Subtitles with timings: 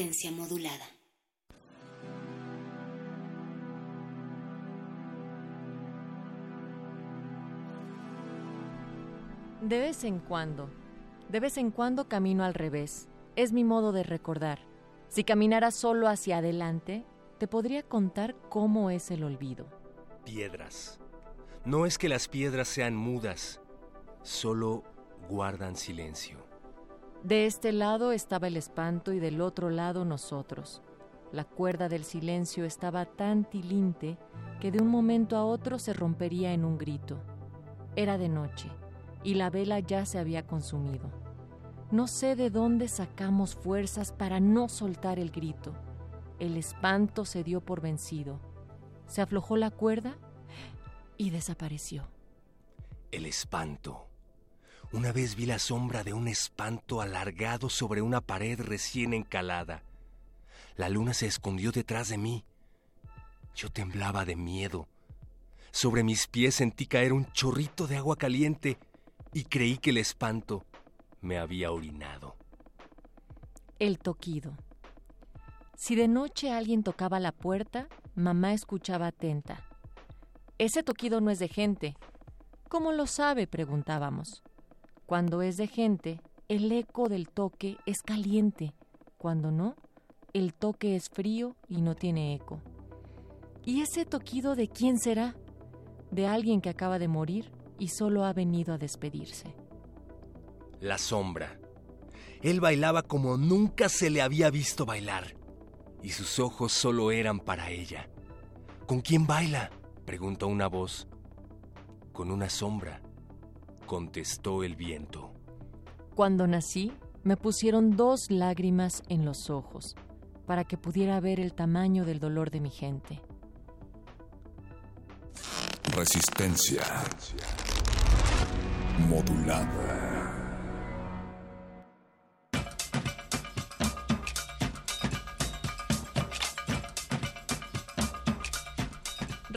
[0.00, 0.86] Resistencia modulada.
[9.60, 10.70] De vez en cuando,
[11.28, 13.08] de vez en cuando camino al revés.
[13.36, 14.60] Es mi modo de recordar.
[15.08, 17.04] Si caminara solo hacia adelante,
[17.36, 19.66] te podría contar cómo es el olvido.
[20.24, 20.98] Piedras.
[21.66, 23.60] No es que las piedras sean mudas,
[24.22, 24.82] solo
[25.28, 26.49] guardan silencio.
[27.22, 30.80] De este lado estaba el espanto y del otro lado nosotros.
[31.32, 34.16] La cuerda del silencio estaba tan tilinte
[34.58, 37.20] que de un momento a otro se rompería en un grito.
[37.94, 38.70] Era de noche
[39.22, 41.10] y la vela ya se había consumido.
[41.90, 45.74] No sé de dónde sacamos fuerzas para no soltar el grito.
[46.38, 48.40] El espanto se dio por vencido.
[49.06, 50.16] Se aflojó la cuerda
[51.18, 52.08] y desapareció.
[53.10, 54.09] El espanto.
[54.92, 59.84] Una vez vi la sombra de un espanto alargado sobre una pared recién encalada.
[60.74, 62.44] La luna se escondió detrás de mí.
[63.54, 64.88] Yo temblaba de miedo.
[65.70, 68.78] Sobre mis pies sentí caer un chorrito de agua caliente
[69.32, 70.64] y creí que el espanto
[71.20, 72.34] me había orinado.
[73.78, 74.56] El toquido.
[75.76, 79.62] Si de noche alguien tocaba la puerta, mamá escuchaba atenta.
[80.58, 81.96] Ese toquido no es de gente.
[82.68, 83.46] ¿Cómo lo sabe?
[83.46, 84.42] preguntábamos.
[85.10, 88.74] Cuando es de gente, el eco del toque es caliente.
[89.18, 89.74] Cuando no,
[90.32, 92.60] el toque es frío y no tiene eco.
[93.64, 95.34] ¿Y ese toquido de quién será?
[96.12, 99.52] ¿De alguien que acaba de morir y solo ha venido a despedirse?
[100.78, 101.58] La sombra.
[102.40, 105.34] Él bailaba como nunca se le había visto bailar,
[106.04, 108.08] y sus ojos solo eran para ella.
[108.86, 109.70] ¿Con quién baila?
[110.04, 111.08] preguntó una voz.
[112.12, 113.02] Con una sombra,
[113.90, 115.32] contestó el viento.
[116.14, 116.92] Cuando nací,
[117.24, 119.96] me pusieron dos lágrimas en los ojos
[120.46, 123.20] para que pudiera ver el tamaño del dolor de mi gente.
[125.92, 126.84] Resistencia.
[129.08, 130.09] Modulada.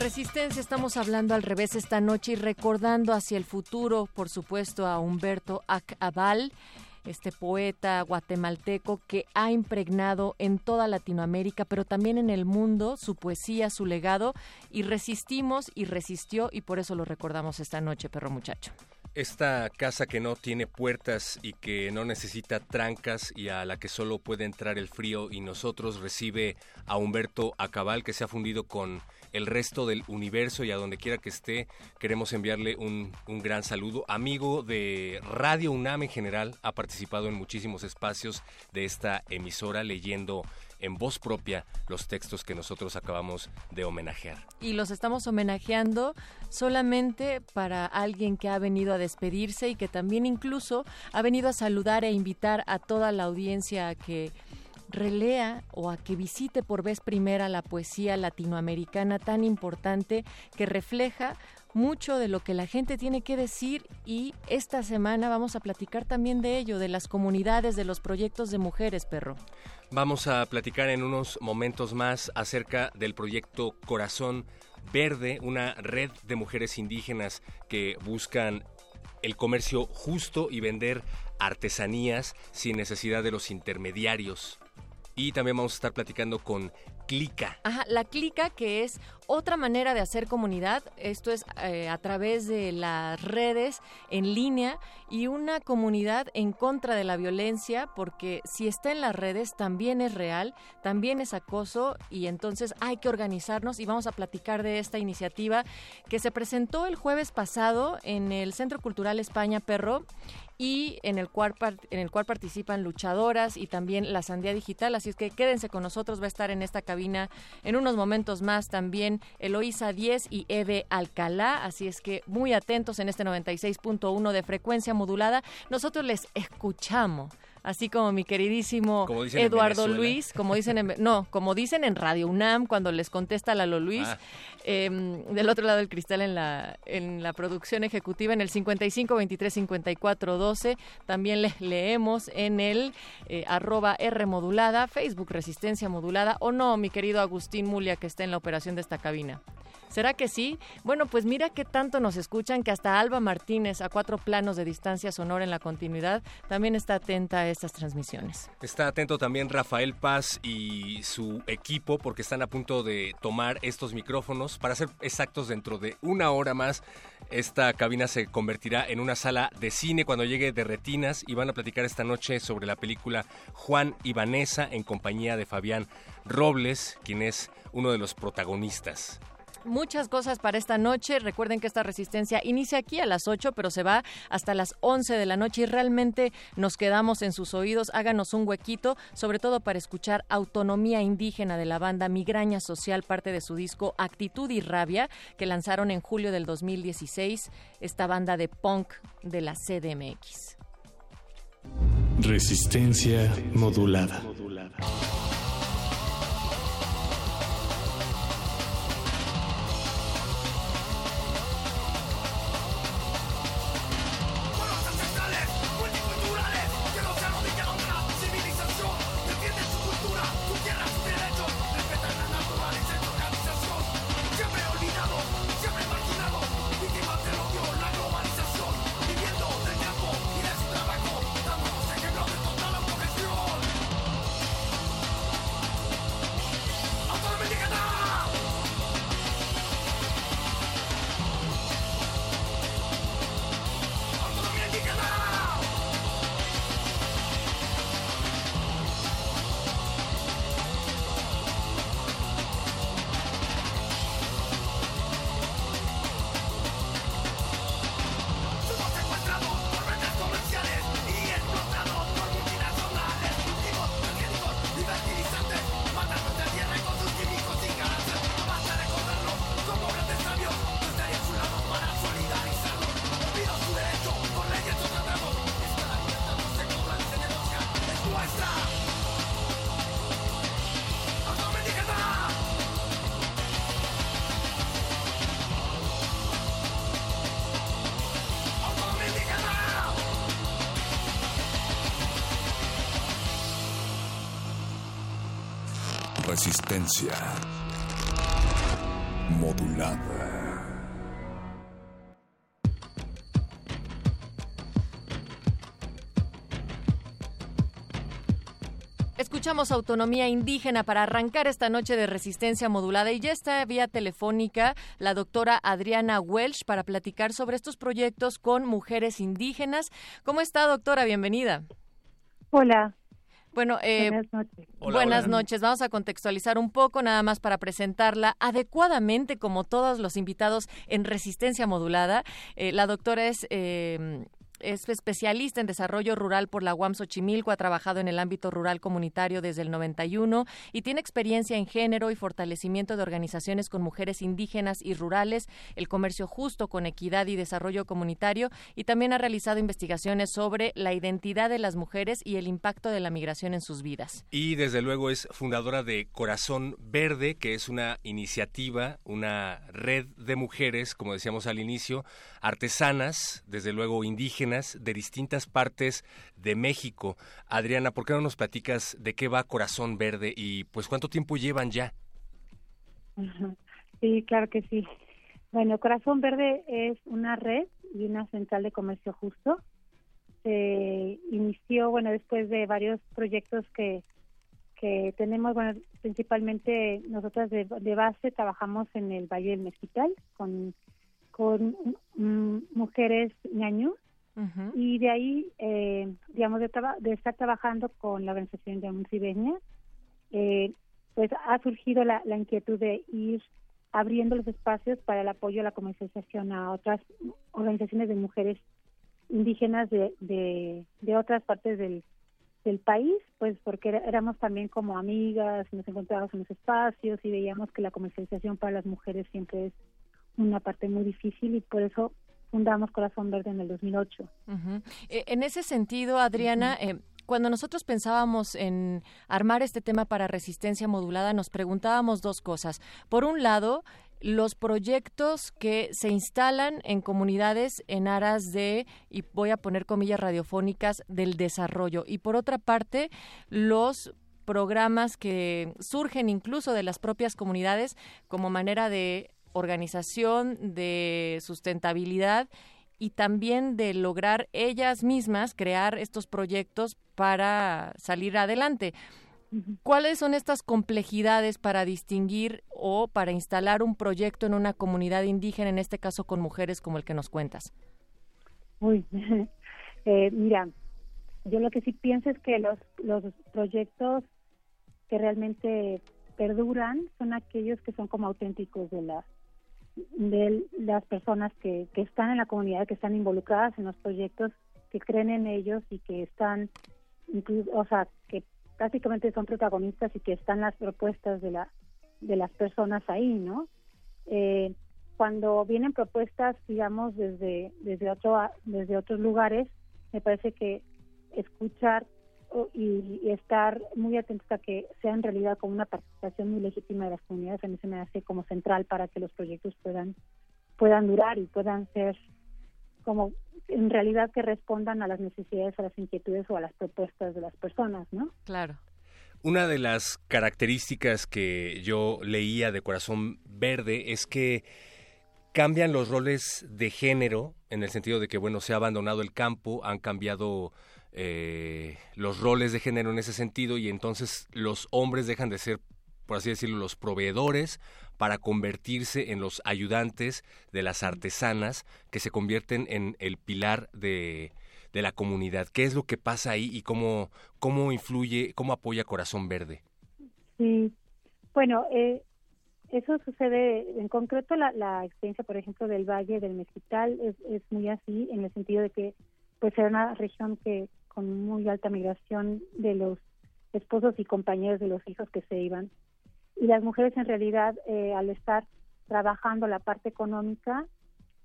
[0.03, 4.99] Resistencia, estamos hablando al revés esta noche y recordando hacia el futuro, por supuesto, a
[4.99, 6.51] Humberto Acabal,
[7.05, 13.15] este poeta guatemalteco que ha impregnado en toda Latinoamérica, pero también en el mundo, su
[13.15, 14.33] poesía, su legado,
[14.69, 18.73] y resistimos y resistió y por eso lo recordamos esta noche, perro muchacho.
[19.15, 23.87] Esta casa que no tiene puertas y que no necesita trancas y a la que
[23.87, 28.63] solo puede entrar el frío y nosotros recibe a Humberto Acabal que se ha fundido
[28.65, 29.01] con
[29.33, 31.67] el resto del universo y a donde quiera que esté
[31.99, 34.05] queremos enviarle un, un gran saludo.
[34.07, 40.43] Amigo de Radio UNAM en general, ha participado en muchísimos espacios de esta emisora leyendo
[40.83, 44.37] en voz propia los textos que nosotros acabamos de homenajear.
[44.59, 46.13] Y los estamos homenajeando
[46.49, 51.53] solamente para alguien que ha venido a despedirse y que también incluso ha venido a
[51.53, 54.31] saludar e invitar a toda la audiencia a que
[54.89, 60.23] relea o a que visite por vez primera la poesía latinoamericana tan importante
[60.55, 61.35] que refleja
[61.73, 66.05] mucho de lo que la gente tiene que decir y esta semana vamos a platicar
[66.05, 69.35] también de ello, de las comunidades, de los proyectos de mujeres, perro.
[69.91, 74.45] Vamos a platicar en unos momentos más acerca del proyecto Corazón
[74.91, 78.63] Verde, una red de mujeres indígenas que buscan
[79.21, 81.01] el comercio justo y vender
[81.39, 84.59] artesanías sin necesidad de los intermediarios.
[85.15, 86.71] Y también vamos a estar platicando con
[87.07, 87.59] clica.
[87.63, 92.47] Ajá, la clica que es otra manera de hacer comunidad, esto es eh, a través
[92.47, 94.79] de las redes en línea
[95.09, 100.01] y una comunidad en contra de la violencia, porque si está en las redes también
[100.01, 104.79] es real, también es acoso y entonces hay que organizarnos y vamos a platicar de
[104.79, 105.63] esta iniciativa
[106.09, 110.05] que se presentó el jueves pasado en el Centro Cultural España Perro
[110.63, 111.55] y en el cual
[111.91, 115.83] en el cual participan luchadoras y también la Sandía Digital, así es que quédense con
[115.83, 117.29] nosotros, va a estar en esta cabina
[117.65, 122.99] en unos momentos más también Eloísa 10 y Eve Alcalá, así es que muy atentos
[122.99, 125.43] en este 96.1 de frecuencia modulada.
[125.69, 127.33] Nosotros les escuchamos
[127.63, 132.67] así como mi queridísimo Eduardo Luis, como dicen en, no, como dicen en Radio UNAM
[132.67, 134.19] cuando les contesta Lalo Luis, ah.
[134.65, 139.15] em, del otro lado del cristal en la en la producción ejecutiva en el 55
[139.15, 142.93] 23 54 12, también les leemos en el
[143.27, 148.23] eh, arroba R modulada, Facebook Resistencia Modulada o no, mi querido Agustín Mulia que está
[148.23, 149.41] en la operación de esta cabina.
[149.93, 150.57] ¿Será que sí?
[150.83, 154.65] Bueno, pues mira qué tanto nos escuchan que hasta Alba Martínez, a cuatro planos de
[154.65, 158.49] distancia sonora en la continuidad, también está atenta a estas transmisiones.
[158.63, 163.93] Está atento también Rafael Paz y su equipo porque están a punto de tomar estos
[163.93, 164.57] micrófonos.
[164.57, 166.81] Para ser exactos, dentro de una hora más,
[167.29, 171.51] esta cabina se convertirá en una sala de cine cuando llegue de retinas y van
[171.51, 175.87] a platicar esta noche sobre la película Juan y Vanessa en compañía de Fabián
[176.25, 179.19] Robles, quien es uno de los protagonistas
[179.65, 181.19] muchas cosas para esta noche.
[181.19, 185.15] Recuerden que esta resistencia inicia aquí a las 8, pero se va hasta las 11
[185.15, 187.91] de la noche y realmente nos quedamos en sus oídos.
[187.93, 193.31] Háganos un huequito, sobre todo para escuchar Autonomía Indígena de la banda Migraña Social, parte
[193.31, 197.51] de su disco Actitud y Rabia, que lanzaron en julio del 2016,
[197.81, 200.57] esta banda de punk de la CDMX.
[202.19, 204.21] Resistencia modulada.
[204.21, 205.32] resistencia
[309.53, 314.73] Escuchamos autonomía indígena para arrancar esta noche de resistencia modulada y ya está vía telefónica
[314.97, 319.91] la doctora Adriana Welsh para platicar sobre estos proyectos con mujeres indígenas.
[320.23, 321.05] ¿Cómo está, doctora?
[321.05, 321.61] Bienvenida.
[322.49, 322.95] Hola,
[323.53, 324.23] bueno, eh,
[324.79, 325.61] buenas noches.
[325.61, 331.03] Vamos a contextualizar un poco, nada más para presentarla adecuadamente, como todos los invitados en
[331.03, 332.23] Resistencia Modulada.
[332.55, 334.25] Eh, la doctora es eh,
[334.63, 338.79] es especialista en desarrollo rural por la UAM Xochimilco, ha trabajado en el ámbito rural
[338.79, 344.21] comunitario desde el 91 y tiene experiencia en género y fortalecimiento de organizaciones con mujeres
[344.21, 349.59] indígenas y rurales, el comercio justo con equidad y desarrollo comunitario y también ha realizado
[349.59, 353.81] investigaciones sobre la identidad de las mujeres y el impacto de la migración en sus
[353.81, 354.25] vidas.
[354.31, 360.35] Y desde luego es fundadora de Corazón Verde, que es una iniciativa, una red de
[360.35, 362.05] mujeres, como decíamos al inicio,
[362.41, 366.03] artesanas, desde luego indígenas, de distintas partes
[366.35, 367.17] de México.
[367.47, 371.37] Adriana, ¿por qué no nos platicas de qué va Corazón Verde y pues cuánto tiempo
[371.37, 371.93] llevan ya?
[373.99, 374.85] Sí, claro que sí.
[375.53, 379.59] Bueno, Corazón Verde es una red y una central de comercio justo.
[380.43, 384.03] Se inició, bueno, después de varios proyectos que,
[384.75, 390.73] que tenemos, bueno, principalmente nosotras de, base trabajamos en el Valle del Mezquital con,
[391.31, 391.77] con
[392.15, 393.31] mm, mujeres
[394.73, 399.53] y de ahí, eh, digamos, de, de, estar trabajando con la organización de Muncibeña,
[400.31, 400.73] eh,
[401.13, 403.43] pues ha surgido la, inquietud de ir
[403.91, 406.99] abriendo los espacios para el apoyo a la comercialización a otras
[407.51, 408.57] organizaciones de mujeres
[409.29, 412.03] indígenas de, de, de otras partes del,
[412.63, 417.71] del país, pues porque éramos también como amigas, nos encontrábamos en los espacios y veíamos
[417.71, 419.73] que la comercialización para las mujeres siempre es
[420.37, 422.11] una parte muy difícil y por eso
[422.53, 424.29] fundamos Corazón Verde en el 2008.
[425.09, 430.87] Eh, en ese sentido, Adriana, eh, cuando nosotros pensábamos en armar este tema para resistencia
[430.87, 432.79] modulada, nos preguntábamos dos cosas.
[433.09, 433.83] Por un lado,
[434.21, 440.19] los proyectos que se instalan en comunidades en aras de, y voy a poner comillas
[440.19, 442.03] radiofónicas, del desarrollo.
[442.05, 443.09] Y por otra parte,
[443.49, 444.13] los
[444.45, 452.49] programas que surgen incluso de las propias comunidades como manera de organización, de sustentabilidad
[452.99, 458.93] y también de lograr ellas mismas crear estos proyectos para salir adelante.
[459.83, 465.69] ¿Cuáles son estas complejidades para distinguir o para instalar un proyecto en una comunidad indígena,
[465.69, 467.71] en este caso con mujeres como el que nos cuentas?
[468.79, 469.05] Uy,
[470.05, 470.69] eh, mira,
[471.45, 474.23] yo lo que sí pienso es que los, los proyectos
[475.07, 476.01] que realmente
[476.35, 479.25] perduran son aquellos que son como auténticos de la
[479.95, 484.51] de las personas que, que están en la comunidad, que están involucradas en los proyectos,
[484.89, 486.69] que creen en ellos y que están,
[487.73, 488.43] o sea, que
[488.77, 491.69] prácticamente son protagonistas y que están las propuestas de la
[492.21, 493.67] de las personas ahí, ¿no?
[494.27, 494.73] Eh,
[495.17, 499.67] cuando vienen propuestas, digamos, desde desde otro desde otros lugares,
[500.11, 500.81] me parece que
[501.31, 502.05] escuchar
[502.73, 507.11] y, estar muy atentos a que sea en realidad como una participación muy legítima de
[507.11, 510.15] las comunidades, a mí se me hace como central para que los proyectos puedan
[510.77, 512.17] puedan durar y puedan ser
[513.03, 513.31] como
[513.67, 517.41] en realidad que respondan a las necesidades, a las inquietudes o a las propuestas de
[517.41, 518.31] las personas, ¿no?
[518.43, 518.77] Claro.
[519.43, 524.63] Una de las características que yo leía de Corazón Verde es que
[525.53, 529.33] cambian los roles de género en el sentido de que, bueno, se ha abandonado el
[529.33, 530.71] campo, han cambiado
[531.15, 535.79] eh, los roles de género en ese sentido y entonces los hombres dejan de ser,
[536.25, 537.79] por así decirlo, los proveedores
[538.17, 544.53] para convertirse en los ayudantes de las artesanas que se convierten en el pilar de,
[544.91, 545.67] de la comunidad.
[545.67, 547.29] ¿Qué es lo que pasa ahí y cómo,
[547.59, 549.81] cómo influye, cómo apoya Corazón Verde?
[550.57, 550.91] Sí,
[551.53, 552.23] bueno, eh,
[552.91, 557.61] eso sucede, en concreto la, la, experiencia, por ejemplo, del Valle del Mezquital es, es
[557.71, 559.13] muy así, en el sentido de que
[559.59, 563.19] pues era una región que con muy alta migración de los
[563.73, 565.89] esposos y compañeros de los hijos que se iban.
[566.55, 568.65] Y las mujeres en realidad eh, al estar
[569.07, 570.85] trabajando la parte económica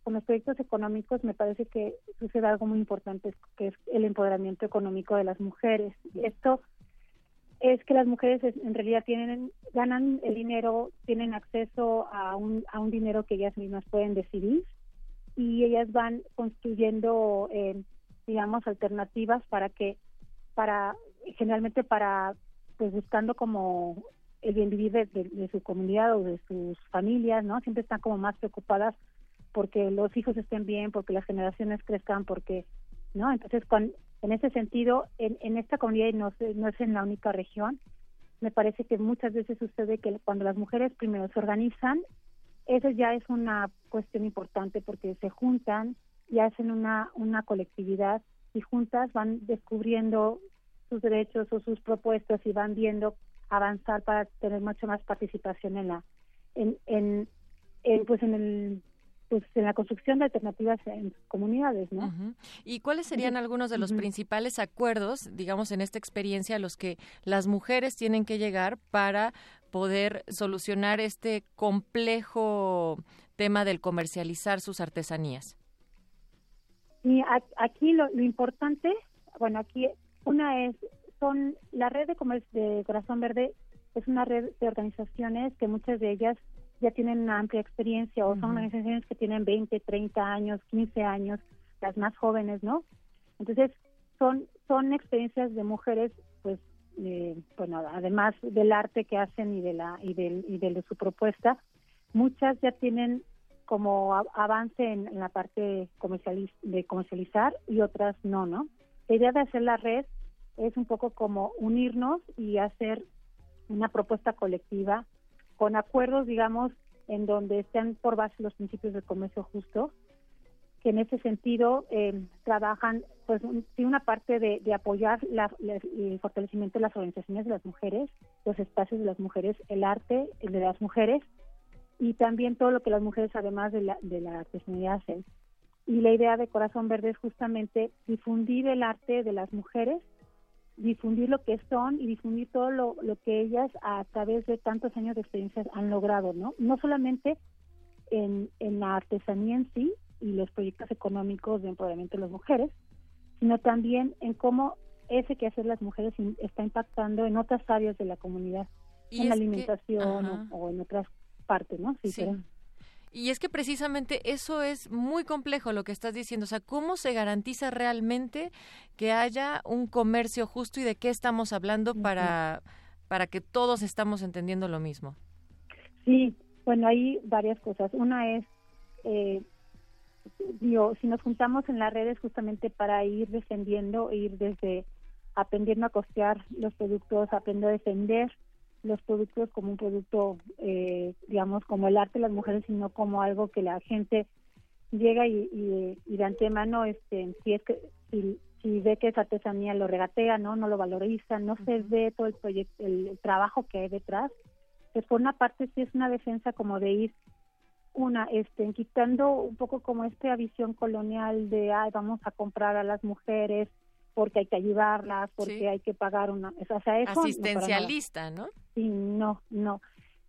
[0.08, 4.64] con los proyectos económicos me parece que sucede algo muy importante que es el empoderamiento
[4.64, 5.92] económico de las mujeres.
[6.14, 6.62] Y esto
[7.60, 12.80] es que las mujeres en realidad tienen ganan el dinero tienen acceso a un a
[12.80, 14.64] un dinero que ellas mismas pueden decidir
[15.37, 17.82] y ellas van construyendo eh,
[18.28, 19.97] digamos alternativas para que
[20.54, 20.94] para
[21.37, 22.35] generalmente para
[22.76, 24.04] pues buscando como
[24.42, 27.58] el bien vivir de, su comunidad o de sus familias, ¿no?
[27.61, 28.94] Siempre están como más preocupadas
[29.52, 32.66] porque los hijos estén bien, porque las generaciones crezcan, porque,
[33.14, 33.32] ¿no?
[33.32, 33.90] Entonces, con,
[34.23, 37.80] en ese sentido, en, en esta comunidad, y no, no es en la única región,
[38.40, 42.00] me parece que muchas veces sucede que cuando las mujeres primero se organizan,
[42.66, 45.97] eso ya es una cuestión importante porque se juntan
[46.28, 48.23] y hacen una, una colectividad
[48.54, 50.40] y juntas van descubriendo
[50.88, 53.16] sus derechos o sus propuestas y van viendo
[53.50, 56.04] avanzar para tener mucha más participación en la
[56.54, 57.28] en, en,
[58.06, 58.82] pues en el
[59.28, 62.35] pues en la construcción de alternativas en comunidades, ¿no?
[62.64, 66.97] ¿Y cuáles serían algunos de los principales acuerdos, digamos, en esta experiencia a los que
[67.25, 69.35] las mujeres tienen que llegar para
[69.70, 72.97] poder solucionar este complejo
[73.37, 75.57] tema del comercializar sus artesanías?
[77.08, 77.22] Y
[77.56, 78.92] aquí lo, lo importante,
[79.38, 79.88] bueno, aquí
[80.24, 80.76] una es
[81.18, 83.54] son la red de comercio de Corazón Verde
[83.94, 86.36] es una red de organizaciones que muchas de ellas
[86.80, 91.40] ya tienen una amplia experiencia o son organizaciones que tienen 20, 30 años, 15 años,
[91.80, 92.84] las más jóvenes, ¿no?
[93.38, 93.72] Entonces,
[94.18, 96.12] son son experiencias de mujeres
[96.42, 96.58] pues
[97.56, 101.56] bueno, además del arte que hacen y de la y de, y de su propuesta,
[102.12, 103.22] muchas ya tienen
[103.68, 108.66] como avance en, la parte comercializ de comercializar y otras no, ¿no?
[109.08, 110.06] La idea de hacer la red
[110.56, 113.04] es un poco como unirnos y hacer
[113.68, 115.04] una propuesta colectiva
[115.56, 116.72] con acuerdos, digamos,
[117.08, 119.92] en donde estén por base los principios del comercio justo,
[120.82, 123.42] que en ese sentido eh, trabajan, pues,
[123.76, 125.20] sí, una parte de, apoyar
[125.60, 128.08] el fortalecimiento de las organizaciones de las mujeres,
[128.46, 131.22] los espacios de las mujeres, el arte de las mujeres
[131.98, 135.24] y también todo lo que las mujeres, además de la, de la artesanía, hacen.
[135.86, 140.02] Y la idea de Corazón Verde es justamente difundir el arte de las mujeres
[140.78, 145.16] difundir lo que son y difundir todo lo, que ellas a través de tantos años
[145.16, 146.54] de experiencia han logrado, ¿no?
[146.58, 147.36] No solamente
[148.10, 152.70] en, en la artesanía en sí y los proyectos económicos de empoderamiento de las mujeres,
[153.40, 154.76] sino también en cómo
[155.08, 158.68] ese que hacer las mujeres está impactando en otras áreas de la comunidad,
[159.10, 161.06] en la alimentación o, en otras
[161.48, 161.96] partes, ¿no?
[162.04, 162.24] Sí,
[163.12, 166.44] y es que precisamente eso es muy complejo lo que estás diciendo.
[166.44, 168.52] O sea, ¿cómo se garantiza realmente
[168.96, 172.62] que haya un comercio justo y de qué estamos hablando para,
[173.08, 175.16] para que todos estamos entendiendo lo mismo?
[176.04, 177.90] Sí, bueno, hay varias cosas.
[177.94, 178.44] Una es,
[179.04, 179.42] eh,
[180.60, 184.84] digo, si nos juntamos en las redes justamente para ir defendiendo, ir desde
[185.34, 188.30] aprendiendo a costear los productos, aprender a defender
[188.82, 193.23] los productos como un producto, eh, digamos, como el arte de las mujeres, sino como
[193.23, 194.26] algo que la gente
[194.90, 197.78] llega y, y, de antemano, este, si es que
[198.11, 202.26] si, ve que es artesanía, lo regatea, no, no lo valoriza, no se ve todo
[202.26, 204.30] el proyecto, el, trabajo que hay detrás.
[204.92, 207.14] Pues por una parte sí es una defensa como de ir
[207.92, 212.85] una, este, quitando un poco como esta visión colonial de, ay, vamos a comprar a
[212.85, 213.68] las mujeres,
[214.18, 216.52] porque hay que ayudarlas, porque hay que pagar una...
[216.70, 218.48] O sea, eso, Asistencialista, ¿no?
[218.75, 219.80] Sí, no, no.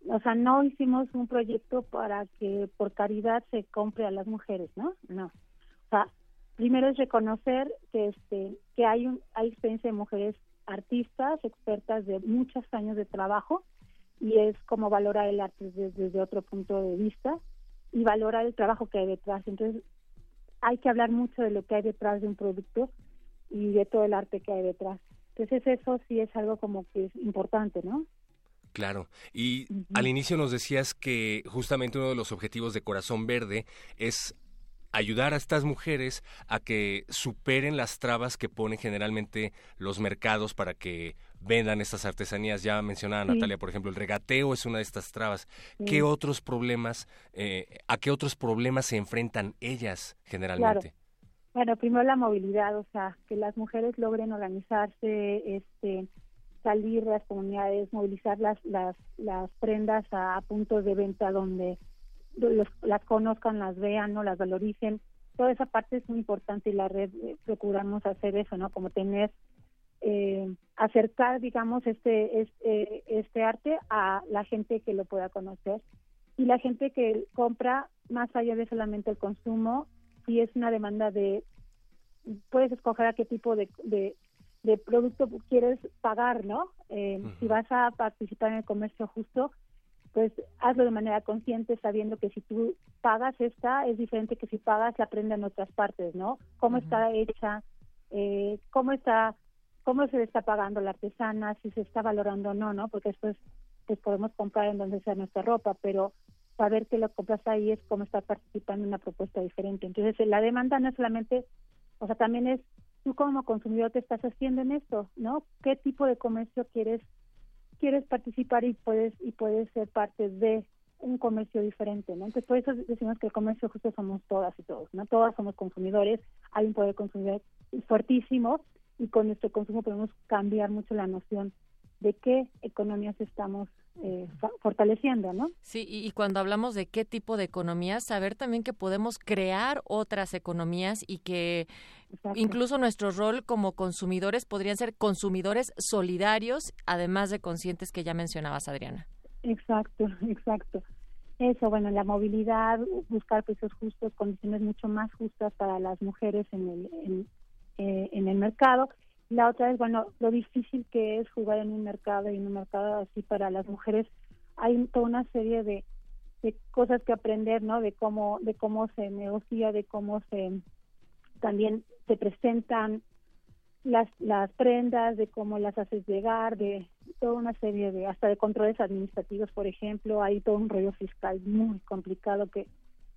[0.08, 4.70] O sea, no hicimos un proyecto para que por caridad se compre a las mujeres,
[4.76, 4.94] ¿no?
[5.08, 5.24] No.
[5.24, 6.06] O sea,
[6.54, 12.20] primero es reconocer que este que hay un, hay experiencia de mujeres artistas, expertas de
[12.20, 13.64] muchos años de trabajo
[14.20, 17.40] y es como valorar el arte desde, desde otro punto de vista
[17.90, 19.42] y valorar el trabajo que hay detrás.
[19.48, 19.82] Entonces,
[20.60, 22.88] hay que hablar mucho de lo que hay detrás de un producto
[23.50, 24.98] y de todo el arte que hay detrás.
[25.36, 28.06] Entonces eso sí es algo como que es importante, ¿no?
[28.72, 29.08] Claro.
[29.32, 34.36] Y al inicio nos decías que justamente uno de los objetivos de Corazón Verde es
[34.92, 40.74] ayudar a estas mujeres a que superen las trabas que ponen generalmente los mercados para
[40.74, 42.62] que vendan estas artesanías.
[42.62, 45.48] Ya mencionaba Natalia, por ejemplo, el regateo es una de estas trabas.
[45.86, 50.94] ¿Qué otros problemas, eh, a qué otros problemas se enfrentan ellas generalmente?
[51.52, 56.06] Bueno, primero la movilidad, o sea, que las mujeres logren organizarse, este,
[56.62, 61.76] salir de las comunidades, movilizar las las, las prendas a, puntos de venta donde
[62.36, 65.00] los, las conozcan, las vean, no las valoricen.
[65.36, 68.70] Toda esa parte es muy importante y la red eh, procuramos hacer eso, ¿no?
[68.70, 69.32] Como tener
[70.02, 75.80] eh, acercar, digamos, este, este este arte a la gente que lo pueda conocer
[76.36, 79.88] y la gente que compra más allá de solamente el consumo
[80.26, 81.44] si es una demanda de,
[82.50, 86.70] puedes escoger a qué tipo de, de, producto quieres pagar, ¿no?
[86.88, 89.50] Eh, si vas a participar en el comercio justo,
[90.12, 94.58] pues hazlo de manera consciente sabiendo que si tú pagas esta es diferente que si
[94.58, 96.38] pagas la prenda en otras partes, ¿no?
[96.58, 97.62] Cómo está hecha,
[98.10, 99.36] eh, cómo está,
[99.84, 102.88] cómo se está pagando la artesana, si se está valorando o no, ¿no?
[102.88, 103.36] Porque después
[103.86, 106.12] pues podemos comprar en donde sea nuestra ropa, pero
[106.60, 109.86] saber que lo compras ahí es como estar participando en una propuesta diferente.
[109.86, 111.46] Entonces, la demanda no es solamente,
[112.00, 112.60] o sea, también es
[113.02, 115.42] tú como consumidor te estás haciendo en esto, ¿no?
[115.62, 117.00] ¿Qué tipo de comercio quieres
[117.78, 120.62] quieres participar y puedes y puedes ser parte de
[120.98, 122.26] un comercio diferente, ¿no?
[122.26, 125.06] Entonces, por eso decimos que el comercio justo somos todas y todos, ¿no?
[125.06, 126.20] Todas somos consumidores,
[126.52, 127.40] hay un poder consumidor
[127.88, 128.60] fuertísimo
[128.98, 131.54] y con nuestro consumo podemos cambiar mucho la noción
[132.00, 133.70] de qué economías estamos
[134.02, 134.26] eh,
[134.60, 135.50] fortaleciendo, ¿no?
[135.60, 140.32] Sí, y, cuando hablamos de qué tipo de economías, saber también que podemos crear otras
[140.32, 141.66] economías y que
[142.34, 148.68] incluso nuestro rol como consumidores podrían ser consumidores solidarios, además de conscientes que ya mencionabas,
[148.68, 149.06] Adriana.
[149.42, 150.82] Exacto, exacto.
[151.38, 156.68] Eso, bueno, la movilidad, buscar precios justos, condiciones mucho más justas para las mujeres en
[156.68, 157.26] el, en,
[157.78, 158.88] eh, en el mercado
[159.30, 162.54] la otra es, bueno, lo difícil que es jugar en un mercado y en un
[162.54, 164.06] mercado así para las mujeres.
[164.56, 165.84] Hay toda una serie de,
[166.42, 167.80] de cosas que aprender, ¿no?
[167.80, 170.60] De cómo, de cómo se negocia, de cómo se
[171.40, 173.02] también se presentan
[173.84, 176.86] las, las prendas, de cómo las haces llegar, de
[177.18, 181.40] toda una serie de, hasta de controles administrativos, por ejemplo, hay todo un rollo fiscal
[181.40, 182.66] muy complicado que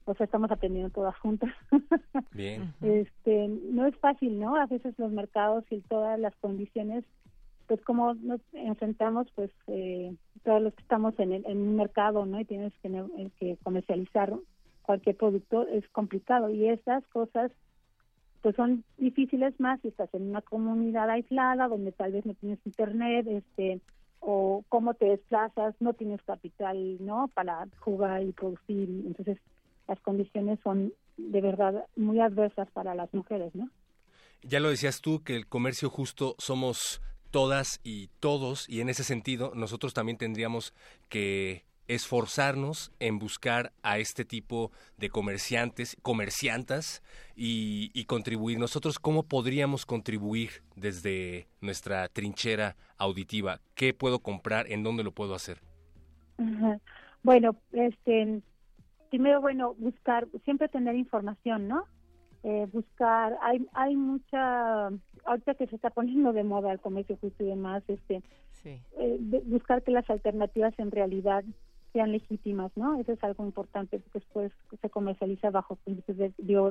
[0.05, 1.51] o sea, estamos aprendiendo todas juntas.
[2.31, 2.73] Bien.
[2.81, 4.55] Este, no es fácil, ¿no?
[4.55, 7.03] A veces los mercados y todas las condiciones
[7.67, 10.13] pues como nos enfrentamos pues eh,
[10.43, 13.57] todos los que estamos en, el, en un mercado no y tienes que, eh, que
[13.63, 14.33] comercializar
[14.81, 17.51] cualquier producto es complicado y esas cosas
[18.41, 22.59] pues son difíciles más si estás en una comunidad aislada donde tal vez no tienes
[22.65, 23.79] internet este
[24.19, 29.39] o cómo te desplazas no tienes capital no para jugar y producir entonces
[29.87, 33.69] las condiciones son de verdad muy adversas para las mujeres no
[34.41, 39.03] ya lo decías tú que el comercio justo somos todas y todos y en ese
[39.03, 40.73] sentido nosotros también tendríamos
[41.09, 47.03] que esforzarnos en buscar a este tipo de comerciantes, comerciantas
[47.35, 48.59] y, contribuir.
[48.59, 53.59] Nosotros, ¿cómo podríamos contribuir desde nuestra trinchera auditiva?
[53.75, 54.71] ¿Qué puedo comprar?
[54.71, 55.59] ¿En dónde lo puedo hacer?
[57.23, 58.41] Bueno, este,
[59.13, 61.85] primero, bueno, buscar, siempre tener información, ¿no?
[62.41, 67.43] Eh, buscar, hay, hay mucha, ahorita que se está poniendo de moda el comercio justo
[67.43, 68.23] y demás, este,
[68.65, 71.43] eh, buscar que las alternativas en realidad
[71.91, 72.99] sean legítimas, ¿no?
[72.99, 75.77] Eso es algo importante porque después se comercializa bajo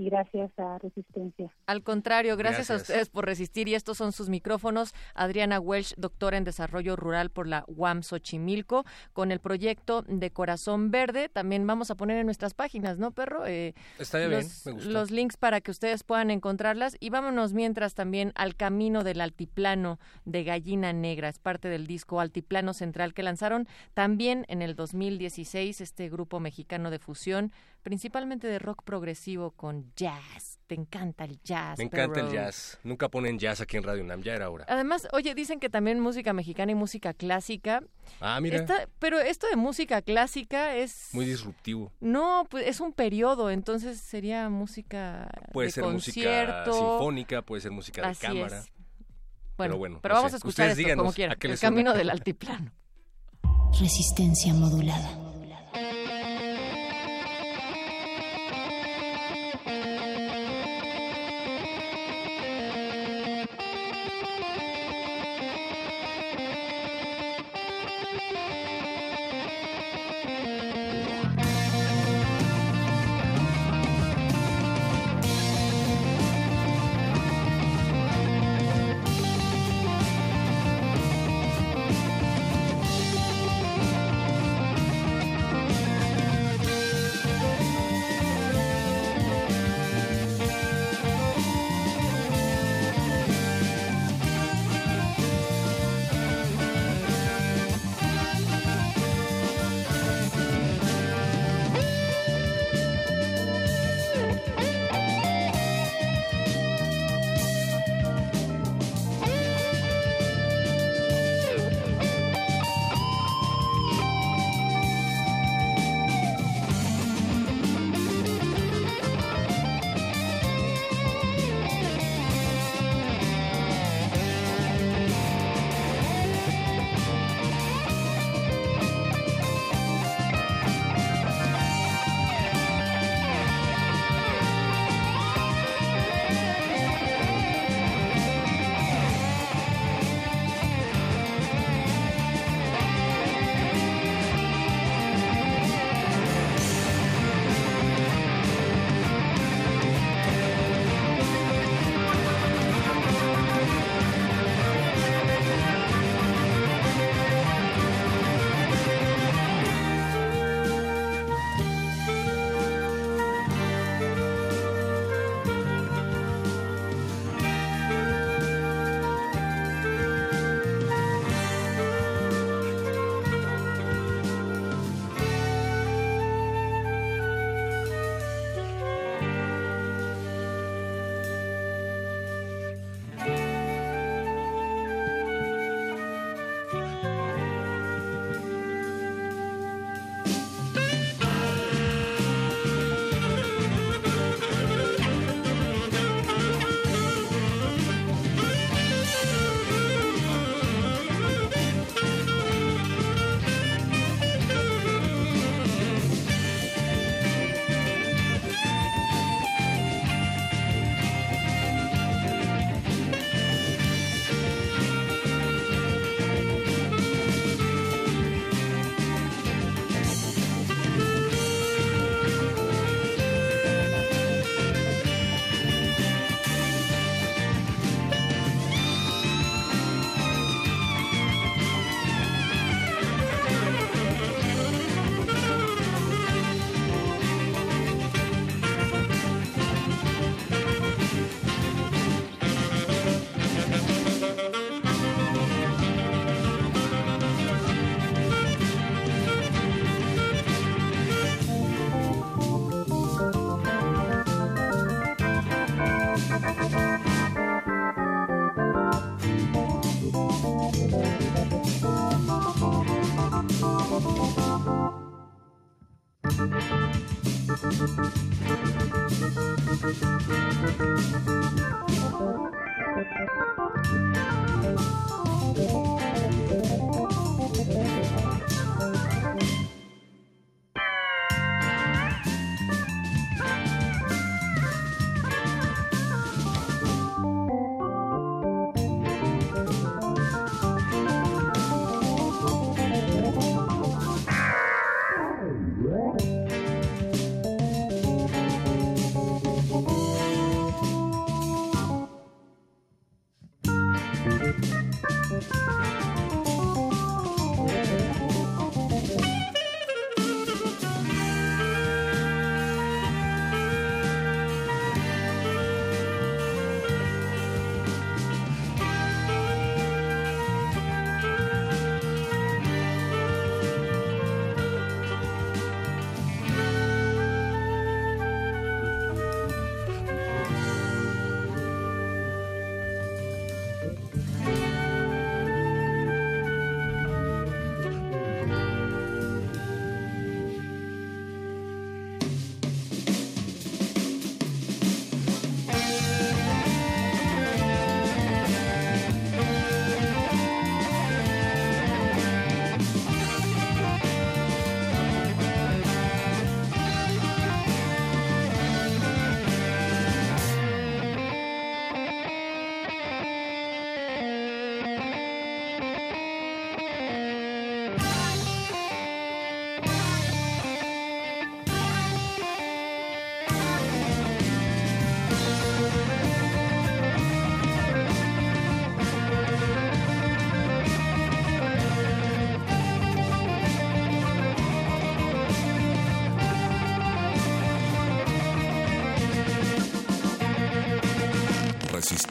[0.00, 1.52] y gracias a Resistencia.
[1.66, 4.94] Al contrario, gracias, a ustedes por resistir y estos son sus micrófonos.
[5.14, 10.90] Adriana Welsh, doctora en Desarrollo Rural por la UAM Xochimilco, con el proyecto de Corazón
[10.90, 11.28] Verde.
[11.28, 13.46] También vamos a poner en nuestras páginas, ¿no, perro?
[13.46, 14.70] Eh, Está bien, me gusta.
[14.88, 19.98] Los links para que ustedes puedan encontrarlas y vámonos mientras también al Camino del Altiplano
[20.24, 21.28] de Gallina Negra.
[21.28, 26.90] Es parte del disco Altiplano Central que lanzaron también en el 2016 este grupo mexicano
[26.90, 30.58] de fusión principalmente de rock progresivo con jazz.
[30.66, 31.78] Te encanta el jazz.
[31.78, 32.78] Me encanta el jazz.
[32.84, 34.64] Nunca ponen jazz aquí en Radio Nam, ya era hora.
[34.68, 37.82] Además, oye, dicen que también música mexicana y música clásica.
[38.20, 38.66] Ah, mira.
[38.98, 41.08] pero esto de música clásica es...
[41.12, 41.92] Muy disruptivo.
[42.00, 48.08] No, pues es un periodo, entonces sería música Puede ser música sinfónica, puede ser música
[48.08, 48.64] de cámara.
[49.56, 51.36] Bueno, pero, bueno, pero vamos a escuchar esto como quieran.
[51.40, 52.72] El camino del altiplano.
[53.78, 55.29] Resistencia modulada.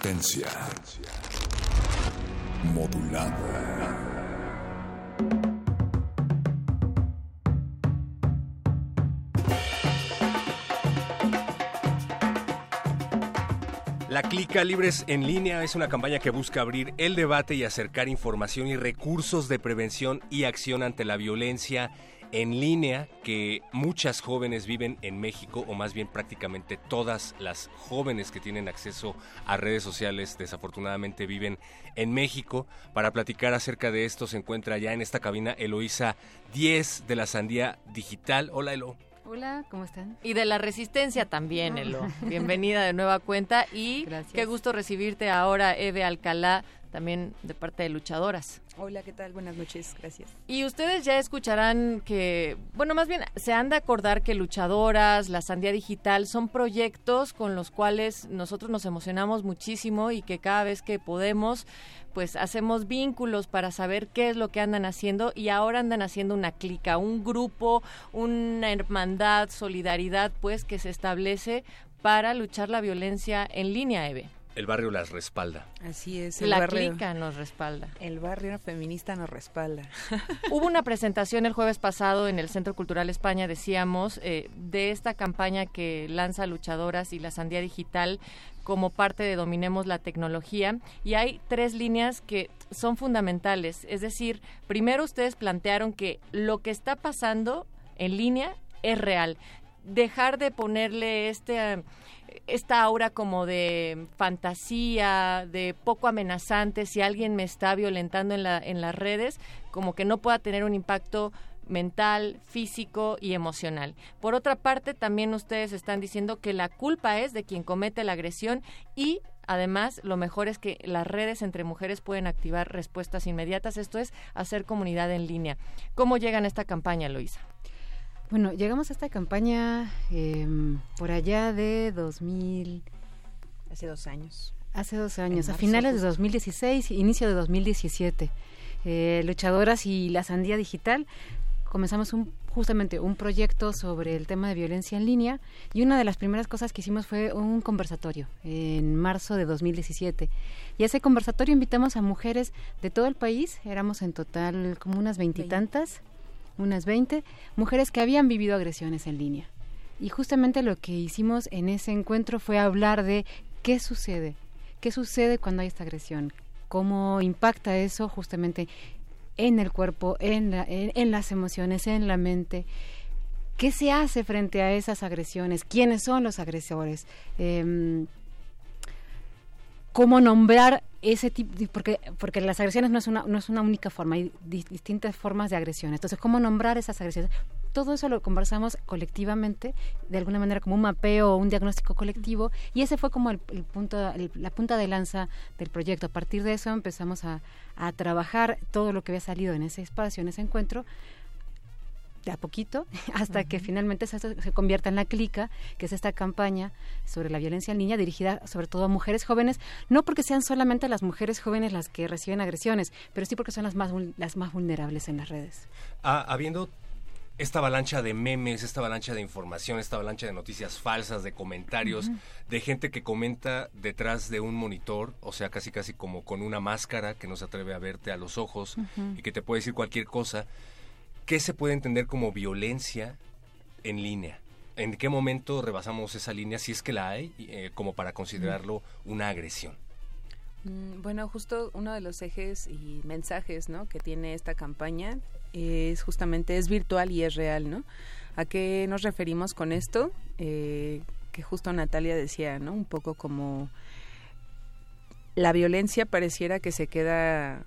[0.10, 0.50] Resistencia
[14.40, 18.08] La Clica Libres en línea es una campaña que busca abrir el debate y acercar
[18.08, 21.92] información y recursos de prevención y acción ante la violencia
[22.32, 28.32] en línea que muchas jóvenes viven en México, o más bien prácticamente todas las jóvenes
[28.32, 29.14] que tienen acceso
[29.46, 31.60] a redes sociales desafortunadamente viven
[31.98, 32.66] en México.
[32.94, 36.16] Para platicar acerca de esto se encuentra ya en esta cabina Eloísa
[36.54, 38.52] 10 de la Sandía Digital.
[38.54, 39.09] Hola Elo.
[39.32, 40.18] Hola, ¿cómo están?
[40.24, 42.02] Y de la resistencia también, Elo.
[42.22, 44.34] Bienvenida de nueva cuenta y Gracias.
[44.34, 48.62] qué gusto recibirte ahora, Eve Alcalá, también de parte de Luchadoras.
[48.76, 49.34] Hola, ¿qué tal?
[49.34, 50.30] Buenas noches, gracias.
[50.48, 55.44] Y ustedes ya escucharán que, bueno, más bien se han de acordar que Luchadoras, la
[55.44, 60.82] Sandía Digital son proyectos con los cuales nosotros nos emocionamos muchísimo y que cada vez
[60.82, 61.68] que podemos,
[62.14, 66.34] pues hacemos vínculos para saber qué es lo que andan haciendo y ahora andan haciendo
[66.34, 71.64] una clica, un grupo, una hermandad, solidaridad, pues que se establece
[72.02, 74.30] para luchar la violencia en línea, Eve.
[74.56, 75.68] El barrio las respalda.
[75.86, 77.88] Así es, el La barrio, clica nos respalda.
[78.02, 79.84] el barrio feminista nos respalda.
[80.52, 85.14] Hubo una presentación el jueves pasado en el Centro Cultural España, decíamos, eh, de esta
[85.14, 88.20] campaña que lanza Luchadoras y la Sandía Digital
[88.70, 90.78] como parte de Dominemos la Tecnología.
[91.04, 93.88] Y hay tres líneas que son fundamentales.
[93.90, 99.40] Es decir, primero ustedes plantearon que lo que está pasando en línea es real.
[99.86, 101.84] Dejar de ponerle este...
[102.46, 108.60] esta aura como de fantasía, de poco amenazante, si alguien me está violentando en, la,
[108.60, 109.40] en las redes,
[109.72, 111.34] como que no pueda tener un impacto
[111.70, 113.96] mental, físico y emocional.
[114.20, 118.14] Por otra parte, también ustedes están diciendo que la culpa es de quien comete la
[118.14, 118.62] agresión
[118.96, 123.78] y además lo mejor es que las redes entre mujeres pueden activar respuestas inmediatas.
[123.78, 125.58] Esto es hacer comunidad en línea.
[125.96, 127.40] ¿Cómo llegan a esta campaña, Luisa?
[128.30, 130.48] Bueno, llegamos a esta campaña eh,
[130.98, 132.84] por allá de 2000,
[133.72, 134.54] Hace dos años.
[134.74, 136.08] hace dos años, a finales de justo.
[136.10, 138.30] 2016, inicio de 2017.
[138.86, 141.06] Eh, Luchadoras y la Sandía Digital
[141.70, 145.40] comenzamos un, justamente un proyecto sobre el tema de violencia en línea
[145.74, 150.30] y una de las primeras cosas que hicimos fue un conversatorio en marzo de 2017.
[150.78, 155.00] Y a ese conversatorio invitamos a mujeres de todo el país, éramos en total como
[155.00, 156.02] unas veintitantas,
[156.58, 157.24] unas 20
[157.56, 159.48] mujeres que habían vivido agresiones en línea.
[160.00, 163.26] Y justamente lo que hicimos en ese encuentro fue hablar de
[163.62, 164.36] qué sucede,
[164.82, 166.34] qué sucede cuando hay esta agresión,
[166.68, 168.68] cómo impacta eso justamente
[169.48, 172.66] en el cuerpo, en, la- en, las emociones, en la mente.
[173.58, 175.64] ¿Qué se hace frente a esas agresiones?
[175.64, 177.06] ¿Quiénes son los agresores?
[177.38, 178.06] Em,
[179.92, 181.54] ¿Cómo nombrar ese tipo?
[181.72, 185.50] Porque, porque las agresiones no es, una, no es una única forma, hay distintas formas
[185.50, 185.98] de agresiones.
[185.98, 187.32] Entonces, ¿cómo nombrar esas agresiones?
[187.74, 189.74] Todo eso lo conversamos colectivamente,
[190.08, 193.40] de alguna manera como un mapeo o un diagnóstico colectivo, y ese fue como el,
[193.40, 196.08] punto, la punta de lanza del proyecto.
[196.08, 197.42] A partir de eso empezamos a,
[197.76, 200.86] a trabajar todo lo que había salido en ese espacio, en ese encuentro,
[202.26, 206.12] de a poquito hasta que finalmente se, se, convierta en la clica, que es esta
[206.12, 206.72] campaña
[207.06, 210.90] sobre la violencia en línea dirigida sobre todo a mujeres jóvenes, no porque sean solamente
[210.90, 214.54] las mujeres jóvenes las que reciben agresiones, pero sí porque son las más, las más
[214.54, 215.68] vulnerables en las redes.
[216.04, 216.70] Ah, habiendo
[217.40, 222.12] esta avalancha de memes, esta avalancha de información, esta avalancha de noticias falsas, de comentarios,
[222.50, 226.60] de gente que comenta detrás de un monitor, o sea, casi casi como con una
[226.60, 228.76] máscara que no se atreve a verte a los ojos
[229.16, 230.46] y que te puede decir cualquier cosa.
[231.26, 233.16] ¿Qué se puede entender como violencia
[233.84, 234.40] en línea?
[234.76, 238.82] ¿En qué momento rebasamos esa línea, si es que la hay, eh, como para considerarlo
[239.06, 239.76] una agresión?
[240.66, 243.88] Mm, bueno, justo uno de los ejes y mensajes ¿no?
[243.88, 245.20] que tiene esta campaña
[245.54, 247.84] es justamente es virtual y es real, ¿no?
[248.36, 250.12] ¿A qué nos referimos con esto?
[250.38, 252.74] Eh, que justo Natalia decía, ¿no?
[252.74, 253.70] Un poco como
[255.36, 257.64] la violencia pareciera que se queda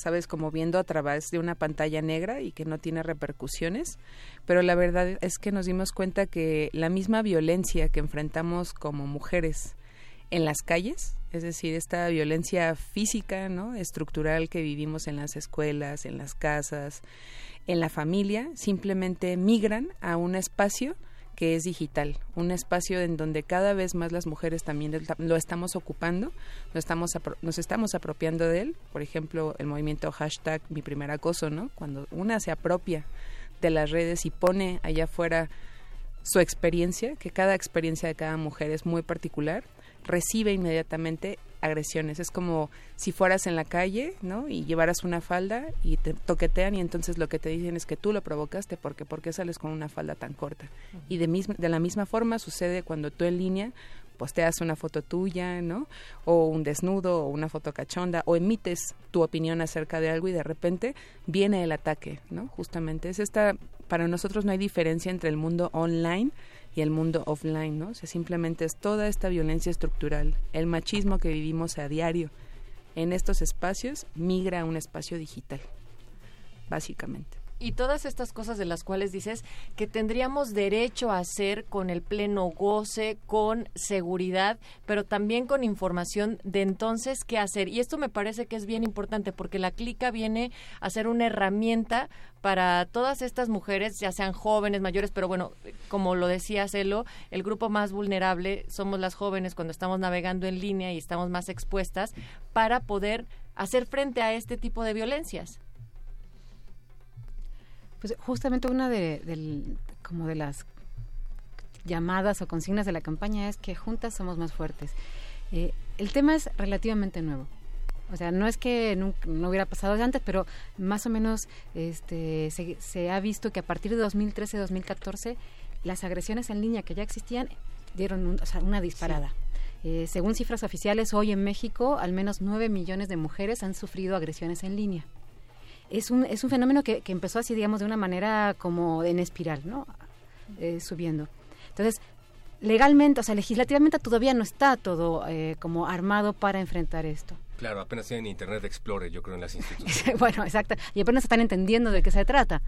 [0.00, 3.98] sabes, como viendo a través de una pantalla negra y que no tiene repercusiones,
[4.46, 9.06] pero la verdad es que nos dimos cuenta que la misma violencia que enfrentamos como
[9.06, 9.76] mujeres
[10.30, 13.74] en las calles, es decir, esta violencia física, ¿no?
[13.74, 17.02] estructural que vivimos en las escuelas, en las casas,
[17.66, 20.96] en la familia, simplemente migran a un espacio
[21.36, 25.74] que es digital, un espacio en donde cada vez más las mujeres también lo estamos
[25.74, 26.32] ocupando,
[26.74, 31.48] lo estamos nos estamos apropiando de él, por ejemplo, el movimiento hashtag mi primer acoso,
[31.48, 31.70] ¿no?
[31.74, 33.06] Cuando una se apropia
[33.62, 35.48] de las redes y pone allá afuera
[36.22, 39.64] su experiencia, que cada experiencia de cada mujer es muy particular,
[40.04, 42.20] recibe inmediatamente agresiones.
[42.20, 44.48] Es como si fueras en la calle, ¿no?
[44.48, 47.96] Y llevaras una falda y te toquetean y entonces lo que te dicen es que
[47.96, 50.66] tú lo provocaste porque ¿por qué sales con una falda tan corta?
[51.08, 53.72] Y de, de la misma forma sucede cuando tú en línea
[54.16, 55.86] posteas una foto tuya, ¿no?
[56.26, 60.32] O un desnudo o una foto cachonda o emites tu opinión acerca de algo y
[60.32, 60.94] de repente
[61.26, 62.48] viene el ataque, ¿no?
[62.48, 63.54] Justamente es esta
[63.88, 66.30] para nosotros no hay diferencia entre el mundo online
[66.74, 67.88] y el mundo offline, ¿no?
[67.88, 72.30] O sea, simplemente es toda esta violencia estructural, el machismo que vivimos a diario
[72.94, 75.60] en estos espacios migra a un espacio digital,
[76.68, 79.44] básicamente y todas estas cosas de las cuales dices
[79.76, 86.40] que tendríamos derecho a hacer con el pleno goce, con seguridad, pero también con información
[86.42, 87.68] de entonces qué hacer.
[87.68, 90.50] Y esto me parece que es bien importante porque la clica viene
[90.80, 92.08] a ser una herramienta
[92.40, 95.52] para todas estas mujeres, ya sean jóvenes, mayores, pero bueno,
[95.88, 100.58] como lo decía Celo, el grupo más vulnerable somos las jóvenes cuando estamos navegando en
[100.58, 102.14] línea y estamos más expuestas
[102.54, 105.60] para poder hacer frente a este tipo de violencias.
[108.00, 110.64] Pues justamente una de, como de las
[111.84, 114.92] llamadas o consignas de la campaña es que juntas somos más fuertes.
[115.52, 117.46] Eh, el tema es relativamente nuevo.
[118.12, 119.14] O sea, no es que no,
[119.48, 120.46] hubiera pasado antes, pero
[120.78, 125.36] más o menos este, se, ha visto que a partir de 2013-2014
[125.84, 127.48] las agresiones en línea que ya existían
[127.94, 129.32] dieron una disparada.
[129.84, 134.16] Eh, según cifras oficiales, hoy en México al menos 9 millones de mujeres han sufrido
[134.16, 135.06] agresiones en línea
[135.90, 139.18] es un, es un fenómeno que, que empezó así, digamos, de una manera como en
[139.18, 139.86] espiral, ¿no?
[140.58, 141.28] Eh, subiendo.
[141.70, 142.00] Entonces,
[142.60, 147.36] legalmente, o sea, legislativamente todavía no está todo eh, como armado para enfrentar esto.
[147.58, 150.18] Claro, apenas tienen Internet Explorer, yo creo, en las instituciones.
[150.18, 150.74] bueno, exacto.
[150.94, 152.62] Y apenas están entendiendo de qué se trata.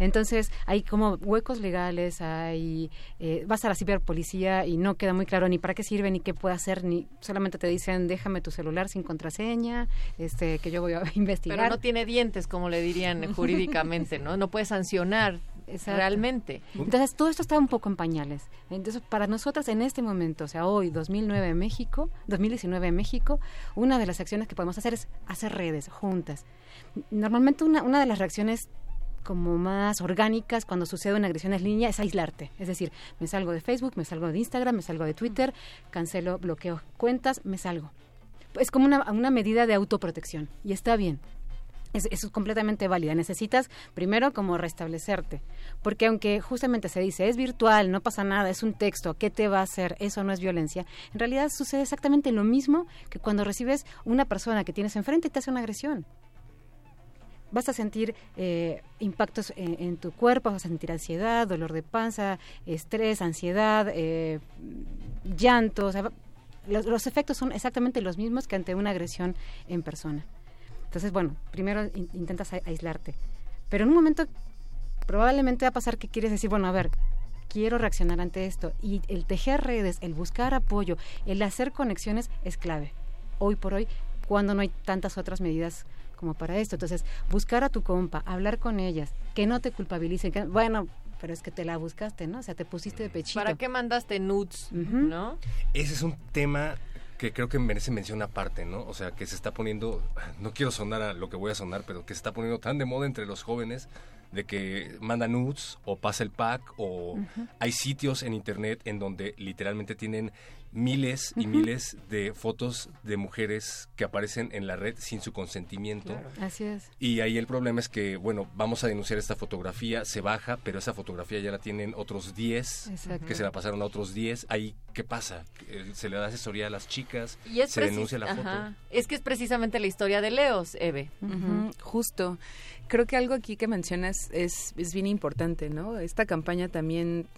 [0.00, 2.90] Entonces, hay como huecos legales, hay
[3.20, 6.18] eh, vas a la ciberpolicía y no queda muy claro ni para qué sirve ni
[6.18, 9.88] qué puede hacer, ni solamente te dicen déjame tu celular sin contraseña,
[10.18, 11.58] este que yo voy a investigar.
[11.58, 14.36] Pero no tiene dientes, como le dirían jurídicamente, ¿no?
[14.36, 15.38] No puede sancionar
[15.86, 16.62] realmente.
[16.74, 18.48] Entonces, todo esto está un poco en pañales.
[18.70, 23.40] Entonces, para nosotras en este momento, o sea, hoy, 2009 en México, 2019 en México,
[23.74, 26.44] una de las acciones que podemos hacer es hacer redes juntas.
[27.10, 28.68] Normalmente una, una de las reacciones
[29.22, 32.50] como más orgánicas cuando sucede una agresión en línea es aislarte.
[32.58, 35.54] Es decir, me salgo de Facebook, me salgo de Instagram, me salgo de Twitter,
[35.90, 37.90] cancelo, bloqueo cuentas, me salgo.
[38.58, 41.20] Es como una, una medida de autoprotección y está bien.
[41.92, 43.16] Es, es, completamente válida.
[43.16, 45.42] Necesitas primero como restablecerte,
[45.82, 49.48] porque aunque justamente se dice es virtual, no pasa nada, es un texto, ¿qué te
[49.48, 49.96] va a hacer?
[49.98, 50.86] Eso no es violencia.
[51.12, 55.30] En realidad sucede exactamente lo mismo que cuando recibes una persona que tienes enfrente y
[55.32, 56.06] te hace una agresión
[57.52, 62.38] vas a sentir eh, impactos en, tu cuerpo, vas a sentir ansiedad, dolor de panza,
[62.66, 64.40] estrés, ansiedad, eh,
[65.36, 65.90] llanto.
[66.66, 69.34] los, efectos son exactamente los mismos que ante una agresión
[69.68, 70.24] en persona.
[70.84, 71.84] Entonces, bueno, primero
[72.14, 73.14] intentas aislarte.
[73.68, 74.24] Pero en un momento
[75.06, 76.90] probablemente va a pasar que quieres decir, bueno, a ver,
[77.48, 78.72] quiero reaccionar ante esto.
[78.82, 80.96] Y el tejer redes, el buscar apoyo,
[81.26, 82.92] el hacer conexiones es clave.
[83.38, 83.88] Hoy por hoy,
[84.28, 85.84] cuando no hay tantas otras medidas
[86.20, 86.76] como para esto.
[86.76, 90.86] Entonces, buscar a tu compa, hablar con ellas, que no te culpabilicen, que, bueno,
[91.20, 92.38] pero es que te la buscaste, ¿no?
[92.38, 93.40] O sea, te pusiste de pechito.
[93.40, 95.38] ¿Para qué mandaste nudes, no?
[95.72, 96.76] Ese es un tema
[97.18, 98.82] que creo que merece mención aparte, ¿no?
[98.86, 100.02] O sea, que se está poniendo,
[100.40, 102.78] no quiero sonar a lo que voy a sonar, pero que se está poniendo tan
[102.78, 103.88] de moda entre los jóvenes
[104.32, 107.18] de que manda nudes o pasa el pack o
[107.58, 110.32] hay sitios en internet en donde literalmente tienen
[110.72, 116.18] miles y miles de fotos de mujeres que aparecen en la red sin su consentimiento.
[116.40, 116.90] Así es.
[116.98, 120.78] Y ahí el problema es que, bueno, vamos a denunciar esta fotografía, se baja, pero
[120.78, 122.90] esa fotografía ya la tienen otros 10,
[123.26, 124.46] que se la pasaron a otros 10.
[124.48, 125.44] Ahí, ¿qué pasa?
[125.68, 128.74] Eh, se le da asesoría a las chicas, y se denuncia la foto.
[128.90, 131.10] Es que es precisamente la historia de Leos, Eve.
[131.82, 132.38] Justo.
[132.90, 136.00] Creo que algo aquí que mencionas es, es bien importante, ¿no?
[136.00, 137.28] Esta campaña también,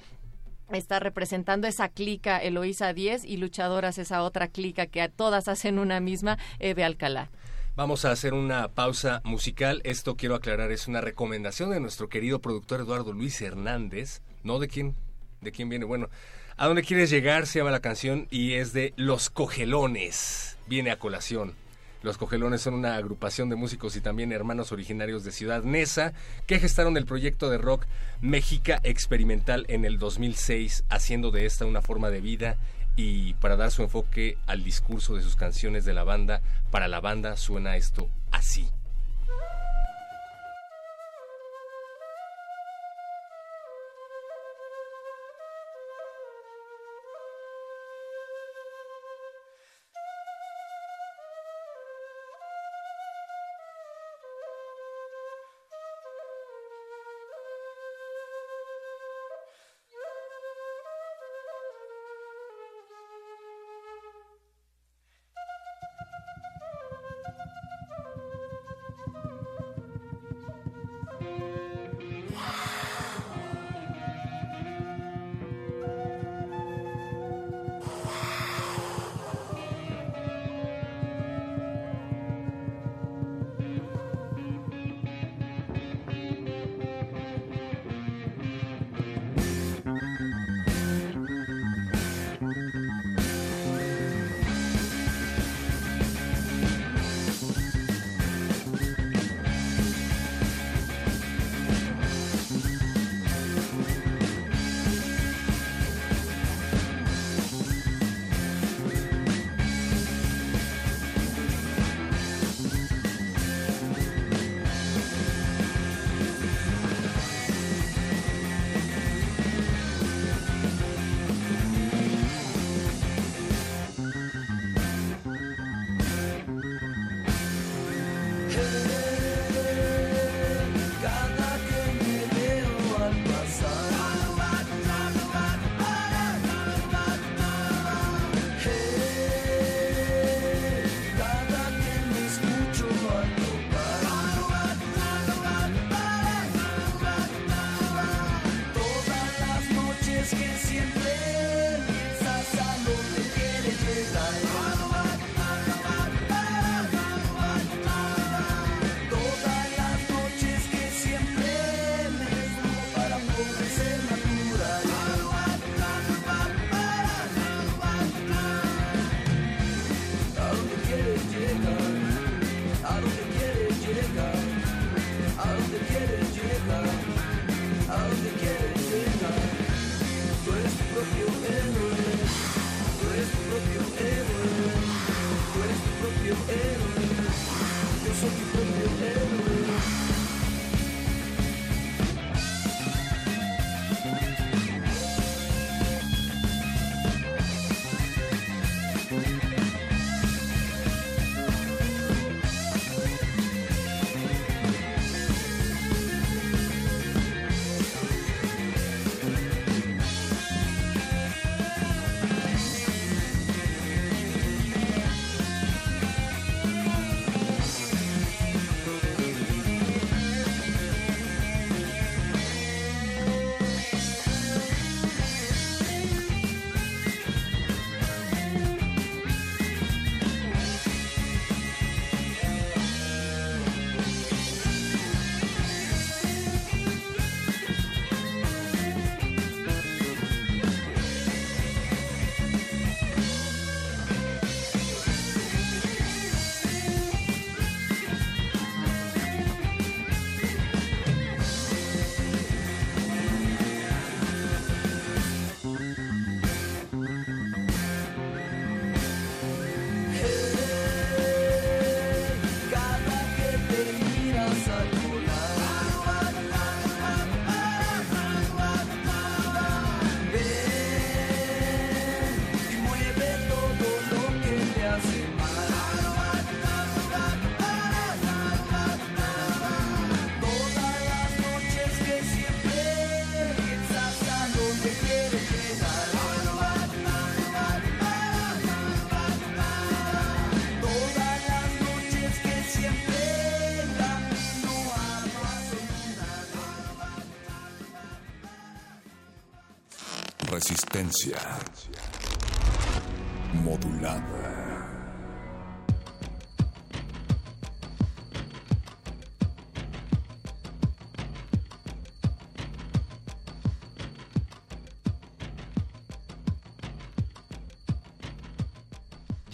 [0.71, 5.79] está representando esa clica Eloísa 10 y Luchadoras esa otra clica que a todas hacen
[5.79, 7.29] una misma, Eve Alcalá.
[7.75, 9.81] Vamos a hacer una pausa musical.
[9.83, 14.21] Esto quiero aclarar, es una recomendación de nuestro querido productor Eduardo Luis Hernández.
[14.43, 14.95] ¿No de quién?
[15.41, 15.85] ¿De quién viene?
[15.85, 16.09] Bueno,
[16.59, 17.45] ¿A dónde quieres llegar?
[17.45, 20.57] Se llama la canción y es de Los Cogelones.
[20.65, 21.53] Viene a colación.
[22.07, 26.13] Los Cogelones son una agrupación de músicos y también hermanos originarios de Ciudad Neza
[26.45, 27.85] que gestaron el proyecto de rock
[28.21, 32.55] Méxica Experimental en el 2006, haciendo de esta una forma de vida
[32.95, 36.41] y para dar su enfoque al discurso de sus canciones de la banda,
[36.71, 38.69] para la banda suena esto así.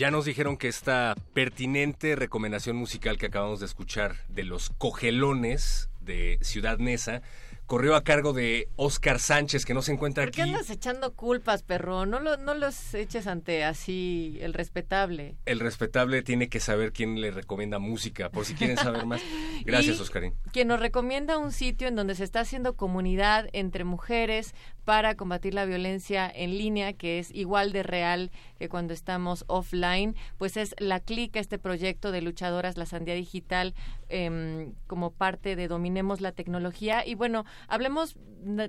[0.03, 5.87] Ya nos dijeron que esta pertinente recomendación musical que acabamos de escuchar de los cogelones
[6.01, 7.21] de Ciudad Neza
[7.67, 10.51] corrió a cargo de Oscar Sánchez, que no se encuentra ¿Por qué aquí.
[10.51, 12.05] andas echando culpas, perro?
[12.05, 15.37] No, lo, no los eches ante así el respetable.
[15.45, 19.21] El respetable tiene que saber quién le recomienda música, por si quieren saber más.
[19.65, 20.33] Gracias, Oscarín.
[20.51, 24.53] Quien nos recomienda un sitio en donde se está haciendo comunidad entre mujeres
[24.85, 30.15] para combatir la violencia en línea, que es igual de real que cuando estamos offline,
[30.37, 33.73] pues es La Clica, este proyecto de luchadoras La Sandía Digital,
[34.09, 37.05] em, como parte de Dominemos la Tecnología.
[37.05, 38.17] Y bueno, hablemos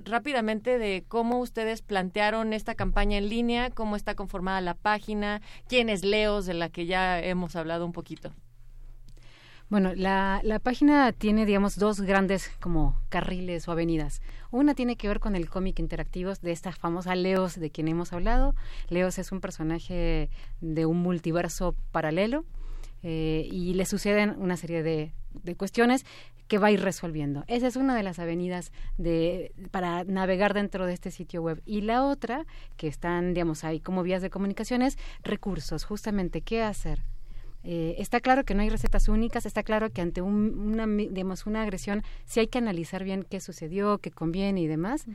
[0.05, 5.89] rápidamente de cómo ustedes plantearon esta campaña en línea, cómo está conformada la página, quién
[5.89, 8.33] es Leos, de la que ya hemos hablado un poquito.
[9.67, 14.21] Bueno, la, la página tiene, digamos, dos grandes como carriles o avenidas.
[14.51, 18.13] Una tiene que ver con el cómic interactivo de esta famosa Leos de quien hemos
[18.13, 18.53] hablado.
[18.89, 20.29] Leos es un personaje
[20.61, 22.45] de un multiverso paralelo
[23.01, 25.13] eh, y le suceden una serie de,
[25.43, 26.05] de cuestiones
[26.47, 27.43] que va a ir resolviendo.
[27.47, 31.61] Esa es una de las avenidas de, para navegar dentro de este sitio web.
[31.65, 32.45] Y la otra,
[32.77, 37.01] que están, digamos, ahí como vías de comunicaciones, recursos, justamente, ¿qué hacer?
[37.67, 41.47] Eh, está claro que no hay recetas únicas, está claro que ante un- una, digamos,
[41.47, 45.05] una agresión sí hay que analizar bien qué sucedió, qué conviene y demás,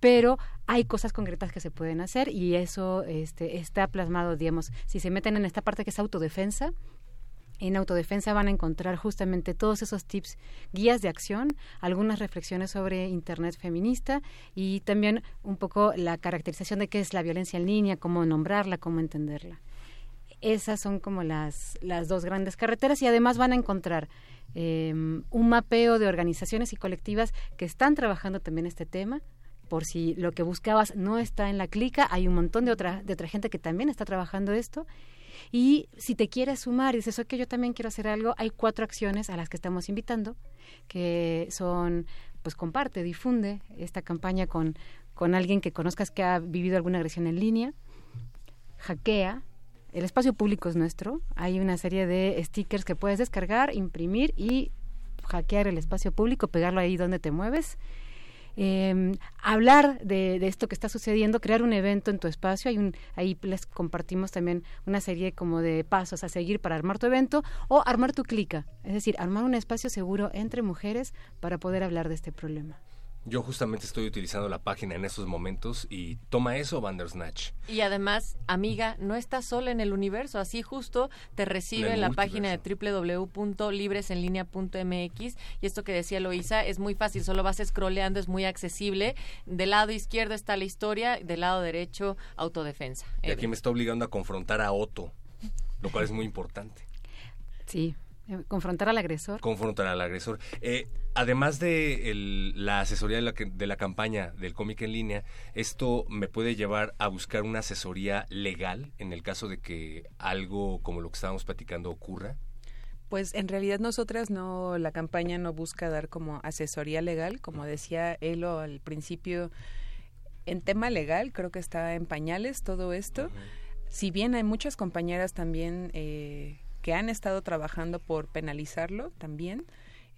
[0.00, 4.98] pero hay cosas concretas que se pueden hacer y eso este, está plasmado, digamos, si
[4.98, 6.72] se meten en esta parte que es autodefensa,
[7.60, 10.38] en autodefensa van a encontrar justamente todos esos tips,
[10.72, 14.22] guías de acción, algunas reflexiones sobre Internet feminista
[14.56, 18.76] y también un poco la caracterización de qué es la violencia en línea, cómo nombrarla,
[18.76, 19.60] cómo entenderla
[20.40, 24.08] esas son como las, las dos grandes carreteras y además van a encontrar
[24.54, 29.22] eh, un mapeo de organizaciones y colectivas que están trabajando también este tema.
[29.68, 33.02] Por si lo que buscabas no está en la clica, hay un montón de otra,
[33.02, 34.86] de otra gente que también está trabajando esto.
[35.52, 38.84] Y si te quieres sumar y dices, ok, yo también quiero hacer algo, hay cuatro
[38.84, 40.36] acciones a las que estamos invitando,
[40.88, 42.06] que son,
[42.42, 44.76] pues comparte, difunde esta campaña con,
[45.14, 47.74] con alguien que conozcas que ha vivido alguna agresión en línea,
[48.78, 49.42] hackea,
[49.96, 54.70] el espacio público es nuestro, hay una serie de stickers que puedes descargar, imprimir y
[55.24, 57.78] hackear el espacio público, pegarlo ahí donde te mueves.
[58.58, 62.76] Eh, hablar de, de esto que está sucediendo, crear un evento en tu espacio, hay
[62.76, 67.06] un, ahí les compartimos también una serie como de pasos a seguir para armar tu
[67.06, 71.82] evento o armar tu clica, es decir, armar un espacio seguro entre mujeres para poder
[71.82, 72.78] hablar de este problema.
[73.28, 77.50] Yo justamente estoy utilizando la página en estos momentos y toma eso, Bandersnatch.
[77.66, 80.38] Y además, amiga, no estás sola en el universo.
[80.38, 85.36] Así justo te recibe En la página de www.libresenlinea.mx.
[85.60, 89.16] Y esto que decía Loisa es muy fácil, solo vas scrolleando, es muy accesible.
[89.44, 93.06] Del lado izquierdo está la historia, del lado derecho, autodefensa.
[93.24, 95.10] Y aquí me está obligando a confrontar a Otto,
[95.82, 96.86] lo cual es muy importante.
[97.66, 97.96] Sí,
[98.48, 99.40] confrontar al agresor.
[99.40, 100.38] Confrontar al agresor.
[100.60, 104.92] Eh, además de el- la asesoría de la, que- de la campaña del cómic en
[104.92, 105.24] línea,
[105.54, 110.80] esto me puede llevar a buscar una asesoría legal en el caso de que algo
[110.82, 112.36] como lo que estábamos platicando ocurra.
[113.08, 118.18] Pues en realidad nosotras no, la campaña no busca dar como asesoría legal, como decía
[118.20, 119.52] Elo al principio,
[120.44, 123.30] en tema legal creo que está en pañales todo esto.
[123.88, 129.64] Si bien hay muchas compañeras también eh, que han estado trabajando por penalizarlo también,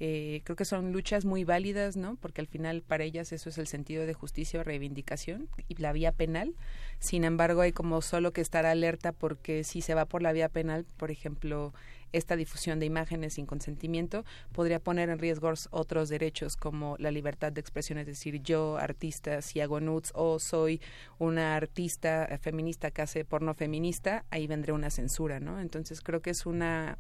[0.01, 2.17] eh, creo que son luchas muy válidas, ¿no?
[2.17, 5.95] Porque al final para ellas eso es el sentido de justicia o reivindicación y la
[5.95, 6.55] vía penal.
[6.99, 10.51] Sin embargo, hay como solo que estar alerta porque si se va por la vía
[10.51, 11.73] penal, por ejemplo,
[12.13, 17.53] esta difusión de imágenes sin consentimiento podría poner en riesgo otros derechos como la libertad
[17.53, 20.81] de expresión, es decir, yo, artista, si hago nudes o soy
[21.19, 25.61] una artista feminista que hace porno feminista, ahí vendría una censura, ¿no?
[25.61, 26.99] Entonces creo que es una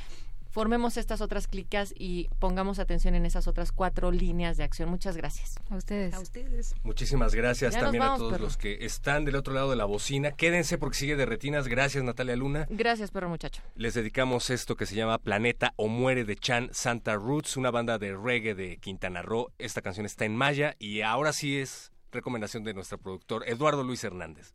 [0.50, 4.88] formemos estas otras clicas y pongamos atención en esas otras cuatro líneas de acción.
[4.88, 5.54] Muchas gracias.
[5.70, 6.14] A ustedes.
[6.14, 6.74] A ustedes.
[6.82, 10.32] Muchísimas gracias también a todos los que están del otro lado de la bocina.
[10.32, 11.68] Quédense porque sigue de retinas.
[11.68, 12.66] Gracias, Natalia Luna.
[12.68, 13.62] Gracias, perro muchacho.
[13.76, 17.98] Les dedicamos esto que se llama Planeta o Muere de Chan Santa Roots, una banda
[17.98, 19.52] de reggae de Quintana Roo.
[19.58, 24.02] Esta canción está en maya y ahora sí es recomendación de nuestro productor Eduardo Luis
[24.02, 24.52] Hernández.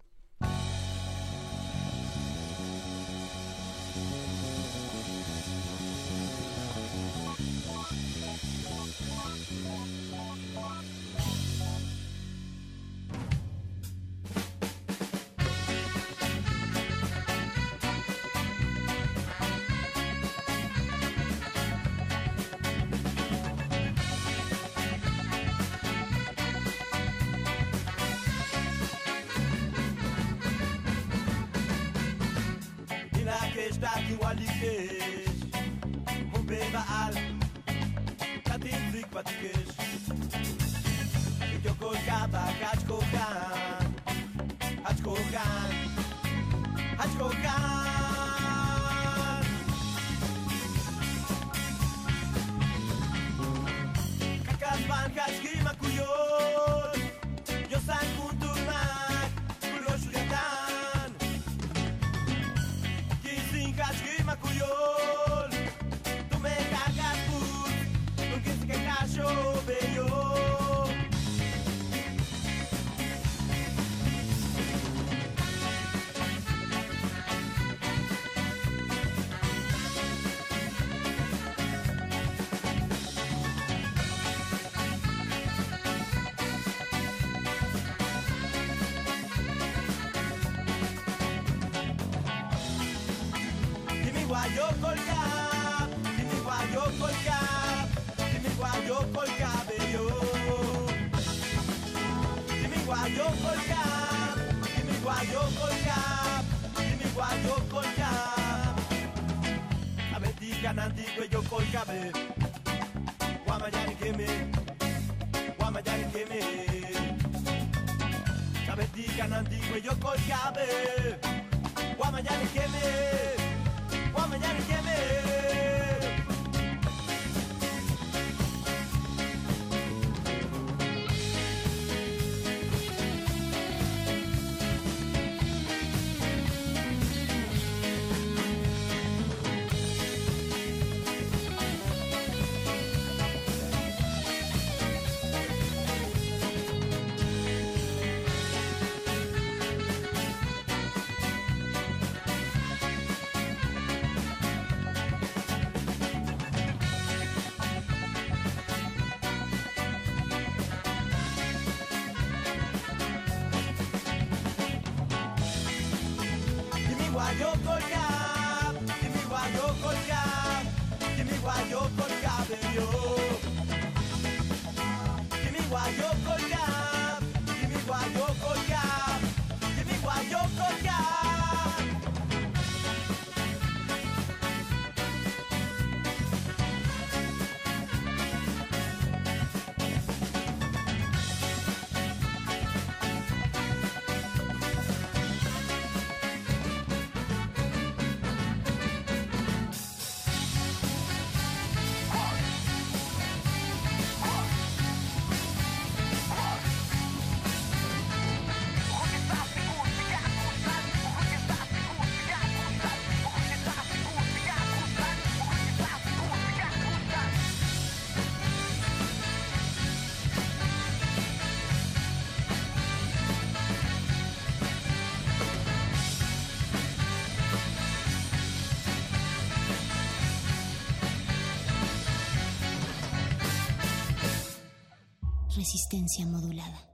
[235.96, 236.85] Resistencia modulada.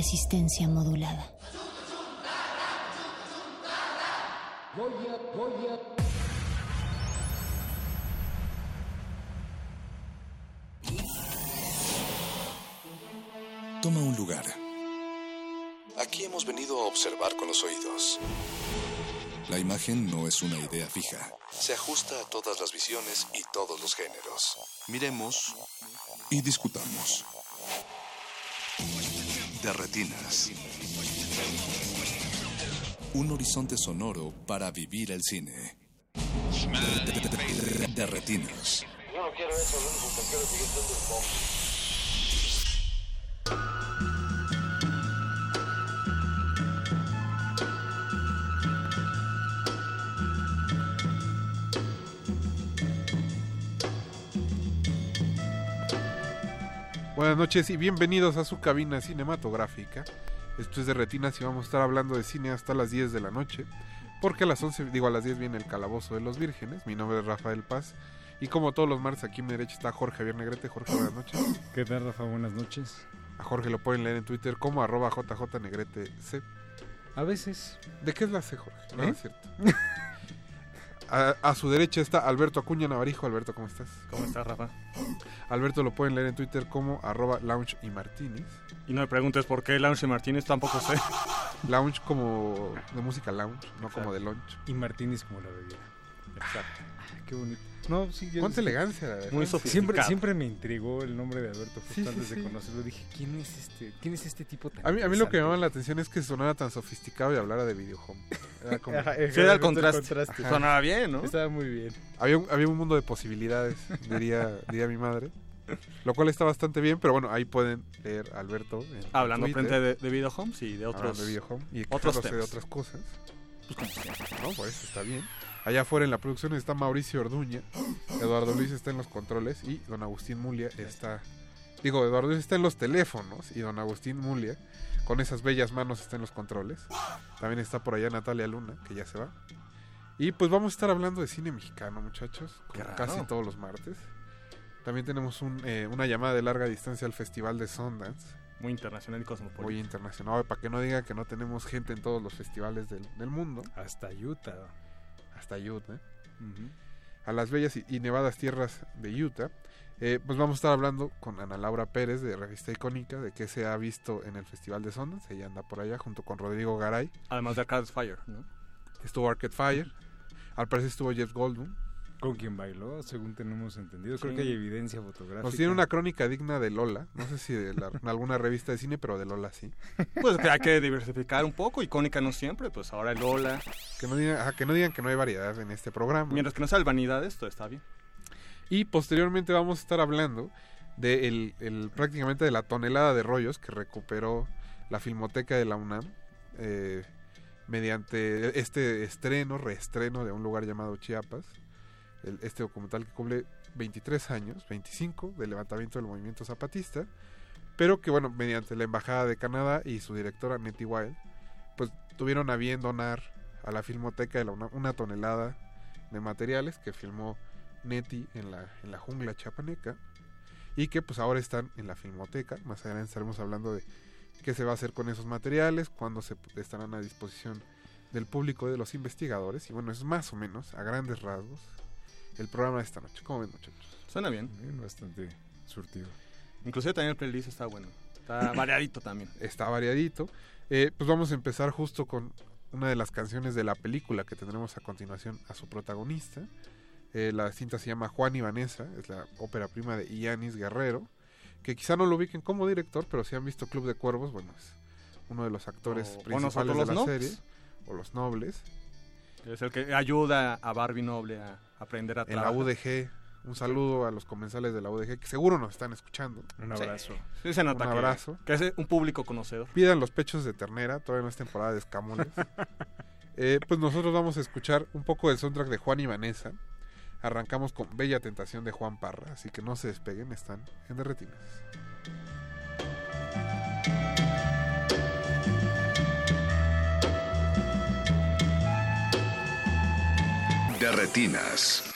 [0.00, 1.30] Resistencia modulada.
[13.82, 14.46] Toma un lugar.
[15.98, 18.18] Aquí hemos venido a observar con los oídos.
[19.50, 21.30] La imagen no es una idea fija.
[21.50, 24.56] Se ajusta a todas las visiones y todos los géneros.
[24.88, 25.54] Miremos
[26.30, 27.26] y discutamos.
[29.62, 30.50] De retinas.
[33.12, 35.76] Un horizonte sonoro para vivir el cine.
[37.94, 38.86] De retinas.
[39.12, 41.69] Yo no quiero eso, único que quiero
[57.30, 60.04] Buenas noches y bienvenidos a su cabina cinematográfica.
[60.58, 63.20] Esto es de Retinas y vamos a estar hablando de cine hasta las 10 de
[63.20, 63.66] la noche.
[64.20, 66.84] Porque a las 11, digo a las 10 viene el Calabozo de los Vírgenes.
[66.88, 67.94] Mi nombre es Rafael Paz.
[68.40, 70.66] Y como todos los martes aquí a mi derecha está Jorge Javier Negrete.
[70.66, 71.60] Jorge, buenas noches.
[71.72, 72.24] ¿Qué tal, Rafa?
[72.24, 73.06] Buenas noches.
[73.38, 76.42] A Jorge lo pueden leer en Twitter como arroba jjnegrete C.
[77.14, 77.78] A veces.
[78.02, 78.96] ¿De qué es la C, Jorge?
[78.96, 79.06] No, ¿Eh?
[79.06, 79.48] no es cierto.
[81.10, 83.26] A, a su derecha está Alberto Acuña Navarijo.
[83.26, 83.88] Alberto, ¿cómo estás?
[84.10, 84.68] ¿Cómo estás, Rafa?
[85.48, 88.46] Alberto lo pueden leer en Twitter como arroba lounge y martínez.
[88.86, 90.94] Y no me preguntes por qué Lounge Martínez, tampoco sé.
[91.68, 94.58] Lounge como de música lounge, no como de lunch.
[94.66, 95.76] Y Martínez como la bebida.
[96.36, 96.80] Exacto.
[97.26, 97.60] Qué bonito.
[97.88, 99.32] No, sí, yo- Cuánta elegancia, la verdad.
[99.32, 100.06] Muy Siempre, sofisticado.
[100.06, 102.34] siempre me intrigó el nombre de Alberto justo Sí, sí, antes sí.
[102.36, 102.82] de conocerlo.
[102.82, 105.38] Dije, ¿quién es este, quién es este tipo tan A mí, a mí lo que
[105.38, 108.20] me llamaba la atención es que sonara tan sofisticado y hablara de videohome.
[108.64, 110.14] Era como- Ajá, Sí, era el contraste.
[110.48, 111.24] Sonaba bien, ¿no?
[111.24, 111.92] Estaba muy bien.
[112.18, 113.76] había, un, había un mundo de posibilidades,
[114.08, 115.30] diría, diría mi madre.
[116.04, 118.84] Lo cual está bastante bien, pero bueno, ahí pueden leer a Alberto.
[118.92, 121.18] en Hablando Twitter, frente de, de Video Homes y de hablando otros.
[121.20, 123.00] de videohome y otros de otras cosas.
[123.76, 123.88] Pues.
[124.42, 125.22] No, por eso está bien.
[125.64, 127.60] Allá afuera en la producción está Mauricio Orduña,
[128.20, 131.20] Eduardo Luis está en los controles y don Agustín Mulia está...
[131.82, 134.58] Digo, Eduardo Luis está en los teléfonos y don Agustín Mulia,
[135.04, 136.86] con esas bellas manos, está en los controles.
[137.40, 139.32] También está por allá Natalia Luna, que ya se va.
[140.18, 143.96] Y pues vamos a estar hablando de cine mexicano, muchachos, como casi todos los martes.
[144.84, 149.20] También tenemos un, eh, una llamada de larga distancia al Festival de Sundance, Muy internacional
[149.22, 149.62] y cosmopolita.
[149.62, 153.06] muy internacional, para que no diga que no tenemos gente en todos los festivales del,
[153.18, 154.68] del mundo, Hasta Utah.
[155.40, 156.00] Hasta Utah.
[157.26, 159.50] A las bellas y, y nevadas tierras de Utah.
[160.00, 163.46] Eh, pues vamos a estar hablando con Ana Laura Pérez de Revista Icónica de qué
[163.46, 165.34] se ha visto en el Festival de Sundance.
[165.34, 167.10] Ella anda por allá junto con Rodrigo Garay.
[167.28, 168.44] Además de Arcade Fire, ¿no?
[169.04, 169.92] Estuvo Arcade Fire.
[170.56, 171.74] Al parecer estuvo Jeff Goldblum.
[172.20, 174.18] Con quien bailó, según tenemos entendido.
[174.18, 175.42] Creo que hay evidencia fotográfica.
[175.42, 177.06] Nos tiene una crónica digna de Lola.
[177.14, 179.70] No sé si de la- alguna revista de cine, pero de Lola sí.
[180.20, 181.82] Pues que hay que diversificar un poco.
[181.82, 183.60] Icónica no siempre, pues ahora el Lola.
[183.98, 186.30] Que no digan, ajá, que no, digan que no hay variedad en este programa.
[186.32, 187.80] Mientras que no sea el vanidades, todo está bien.
[188.68, 190.50] Y posteriormente vamos a estar hablando
[190.98, 194.46] de el, el- prácticamente de la tonelada de rollos que recuperó
[194.90, 196.04] la Filmoteca de la UNAM
[196.58, 197.02] eh,
[197.66, 201.46] mediante este estreno, reestreno de un lugar llamado Chiapas,
[202.42, 203.44] este documental que cumple
[203.74, 207.06] 23 años, 25 del levantamiento del movimiento zapatista,
[207.76, 211.16] pero que bueno, mediante la Embajada de Canadá y su directora Nettie Wild,
[211.76, 213.22] pues tuvieron a bien donar
[213.64, 215.56] a la Filmoteca de la una tonelada
[216.10, 217.36] de materiales que filmó
[217.84, 219.96] Neti en la, en la jungla chapaneca
[220.76, 222.56] y que pues ahora están en la filmoteca.
[222.64, 223.84] Más adelante estaremos hablando de
[224.42, 227.62] qué se va a hacer con esos materiales, cuándo se estarán a disposición
[228.12, 229.68] del público de los investigadores.
[229.70, 231.60] Y bueno, es más o menos, a grandes rasgos,
[232.38, 233.22] el programa de esta noche.
[233.24, 233.96] ¿Cómo ven muchachos?
[234.08, 234.48] Suena bien.
[234.60, 235.28] Bien, bastante
[235.66, 236.08] surtido.
[236.64, 237.88] Inclusive también el playlist está bueno.
[238.14, 239.28] Está variadito también.
[239.40, 240.28] Está variadito.
[240.68, 242.32] Eh, pues vamos a empezar justo con
[242.72, 246.42] una de las canciones de la película que tendremos a continuación a su protagonista.
[247.12, 251.08] Eh, la cinta se llama Juan y Vanessa, es la ópera prima de Ianis Guerrero,
[251.64, 254.52] que quizá no lo ubiquen como director, pero si han visto Club de Cuervos, bueno,
[254.56, 254.72] es
[255.28, 257.22] uno de los actores O- o principales nosotros de la nobles.
[257.22, 257.38] serie,
[257.88, 258.60] o los nobles.
[259.46, 262.56] Es el que ayuda a Barbie Noble a aprender a En la trabajar.
[262.62, 263.10] UDG,
[263.44, 266.42] un saludo a los comensales de la UDG, que seguro nos están escuchando.
[266.58, 267.14] Un abrazo.
[267.42, 268.38] Sí, se nota Un que- abrazo.
[268.44, 269.66] que es un público conocedor.
[269.72, 272.26] Pidan los pechos de ternera, todavía no es temporada de escamoles.
[273.42, 276.52] Eh, pues nosotros vamos a escuchar un poco del soundtrack de Juan y Vanessa.
[277.22, 281.38] Arrancamos con Bella Tentación de Juan Parra, así que no se despeguen, están en Derretinas.
[290.80, 291.89] De retinas.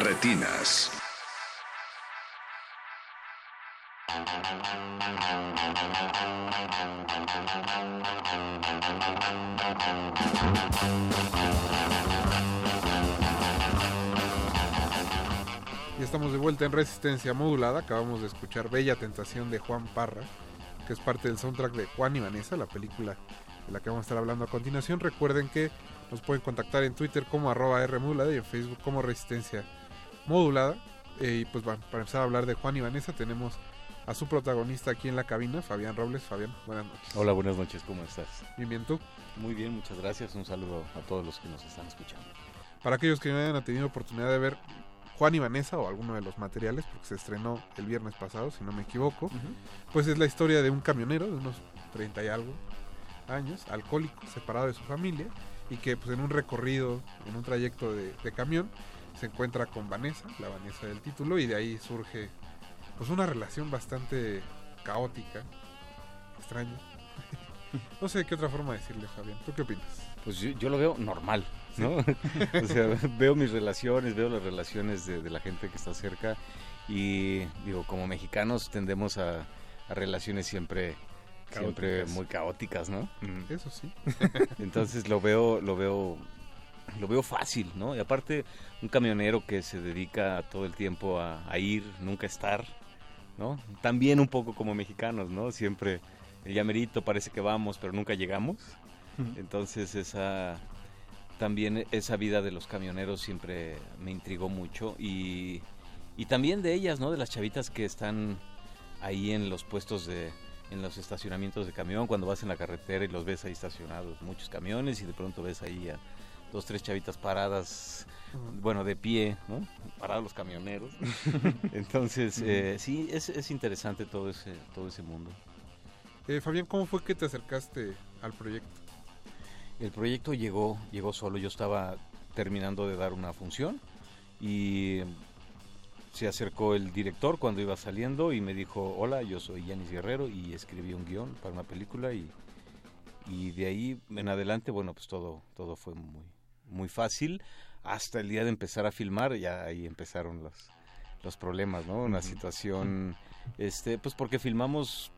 [0.00, 0.90] Retinas.
[15.98, 17.80] Y estamos de vuelta en Resistencia Modulada.
[17.80, 20.22] Acabamos de escuchar Bella Tentación de Juan Parra,
[20.86, 23.16] que es parte del soundtrack de Juan y Vanessa, la película
[23.66, 25.00] de la que vamos a estar hablando a continuación.
[25.00, 25.70] Recuerden que
[26.10, 29.64] nos pueden contactar en Twitter como arroba Rmodulada y en Facebook como Resistencia
[30.26, 30.76] Modulada.
[31.20, 33.54] Eh, y pues bueno, para empezar a hablar de Juan y Vanessa tenemos
[34.06, 36.22] a su protagonista aquí en la cabina, Fabián Robles.
[36.22, 37.16] Fabián, buenas noches.
[37.16, 38.44] Hola, buenas noches, ¿cómo estás?
[38.56, 39.00] Bien, bien, ¿tú?
[39.36, 40.34] Muy bien, muchas gracias.
[40.34, 42.26] Un saludo a todos los que nos están escuchando.
[42.82, 44.56] Para aquellos que no hayan tenido oportunidad de ver
[45.18, 48.62] Juan y Vanessa o alguno de los materiales, porque se estrenó el viernes pasado, si
[48.62, 49.30] no me equivoco,
[49.92, 51.56] pues es la historia de un camionero de unos
[51.94, 52.52] 30 y algo
[53.28, 55.26] años, alcohólico, separado de su familia,
[55.70, 58.70] y que pues en un recorrido, en un trayecto de, de camión,
[59.18, 62.28] se encuentra con Vanessa, la Vanessa del título, y de ahí surge
[62.98, 64.42] pues una relación bastante
[64.84, 65.42] caótica,
[66.38, 66.76] extraña.
[68.00, 69.38] no sé qué otra forma decirle, Fabián.
[69.44, 69.84] ¿Tú qué opinas?
[70.24, 71.44] Pues yo, yo lo veo normal,
[71.76, 71.96] ¿no?
[72.62, 76.36] o sea, veo mis relaciones, veo las relaciones de, de la gente que está cerca
[76.88, 79.46] y digo, como mexicanos tendemos a,
[79.88, 80.96] a relaciones siempre
[81.50, 83.08] siempre muy caóticas, ¿no?
[83.48, 83.92] Eso sí.
[84.58, 86.18] Entonces lo veo lo veo
[87.00, 87.94] lo veo fácil, ¿no?
[87.96, 88.44] Y aparte,
[88.82, 92.64] un camionero que se dedica todo el tiempo a, a ir, nunca estar,
[93.38, 93.58] ¿no?
[93.82, 95.50] También un poco como mexicanos, ¿no?
[95.50, 96.00] Siempre
[96.44, 98.56] el llamerito parece que vamos, pero nunca llegamos.
[99.36, 100.60] Entonces esa
[101.38, 105.62] también esa vida de los camioneros siempre me intrigó mucho y,
[106.16, 107.10] y también de ellas, ¿no?
[107.10, 108.38] De las chavitas que están
[109.00, 110.30] ahí en los puestos de
[110.70, 114.20] en los estacionamientos de camión cuando vas en la carretera y los ves ahí estacionados
[114.22, 115.98] muchos camiones y de pronto ves ahí a
[116.52, 119.68] dos tres chavitas paradas bueno de pie no
[119.98, 120.98] parados los camioneros
[121.72, 125.36] entonces eh, sí es, es interesante todo ese todo ese mundo
[126.28, 128.80] Eh, Fabián, ¿cómo fue que te acercaste al proyecto?
[129.78, 131.38] El proyecto llegó, llegó solo.
[131.38, 131.98] Yo estaba
[132.34, 133.82] terminando de dar una función
[134.40, 135.02] y
[136.12, 140.28] se acercó el director cuando iba saliendo y me dijo, hola, yo soy Yanis Guerrero
[140.28, 142.34] y escribí un guion para una película y,
[143.26, 146.24] y de ahí en adelante, bueno, pues todo, todo fue muy,
[146.68, 147.42] muy fácil.
[147.84, 150.70] Hasta el día de empezar a filmar, ya ahí empezaron los,
[151.22, 152.02] los problemas, ¿no?
[152.02, 153.16] Una situación,
[153.58, 155.12] este, pues porque filmamos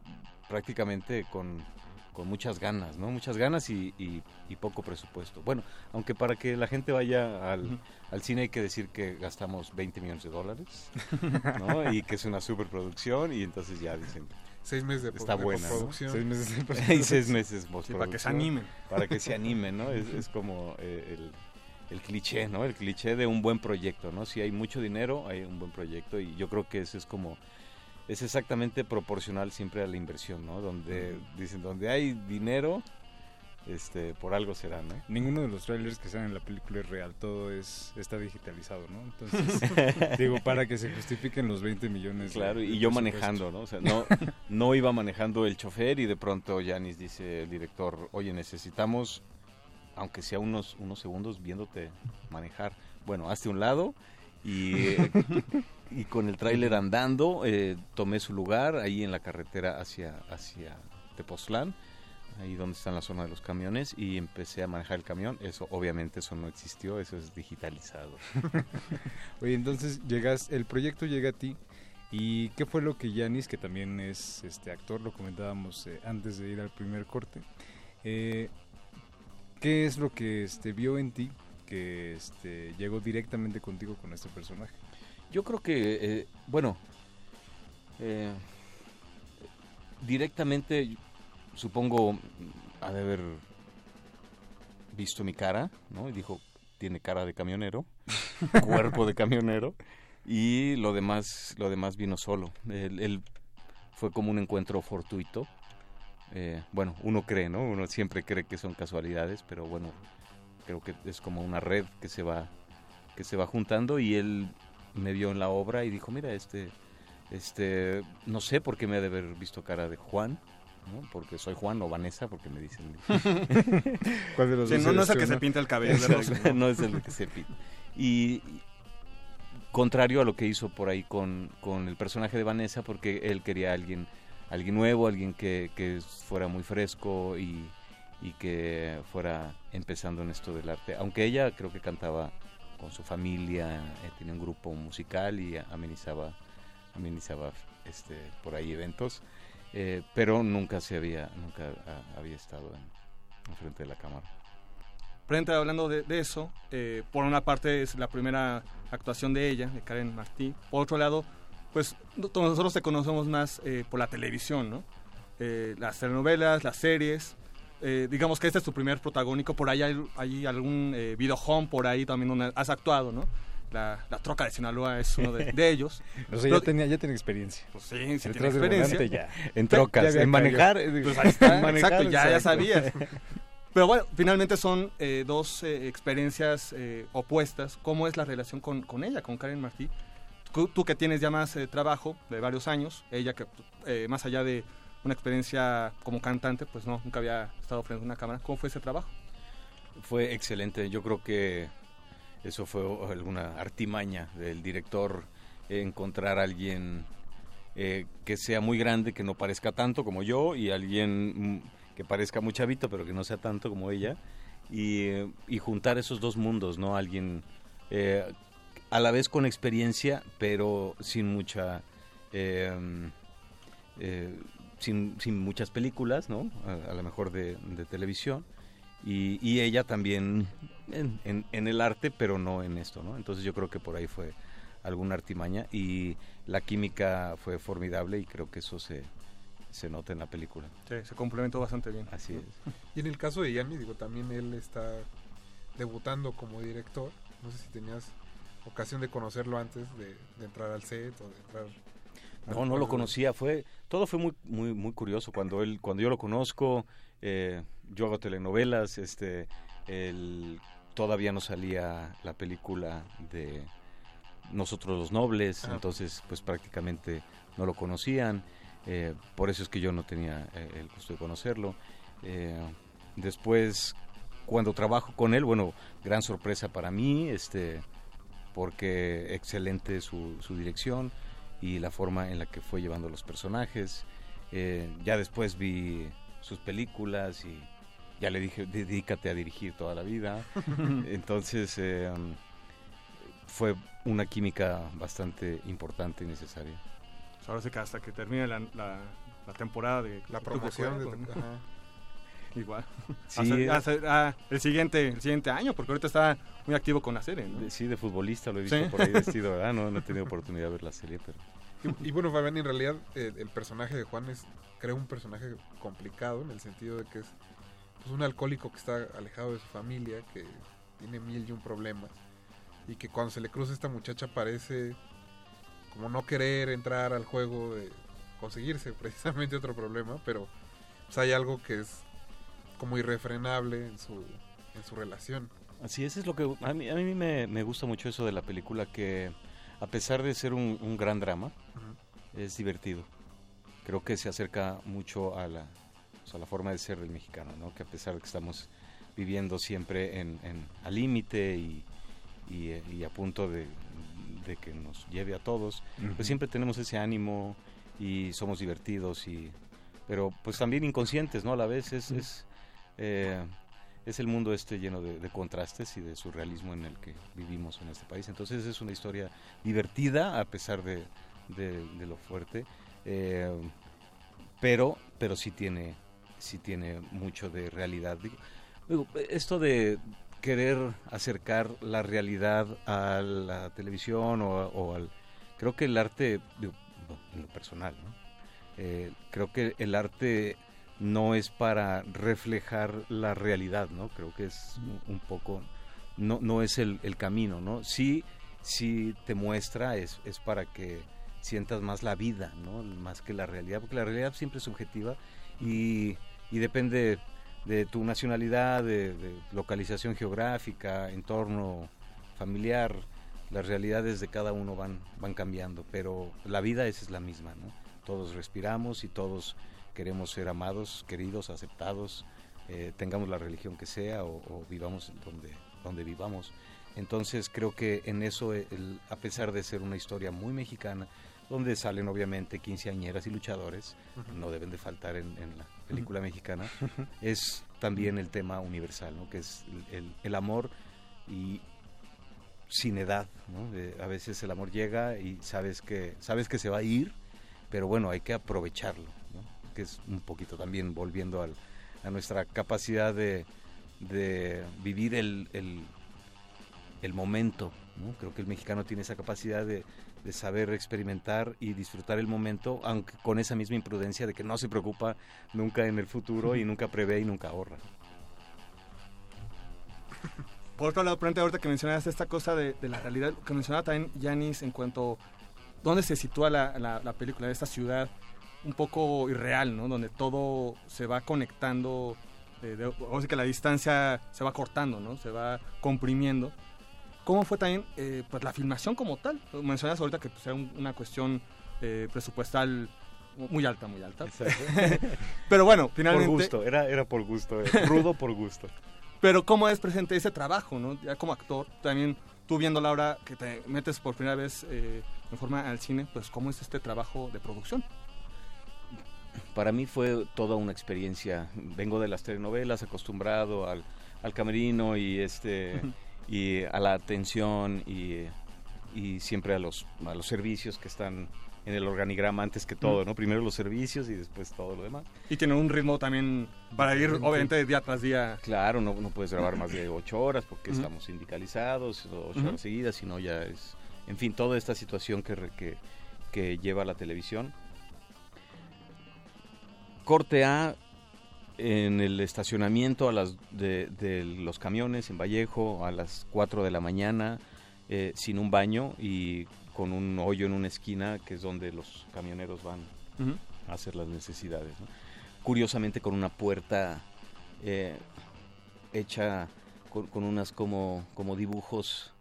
[0.49, 1.65] prácticamente con,
[2.13, 3.11] con muchas ganas, ¿no?
[3.11, 5.41] Muchas ganas y, y- y poco presupuesto.
[5.43, 5.63] Bueno,
[5.93, 7.81] aunque para que la gente vaya al,
[8.11, 10.91] al cine hay que decir que gastamos 20 millones de dólares,
[11.59, 11.91] ¿no?
[11.93, 14.27] Y que es una superproducción y entonces ya dicen...
[14.69, 15.67] Seis meses de Está de buena.
[15.93, 17.05] Seis meses de y postproducción.
[17.05, 17.99] seis meses Sí, postproducción.
[17.99, 18.65] para que se animen.
[18.91, 19.91] Para que se animen, ¿no?
[19.91, 21.33] Es, es como eh, el,
[21.97, 22.67] el cliché, ¿no?
[22.67, 24.27] El cliché de un buen proyecto, ¿no?
[24.27, 27.39] Si hay mucho dinero, hay un buen proyecto y yo creo que ese es como
[28.09, 30.61] es exactamente proporcional siempre a la inversión, ¿no?
[30.61, 32.83] Donde dicen donde hay dinero,
[33.69, 34.95] este, por algo será, ¿no?
[35.09, 38.83] Ninguno de los trailers que salen en la película es real, todo es está digitalizado,
[38.89, 39.03] ¿no?
[39.03, 42.33] Entonces, digo, para que se justifiquen los 20 millones.
[42.33, 43.61] Claro, de y yo manejando, ¿no?
[43.61, 44.07] O sea, no,
[44.49, 49.23] no iba manejando el chofer y de pronto Yanis dice el director, oye, necesitamos,
[49.97, 51.91] aunque sea unos, unos segundos viéndote
[52.31, 52.73] manejar.
[53.05, 53.95] Bueno, hazte un lado
[54.45, 54.97] y,
[55.91, 60.77] y con el tráiler andando eh, tomé su lugar ahí en la carretera hacia, hacia
[61.17, 61.75] Tepoztlán,
[62.41, 65.39] ahí donde está la zona de los camiones y empecé a manejar el camión.
[65.41, 68.13] Eso, obviamente, eso no existió, eso es digitalizado.
[69.41, 71.57] Oye, entonces llegas, el proyecto llega a ti
[72.11, 76.39] y qué fue lo que Yanis, que también es este actor, lo comentábamos eh, antes
[76.39, 77.41] de ir al primer corte,
[78.05, 78.49] eh,
[79.61, 81.31] qué es lo que este vio en ti
[81.69, 84.75] que este llegó directamente contigo con este personaje.
[85.31, 86.79] Yo creo que, eh, bueno,
[87.99, 88.33] eh,
[90.07, 90.97] directamente,
[91.59, 92.17] supongo,
[92.81, 93.21] ha de haber
[94.97, 96.09] visto mi cara, ¿no?
[96.09, 96.41] Y dijo,
[96.79, 97.85] tiene cara de camionero,
[98.65, 99.75] cuerpo de camionero,
[100.25, 102.53] y lo demás, lo demás vino solo.
[102.69, 103.23] Él, él
[103.95, 105.47] fue como un encuentro fortuito.
[106.33, 107.63] Eh, bueno, uno cree, ¿no?
[107.63, 109.91] Uno siempre cree que son casualidades, pero bueno,
[110.67, 112.49] creo que es como una red que se va
[113.17, 114.49] que se va juntando y él
[114.95, 116.71] me vio en la obra y dijo, mira, este,
[117.33, 120.39] este, no sé por qué me ha de haber visto cara de Juan,
[120.93, 121.09] ¿no?
[121.13, 122.97] Porque soy Juan o Vanessa, porque me dicen.
[124.37, 126.07] ¿Cuál de los Sí, dos no, es el que se pinta el cabello
[126.45, 126.53] ¿no?
[126.55, 127.53] no es el que se pinta.
[127.97, 128.63] Y, y
[129.73, 133.43] contrario a lo que hizo por ahí con, con el personaje de Vanessa, porque él
[133.43, 134.07] quería a alguien,
[134.51, 137.69] alguien nuevo, alguien que, que fuera muy fresco y,
[138.21, 140.97] y que fuera empezando en esto del arte.
[140.97, 142.33] Aunque ella creo que cantaba
[142.79, 146.33] con su familia, eh, tenía un grupo musical y amenizaba,
[146.95, 147.53] amenizaba
[147.85, 149.23] este, por ahí eventos,
[149.73, 154.27] eh, pero nunca se había, nunca ah, había estado en, en frente de la cámara.
[155.27, 159.67] Frente hablando de, de eso, eh, por una parte es la primera actuación de ella,
[159.67, 160.55] de Karen Martí.
[160.71, 161.25] Por otro lado,
[161.73, 164.85] pues nosotros te conocemos más eh, por la televisión, ¿no?
[165.39, 167.37] Eh, las telenovelas, las series.
[167.81, 169.55] Eh, digamos que este es tu primer protagónico.
[169.55, 173.29] Por ahí hay, hay algún eh, video home por ahí también donde has actuado, ¿no?
[173.71, 176.03] La, la troca de Sinaloa es uno de, de ellos.
[176.33, 177.65] O sea, Pero- ya tenía, ya tenía experiencia.
[177.73, 178.97] Pues sí, sí tiene experiencia.
[178.97, 179.29] volante ya.
[179.55, 180.79] En trocas, ya había en manejar.
[180.79, 182.93] eh, Pues ahí está, Manejar, exacto, ya, ya sabías.
[183.75, 187.79] Pero bueno, finalmente son eh, dos eh, experiencias eh, opuestas.
[187.83, 189.89] ¿Cómo es la relación con, con ella, con Karen Martí?
[190.53, 193.47] Tú, tú que tienes ya más eh, trabajo de varios años, ella que
[193.87, 194.65] eh, más allá de
[195.05, 198.41] una experiencia como cantante, pues no, nunca había estado frente a una cámara.
[198.43, 199.07] ¿Cómo fue ese trabajo?
[200.03, 200.89] Fue excelente.
[200.91, 201.69] Yo creo que
[202.45, 205.25] eso fue alguna artimaña del director,
[205.69, 207.05] encontrar a alguien
[207.77, 211.63] eh, que sea muy grande, que no parezca tanto como yo, y alguien mm,
[211.97, 214.17] que parezca muy chavito, pero que no sea tanto como ella,
[214.71, 215.25] y,
[215.59, 216.97] juntar esos dos mundos, ¿no?
[216.97, 217.43] Alguien
[217.91, 218.25] eh,
[218.91, 221.83] a la vez con experiencia, pero sin mucha...
[222.33, 222.73] eh,
[224.01, 224.39] eh,
[224.79, 226.53] sin, sin muchas películas, ¿no?
[226.65, 227.57] A, lo mejor de
[227.91, 228.45] televisión
[229.03, 230.49] y, y ella también
[230.91, 233.17] en, en- en el arte, pero no en esto, ¿no?
[233.17, 234.35] Entonces yo creo que por ahí fue
[234.83, 236.17] alguna artimaña y
[236.47, 239.03] la química fue formidable y creo que eso se,
[239.71, 240.69] se nota en la película.
[240.89, 242.07] Sí, se complementó bastante bien.
[242.11, 242.43] Así es.
[242.95, 244.83] Y en el caso de Yanni, digo, también él está
[245.77, 247.13] debutando como director.
[247.43, 248.11] No sé si tenías
[248.67, 251.67] ocasión de conocerlo antes de, de entrar al set o de entrar...
[252.47, 253.33] No, no lo conocía.
[253.35, 256.87] Fue todo fue muy muy muy curioso cuando él cuando yo lo conozco.
[257.23, 257.63] Eh,
[257.95, 258.99] yo hago telenovelas.
[258.99, 259.49] Este,
[259.87, 260.61] él,
[260.95, 263.63] todavía no salía la película de
[264.53, 265.73] Nosotros los Nobles, Ah.
[265.75, 267.23] entonces pues prácticamente
[267.57, 268.43] no lo conocían.
[268.87, 271.75] eh, por eso es que yo no tenía eh, el gusto de conocerlo.
[272.23, 272.57] Eh,
[273.17, 273.95] después
[274.47, 277.83] cuando trabajo con él, bueno, gran sorpresa para mí, este,
[278.55, 281.13] porque excelente su, su dirección
[281.61, 284.05] y la forma en la que fue llevando los personajes.
[285.05, 286.09] Ya después vi
[286.49, 287.59] sus películas y
[288.21, 290.43] ya le dije, dedícate a dirigir toda la vida.
[291.07, 292.11] Entonces eh,
[293.47, 296.75] fue una química bastante importante y necesaria.
[297.47, 298.99] Ahora sí que hasta que termine la, la,
[299.47, 301.59] la temporada de La promoción de ajá.
[302.55, 302.85] Igual.
[303.29, 303.69] Sí.
[303.69, 307.47] Hace- ah, el siguiente el siguiente año, porque ahorita está muy activo con la serie.
[307.49, 307.61] ¿no?
[307.61, 308.89] De- Sí, de futbolista lo he visto Sí.
[308.91, 309.73] por ahí vestido, ¿verdad?
[309.73, 311.39] No, no he tenido oportunidad de ver la serie, pero...
[312.03, 314.45] Y, bueno, Fabián, en realidad eh, el personaje de Juan es,
[314.81, 317.27] creo, un personaje complicado en el sentido de que es
[317.99, 320.45] pues, un alcohólico que está alejado de su familia, que
[320.99, 322.11] tiene mil y un problemas,
[322.89, 324.97] y que cuando se le cruza esta muchacha parece
[325.93, 327.91] como no querer entrar al juego de
[328.41, 330.49] conseguirse precisamente otro problema, pero
[331.07, 332.03] pues, hay algo que es
[332.79, 334.25] como irrefrenable en su,
[334.75, 335.49] en su relación.
[335.83, 338.33] Así es, es lo que a mí, a mí me, me gusta mucho eso de
[338.33, 339.33] la película, que
[339.81, 341.51] a pesar de ser un, un gran drama,
[342.37, 343.03] es divertido.
[343.85, 345.63] Creo que se acerca mucho a la,
[346.25, 347.75] o sea, a la forma de ser del mexicano, ¿no?
[347.75, 348.69] que a pesar de que estamos
[349.17, 351.83] viviendo siempre en, en- al límite y,
[352.51, 353.67] y, eh, y a punto de,
[354.47, 355.83] de que nos lleve a todos,
[356.17, 357.57] pues siempre tenemos ese ánimo
[357.99, 359.51] y somos divertidos, y
[360.07, 361.53] pero pues también inconscientes, ¿no?
[361.53, 362.11] A la vez es...
[362.11, 362.45] es
[362.99, 363.43] eh,
[364.09, 367.89] es el mundo este lleno de, contrastes y de surrealismo en el que vivimos en
[367.89, 368.27] este país.
[368.29, 369.31] Entonces es una historia
[369.63, 371.05] divertida a pesar de,
[372.07, 372.65] lo fuerte,
[373.05, 373.51] eh,
[374.61, 375.95] pero, pero sí tiene,
[376.39, 378.17] sí tiene mucho de realidad.
[378.89, 379.99] Digo, esto de
[380.41, 380.79] querer
[381.11, 385.11] acercar la realidad a la televisión o, al...
[385.59, 388.15] Creo que el arte, en lo personal, ¿no?
[388.79, 390.57] Eh, creo que el arte
[391.01, 394.09] no es para reflejar la realidad, ¿no?
[394.09, 395.63] Creo que es un- poco,
[396.17, 397.85] no, no es el, el camino, ¿no?
[397.85, 398.25] Sí,
[398.63, 401.01] sí te muestra, es, es para que
[401.41, 402.83] sientas más la vida, ¿no?
[402.83, 405.17] Más que la realidad, porque la realidad siempre es subjetiva
[405.61, 406.17] y,
[406.51, 407.19] y depende
[407.65, 411.89] de tu nacionalidad, de, de localización geográfica, entorno
[412.39, 412.95] familiar,
[413.51, 417.55] las realidades de cada uno van, van cambiando, pero la vida esa es la misma,
[417.55, 417.73] ¿no?
[418.05, 419.55] Todos respiramos y todos
[419.99, 422.25] queremos ser amados, queridos, aceptados,
[422.69, 425.51] eh, tengamos la religión que sea o, o vivamos donde,
[425.83, 426.53] donde vivamos.
[426.95, 431.09] Entonces creo que en eso, eh, el- a pesar de ser una historia muy mexicana,
[431.51, 433.97] donde salen obviamente quinceañeras y luchadores,
[434.37, 436.71] no deben de faltar en, en la película mexicana,
[437.21, 439.29] es también el tema universal, ¿no?
[439.29, 440.71] que es el, el- el amor
[441.27, 441.61] y
[442.69, 443.27] sin edad.
[443.49, 443.67] ¿no?
[444.05, 447.13] A veces el amor llega y sabes que, sabes que se va a ir,
[447.69, 449.18] pero bueno, hay que aprovecharlo.
[449.79, 453.47] Que es un poquito también volviendo a nuestra capacidad de,
[454.83, 455.85] vivir el,
[457.13, 457.71] momento.
[458.19, 459.85] Creo que el mexicano tiene esa capacidad de,
[460.33, 464.69] saber experimentar y disfrutar el momento, aunque con esa misma imprudencia de que no se
[464.69, 465.15] preocupa
[465.55, 467.77] nunca en el futuro y nunca prevé y nunca ahorra.
[470.77, 473.85] Por otro lado, frente ahorita que mencionabas esta cosa de, de la realidad, que mencionaba
[473.85, 475.19] también Yanis en cuanto
[475.85, 478.11] dónde se sitúa la, la, la película, esta ciudad
[478.65, 479.89] un poco irreal, ¿no?
[479.89, 482.17] Donde todo se va conectando,
[482.63, 485.17] eh, de- o sea que la distancia se va cortando, ¿no?
[485.17, 486.53] Se va comprimiendo.
[487.25, 489.41] ¿Cómo fue también eh, pues la filmación como tal?
[489.53, 491.41] Mencionas ahorita que pues, era un- una cuestión
[491.81, 492.89] eh, presupuestal
[493.51, 494.27] muy alta, muy alta.
[495.49, 496.27] Pero bueno, finalmente...
[496.29, 498.67] Por gusto, era, era por gusto, eh, rudo por gusto.
[499.21, 501.01] Pero cómo es presente ese trabajo, ¿no?
[501.03, 502.17] Ya como actor, también
[502.47, 505.03] tú viendo Laura que te metes por primera vez en
[505.39, 507.85] forma al cine, pues cómo es este trabajo de producción.
[509.55, 511.49] Para mí fue toda una experiencia.
[511.55, 513.85] Vengo de las telenovelas, acostumbrado al,
[514.23, 515.81] al camerino y este
[516.29, 518.27] y a la atención y,
[518.95, 521.29] y siempre a los, a los servicios que están
[521.67, 523.15] en el organigrama antes que todo, ¿no?
[523.15, 525.05] Primero los servicios y después todo lo demás.
[525.29, 528.39] Y tiene un ritmo también para ir, obviamente, día tras día.
[528.43, 532.97] Claro, no, no puedes grabar más de ocho horas porque estamos sindicalizados, ocho horas seguidas,
[532.97, 533.77] sino ya es...
[534.07, 535.77] En fin, toda esta situación que, que,
[536.33, 537.53] que lleva la televisión.
[540.09, 540.75] Corte A
[541.59, 546.71] en el estacionamiento a las de, de los camiones en Vallejo a las 4 de
[546.71, 547.39] la mañana
[547.91, 549.45] eh, sin un baño y
[549.75, 552.79] con un hoyo en una esquina que es donde los camioneros van
[553.69, 554.73] a hacer las necesidades.
[554.81, 554.87] ¿no?
[555.43, 557.03] Curiosamente con una puerta
[557.63, 557.95] eh,
[558.95, 559.47] hecha
[559.91, 562.15] con, con unas como, como dibujos,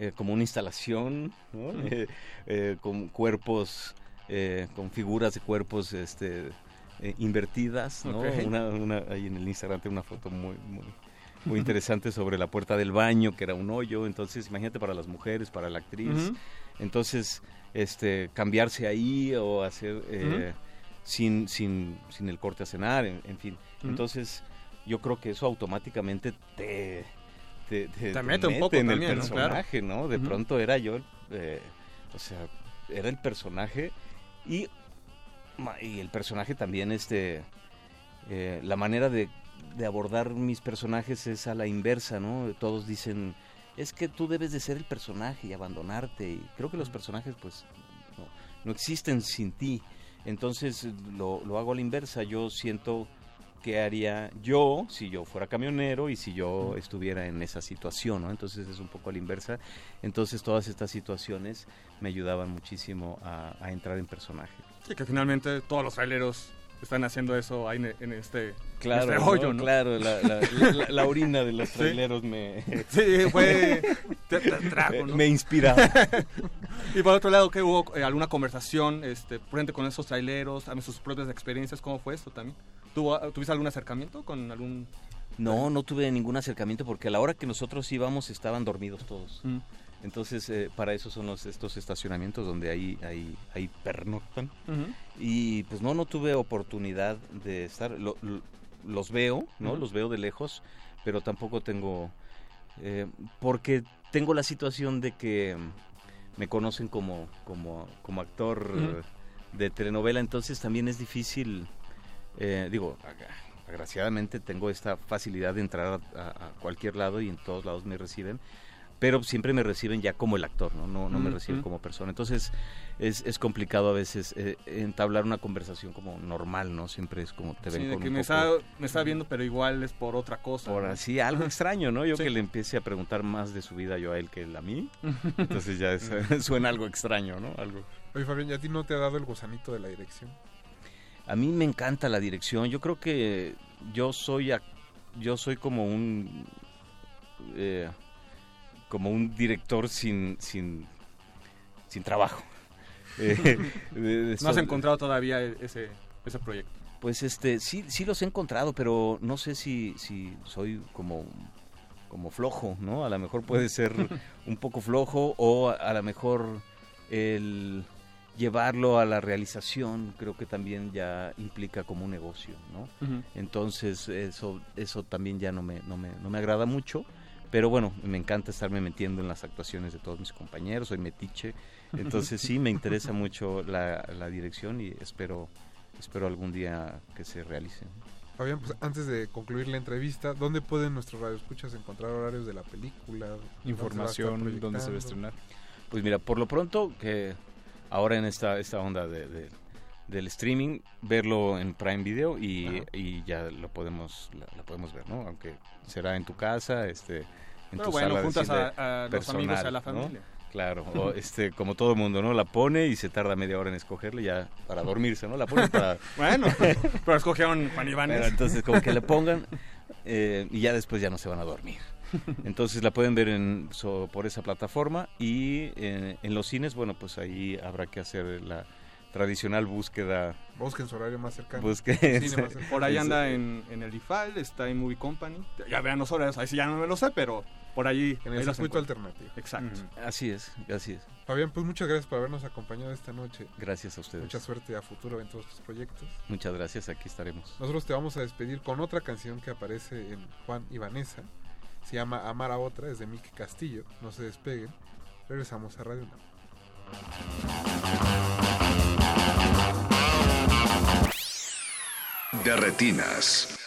[0.00, 1.32] eh, como una instalación,
[2.80, 3.94] con cuerpos,
[4.74, 6.50] con figuras de cuerpos este,
[7.00, 8.04] eh, invertidas.
[8.04, 8.20] ¿no?
[8.20, 8.26] Ok.
[8.46, 10.84] Una, una- ahí en el Instagram tengo una foto muy, muy,
[11.44, 14.06] muy interesante sobre la puerta del baño, que era un hoyo.
[14.06, 16.32] Entonces, imagínate para las mujeres, para la actriz.
[16.78, 17.42] Entonces,
[17.74, 20.52] este, cambiarse ahí o hacer eh,
[21.04, 23.56] sin, sin, sin el corte a cenar, en, en fin.
[23.82, 24.42] Entonces,
[24.86, 27.04] yo creo que eso automáticamente te,
[27.68, 29.24] te, Te mete un poco en también, el ¿no?
[29.24, 29.54] Claro.
[29.54, 30.08] personaje, ¿no?
[30.08, 30.98] De pronto era yo,
[31.30, 31.60] eh,
[32.14, 32.38] o sea,
[32.88, 33.92] era el personaje
[34.46, 34.66] y,
[35.80, 37.42] y el personaje también, este,
[38.28, 39.28] eh, la manera de,
[39.76, 42.52] de abordar mis personajes es a la inversa, ¿no?
[42.58, 43.34] Todos dicen,
[43.76, 46.28] es que tú debes de ser el personaje y abandonarte.
[46.28, 47.64] Y creo que los personajes, pues,
[48.16, 48.24] no,
[48.64, 49.80] no existen sin ti.
[50.24, 50.84] Entonces
[51.16, 52.22] lo, lo hago a la inversa.
[52.22, 53.06] Yo siento
[53.62, 58.30] qué haría yo si yo fuera camionero y si yo estuviera en esa situación, ¿no?
[58.30, 59.58] Entonces es un poco a la inversa.
[60.02, 61.66] Entonces todas estas situaciones
[62.00, 64.67] me ayudaban muchísimo a, a entrar en personaje.
[64.88, 66.48] Sí, que finalmente todos los traileros
[66.82, 69.26] están haciendo eso ahí en, en este, Claro, este ¿no?
[69.26, 69.62] hoyo, ¿no?
[69.64, 70.40] claro, la, la-
[70.72, 71.78] la- la orina de los Sí.
[71.78, 72.62] traileros me...
[72.88, 73.82] Sí, fue...
[74.28, 74.40] te-
[75.06, 75.14] ¿no?
[75.16, 75.74] Me inspira.
[76.94, 80.84] y por otro lado, ¿qué hubo eh, alguna conversación este, frente con esos traileros, también
[80.84, 81.80] sus propias experiencias?
[81.80, 82.56] ¿Cómo fue esto también?
[82.94, 84.86] ¿Tuvo, ¿Tuviste algún acercamiento con algún...?
[85.36, 89.40] No, no tuve ningún acercamiento porque a la hora que nosotros íbamos estaban dormidos todos.
[89.44, 89.58] Mm.
[90.02, 94.50] Entonces, eh, para eso son los, estos estacionamientos donde ahí, ahí, ahí pernoctan.
[95.18, 97.90] Y pues no, no tuve oportunidad de estar.
[97.92, 98.42] Lo- lo-
[98.86, 99.74] los veo, ¿no?
[99.80, 100.62] Los veo de lejos,
[101.04, 102.10] pero tampoco tengo...
[102.80, 103.06] eh,
[103.40, 105.56] porque tengo la situación de que
[106.36, 109.02] me conocen como, como, como actor eh,
[109.52, 111.66] de telenovela, entonces también es difícil,
[112.38, 117.36] eh, digo, ag- agraciadamente tengo esta facilidad de entrar a- a cualquier lado y en
[117.38, 118.38] todos lados me reciben,
[118.98, 122.10] pero siempre me reciben ya como el actor, no, no, no me reciben como persona.
[122.10, 122.52] Entonces
[122.98, 126.88] es, es complicado a veces eh, entablar una conversación como normal, ¿no?
[126.88, 129.02] Siempre es como te ven Sí, de con que un me, poco- está, me está
[129.04, 130.72] viendo, pero igual es por otra cosa.
[130.72, 130.90] por ¿no?
[130.90, 132.04] así, algo extraño, ¿no?
[132.04, 132.24] Yo Sí.
[132.24, 134.62] que le empiece a preguntar más de su vida yo a él que él a
[134.62, 134.90] mí.
[135.38, 136.10] Entonces ya es-
[136.44, 137.54] suena algo extraño, ¿no?
[137.56, 137.82] Algo.
[138.14, 140.28] Oye, Fabián, ¿y a ti no te ha dado el gusanito de la dirección?
[141.26, 142.66] A mí me encanta la dirección.
[142.68, 143.54] Yo creo que
[143.92, 144.62] yo soy ac-
[145.20, 146.46] yo soy como un
[147.54, 147.88] eh,
[148.88, 150.86] como un director sin sin
[151.88, 152.42] sin trabajo.
[153.20, 153.34] Eh,
[153.90, 155.88] de- de- No has encontrado todavía e- ese,
[156.24, 156.70] ese proyecto.
[157.00, 161.24] Pues este, sí, sí los he encontrado, pero no sé si, si soy como,
[162.08, 163.04] como flojo, ¿no?
[163.04, 163.92] A lo mejor puede ser
[164.46, 166.60] un poco flojo o a, a lo mejor
[167.10, 167.82] el
[168.36, 172.88] llevarlo a la realización creo que también ya implica como un negocio, ¿no?
[173.34, 177.04] Entonces eso, eso también ya no me, no me, no me agrada mucho.
[177.50, 181.54] Pero bueno, me encanta estarme metiendo en las actuaciones de todos mis compañeros, soy metiche.
[181.96, 185.48] Entonces sí, me interesa mucho la, la dirección y espero,
[185.98, 187.86] espero algún día que se realice.
[188.36, 192.62] Fabián, pues antes de concluir la entrevista, ¿dónde pueden nuestros radioescuchas encontrar horarios de la
[192.62, 193.26] película?
[193.28, 193.48] ¿Dónde se
[193.98, 195.32] va a estar Información, dónde se va a estrenar.
[195.88, 197.32] Pues mira, por lo pronto que
[197.90, 199.48] ahora en esta, esta onda de, de-
[200.08, 205.08] del streaming, verlo en Prime Video y, y ya lo podemos, la, la podemos ver,
[205.08, 205.20] ¿no?
[205.26, 205.54] Aunque
[205.86, 207.24] será en tu casa, este, en
[207.72, 209.84] Pero tu bueno, sala juntas a- a los amigos a la ¿no?
[209.84, 210.20] familia.
[210.50, 212.32] Claro, o este, como todo mundo, ¿no?
[212.32, 215.36] La pone y se tarda media hora en escogerle ya para dormirse, ¿no?
[215.36, 215.98] La pone para...
[216.16, 216.46] Bueno,
[217.04, 217.86] pero escogieron Juan.
[218.08, 219.46] Pero entonces como que le pongan
[220.06, 221.76] eh, y ya después ya no se van a dormir.
[222.44, 226.94] Entonces la pueden ver en, so- por esa plataforma y eh, en los cines, bueno,
[226.98, 228.64] pues ahí habrá que hacer la
[229.12, 230.34] tradicional búsqueda.
[230.58, 231.62] Busquen su horario más cercano.
[231.66, 232.70] Busquen- Cine más cercano.
[232.70, 235.44] Por ahí anda en, en el IFAL, está en Movie Company.
[235.70, 237.44] Ya vean los horarios, ahí sí ya no me lo sé, pero
[237.74, 238.18] por ahí.
[238.24, 239.30] En el circuito alternativo.
[239.36, 239.80] Exacto.
[240.04, 241.02] Así es, así es.
[241.26, 243.46] Fabián, pues muchas gracias por habernos acompañado esta noche.
[243.58, 244.24] Gracias a ustedes.
[244.24, 246.08] Mucha suerte a futuro en todos tus proyectos.
[246.28, 247.54] Muchas gracias, aquí estaremos.
[247.60, 251.22] Nosotros te vamos a despedir con otra canción que aparece en Juan y Vanessa.
[251.84, 253.84] Se llama Amar a otra, es de Miki Castillo.
[254.00, 254.70] No se despeguen.
[255.28, 256.18] Regresamos a Radio UNAM.
[262.44, 263.58] De retinas.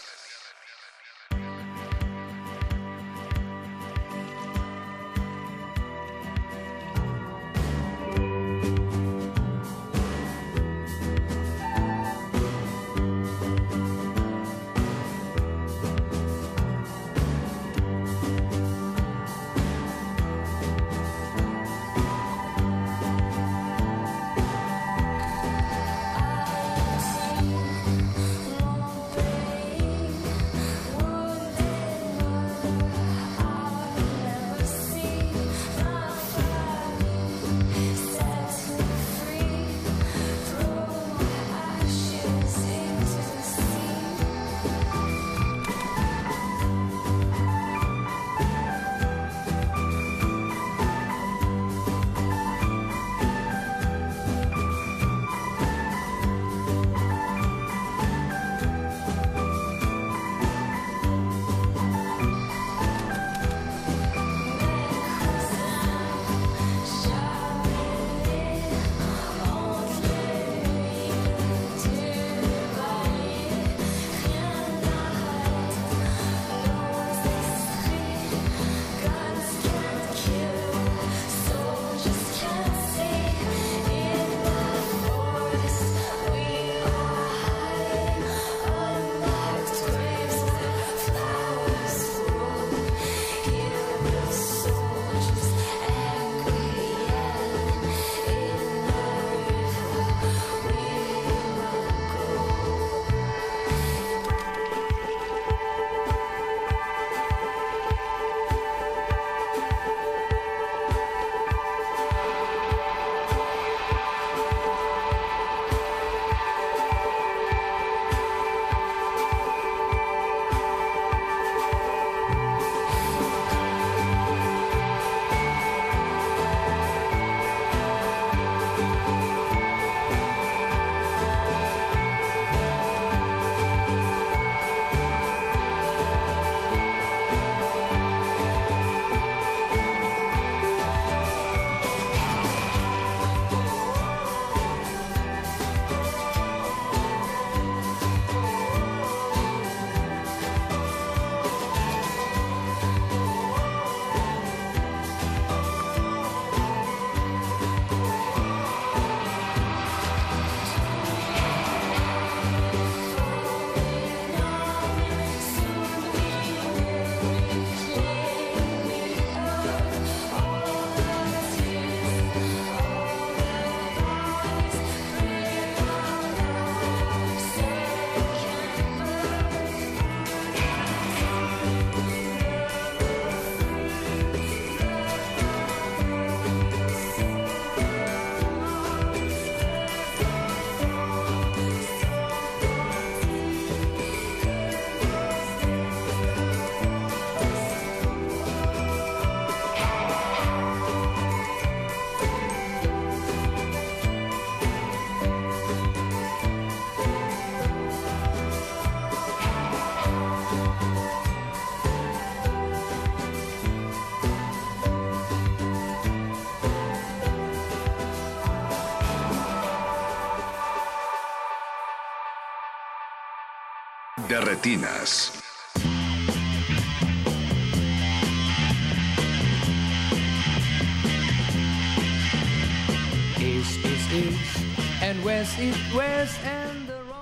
[224.41, 225.31] Retinas.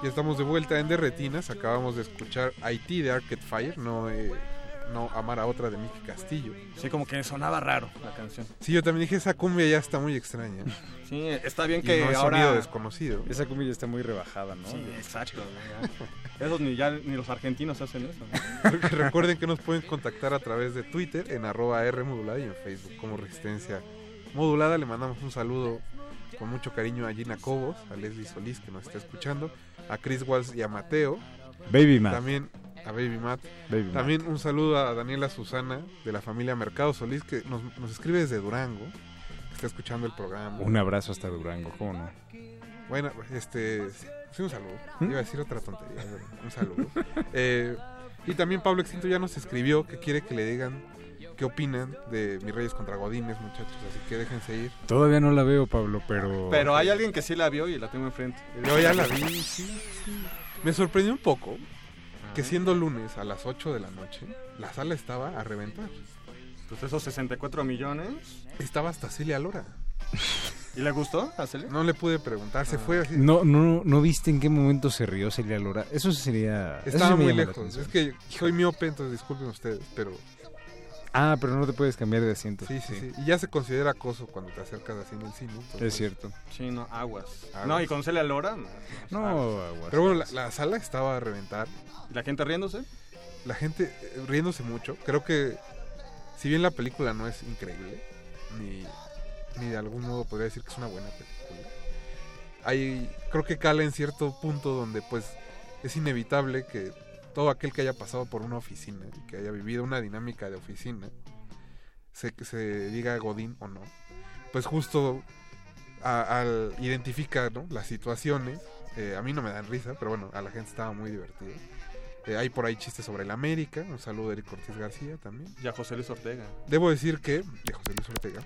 [0.01, 1.49] Ya estamos de vuelta en Derretinas.
[1.49, 4.31] Acabamos de escuchar Haití de Arcade Fire, no, eh,
[4.93, 6.53] no Amar a otra de Miki Castillo.
[6.77, 8.47] Sí, como que sonaba raro la canción.
[8.61, 10.63] Sí, yo también dije, esa cumbia ya está muy extraña.
[11.09, 12.37] Sí, está bien Y que no es ahora...
[12.37, 13.25] sonido desconocido.
[13.29, 14.67] Esa cumbia ya está muy rebajada, ¿no?
[14.69, 15.41] Sí, exacto.
[16.39, 16.45] Ya.
[16.45, 18.25] Esos ni, ya, ni los argentinos hacen eso.
[18.95, 22.53] Recuerden que nos pueden contactar a través de Twitter en arroba R modulada y en
[22.63, 23.81] Facebook como Resistencia
[24.33, 24.77] Modulada.
[24.77, 25.81] Le mandamos un saludo
[26.37, 29.51] con mucho cariño a Gina Cobos, a Leslie Solís que nos está escuchando,
[29.89, 31.19] a Chris Walls y a Mateo.
[31.71, 32.13] Baby Matt.
[32.13, 32.49] También
[32.85, 33.41] a Baby Matt.
[33.69, 33.93] Baby Matt.
[33.93, 38.19] También un saludo a Daniela Susana de la familia Mercado Solís que nos, nos escribe
[38.19, 38.85] desde Durango,
[39.49, 40.59] que está escuchando el programa.
[40.59, 42.09] Un abrazo hasta Durango, ¿cómo no?
[42.89, 43.87] Bueno, este.
[44.31, 44.77] Sí, un saludo.
[44.99, 45.06] ¿Mm?
[45.06, 46.88] Iba a decir otra tontería, pero un saludo.
[47.34, 47.76] Eh,
[48.27, 50.84] y también Pablo Extinto ya nos escribió que quiere que le digan
[51.35, 53.77] qué opinan de Mis Reyes contra Godines, muchachos.
[53.89, 54.72] Así que déjense ir.
[54.88, 56.49] Todavía no la veo, Pablo, pero...
[56.51, 58.39] Pero hay alguien que sí la vio y la tengo enfrente.
[58.65, 60.26] Yo ya la vi, sí, sí.
[60.64, 61.57] Me sorprendió un poco
[62.35, 64.27] que siendo lunes a las 8 de la noche,
[64.57, 65.89] la sala estaba a reventar.
[66.68, 68.45] Pues esos 64 millones.
[68.60, 69.65] Estaba hasta Celia Lora.
[70.75, 71.67] ¿Y le gustó a Celia?
[71.69, 73.15] No le pude preguntar, se fue así.
[73.17, 75.85] No, no, no viste en qué momento se rió Celia Lora.
[75.91, 76.79] Eso sería...
[76.85, 77.75] Estaba muy lejos.
[77.75, 80.11] Es que soy miope, entonces disculpen ustedes, pero
[81.11, 82.65] Ah, pero no te puedes cambiar de asiento.
[82.67, 83.11] sí, sí, sí.
[83.17, 85.53] Y ya se considera acoso cuando te acercas así en el cine.
[85.53, 86.31] entonces- Es cierto.
[86.55, 87.25] Sí, no, aguas.
[87.51, 87.67] Aguas.
[87.67, 88.55] No, y con Celia Lora.
[89.09, 89.87] No, aguas.
[89.89, 91.67] Pero bueno, la, la sala estaba a reventar.
[92.11, 92.83] ¿Y la gente riéndose?
[93.45, 94.97] La gente eh, riéndose mucho.
[95.03, 95.57] Creo que,
[96.37, 98.03] si bien la película no es increíble,
[98.59, 98.83] ni,
[99.57, 101.69] ni de algún modo podría decir que es una buena película,
[102.63, 105.26] hay, creo que cala en cierto punto donde pues
[105.84, 106.91] es inevitable que
[107.34, 110.57] todo aquel que haya pasado por una oficina y que haya vivido una dinámica de
[110.57, 111.09] oficina,
[112.11, 113.81] se, se diga Godín o no,
[114.51, 115.23] pues justo
[116.03, 117.65] a- al identifica ¿no?
[117.69, 118.59] las situaciones,
[118.97, 121.51] eh, a mí no me dan risa, pero bueno, a la gente estaba muy divertido.
[122.26, 125.53] Eh, hay por ahí chistes sobre el América, un saludo de Eric Ortiz García también.
[125.63, 126.43] Y a José Luis Ortega.
[126.67, 128.41] Debo decir que, de José Luis Ortega,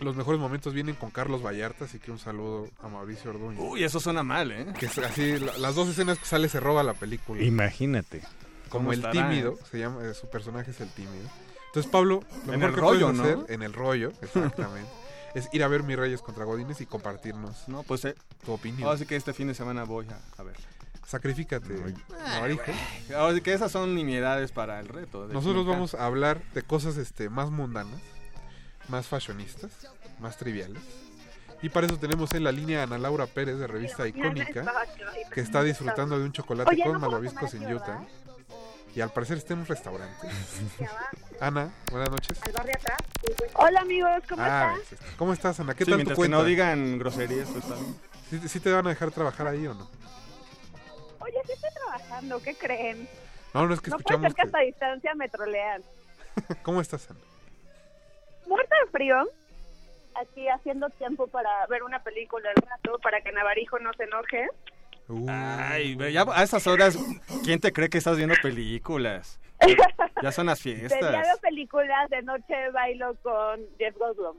[0.00, 3.60] los mejores momentos vienen con Carlos Vallarta, así que un saludo a Mauricio Ordóñez.
[3.62, 4.66] Uy, eso suena mal, ¿eh?
[4.78, 7.42] Que es así, la- las dos escenas que sale se roba la película.
[7.42, 8.20] Imagínate.
[8.70, 9.64] Como ¿Cómo el estará, tímido, eh?
[9.70, 11.28] se llama, eh, su personaje es el tímido.
[11.66, 13.42] Entonces, Pablo, lo En mejor el que rollo, puedes ¿no?
[13.42, 14.88] hacer en el rollo, exactamente,
[15.34, 18.14] es ir a ver Mis Reyes contra Godines y compartirnos No, pues eh,
[18.44, 18.84] tu opinión.
[18.84, 20.56] ahora sí que este fin de semana voy a, a ver.
[21.06, 21.76] Sacrifícate.
[23.14, 25.28] Ahora sí que esas son nimiedades para el reto.
[25.28, 28.00] Nosotros vamos a hablar de cosas este, más mundanas,
[28.88, 29.70] más fashionistas,
[30.18, 30.82] más triviales.
[31.62, 34.64] Y para eso tenemos en la línea a Ana Laura Pérez de Revista Icónica,
[35.32, 38.02] que está disfrutando de un chocolate Oye, con ¿no malvaviscos en Utah.
[38.94, 40.28] Y al parecer está en un restaurante.
[41.40, 42.38] Ana, buenas noches.
[43.54, 44.98] Hola amigos, ¿cómo Ah, están?
[45.00, 45.74] ves, ¿Cómo estás, Ana?
[45.74, 46.36] ¿Qué Sí, tal tu mientras que cuenta?
[46.36, 47.96] no digan groserías, pues bien.
[48.42, 49.88] ¿Sí, sí te van a dejar trabajar ahí o no?
[51.20, 53.08] Oye, sí estoy trabajando, ¿qué creen?
[53.54, 55.82] No, no es que No puede escuchamos ser que hasta distancia me trolean.
[56.46, 57.20] que- ¿Cómo estás, Ana?
[58.46, 59.16] Muerta de frío,
[60.20, 64.48] aquí haciendo tiempo para ver una película al rato, para que Navarijo no se enoje.
[65.08, 66.98] Uh, Ay, ya a esas horas,
[67.44, 69.40] ¿quién te cree que estás viendo películas?
[70.22, 71.00] Ya son las De día fiestas.
[71.12, 74.36] veo películas, de noche bailo con Jeff Goldblum.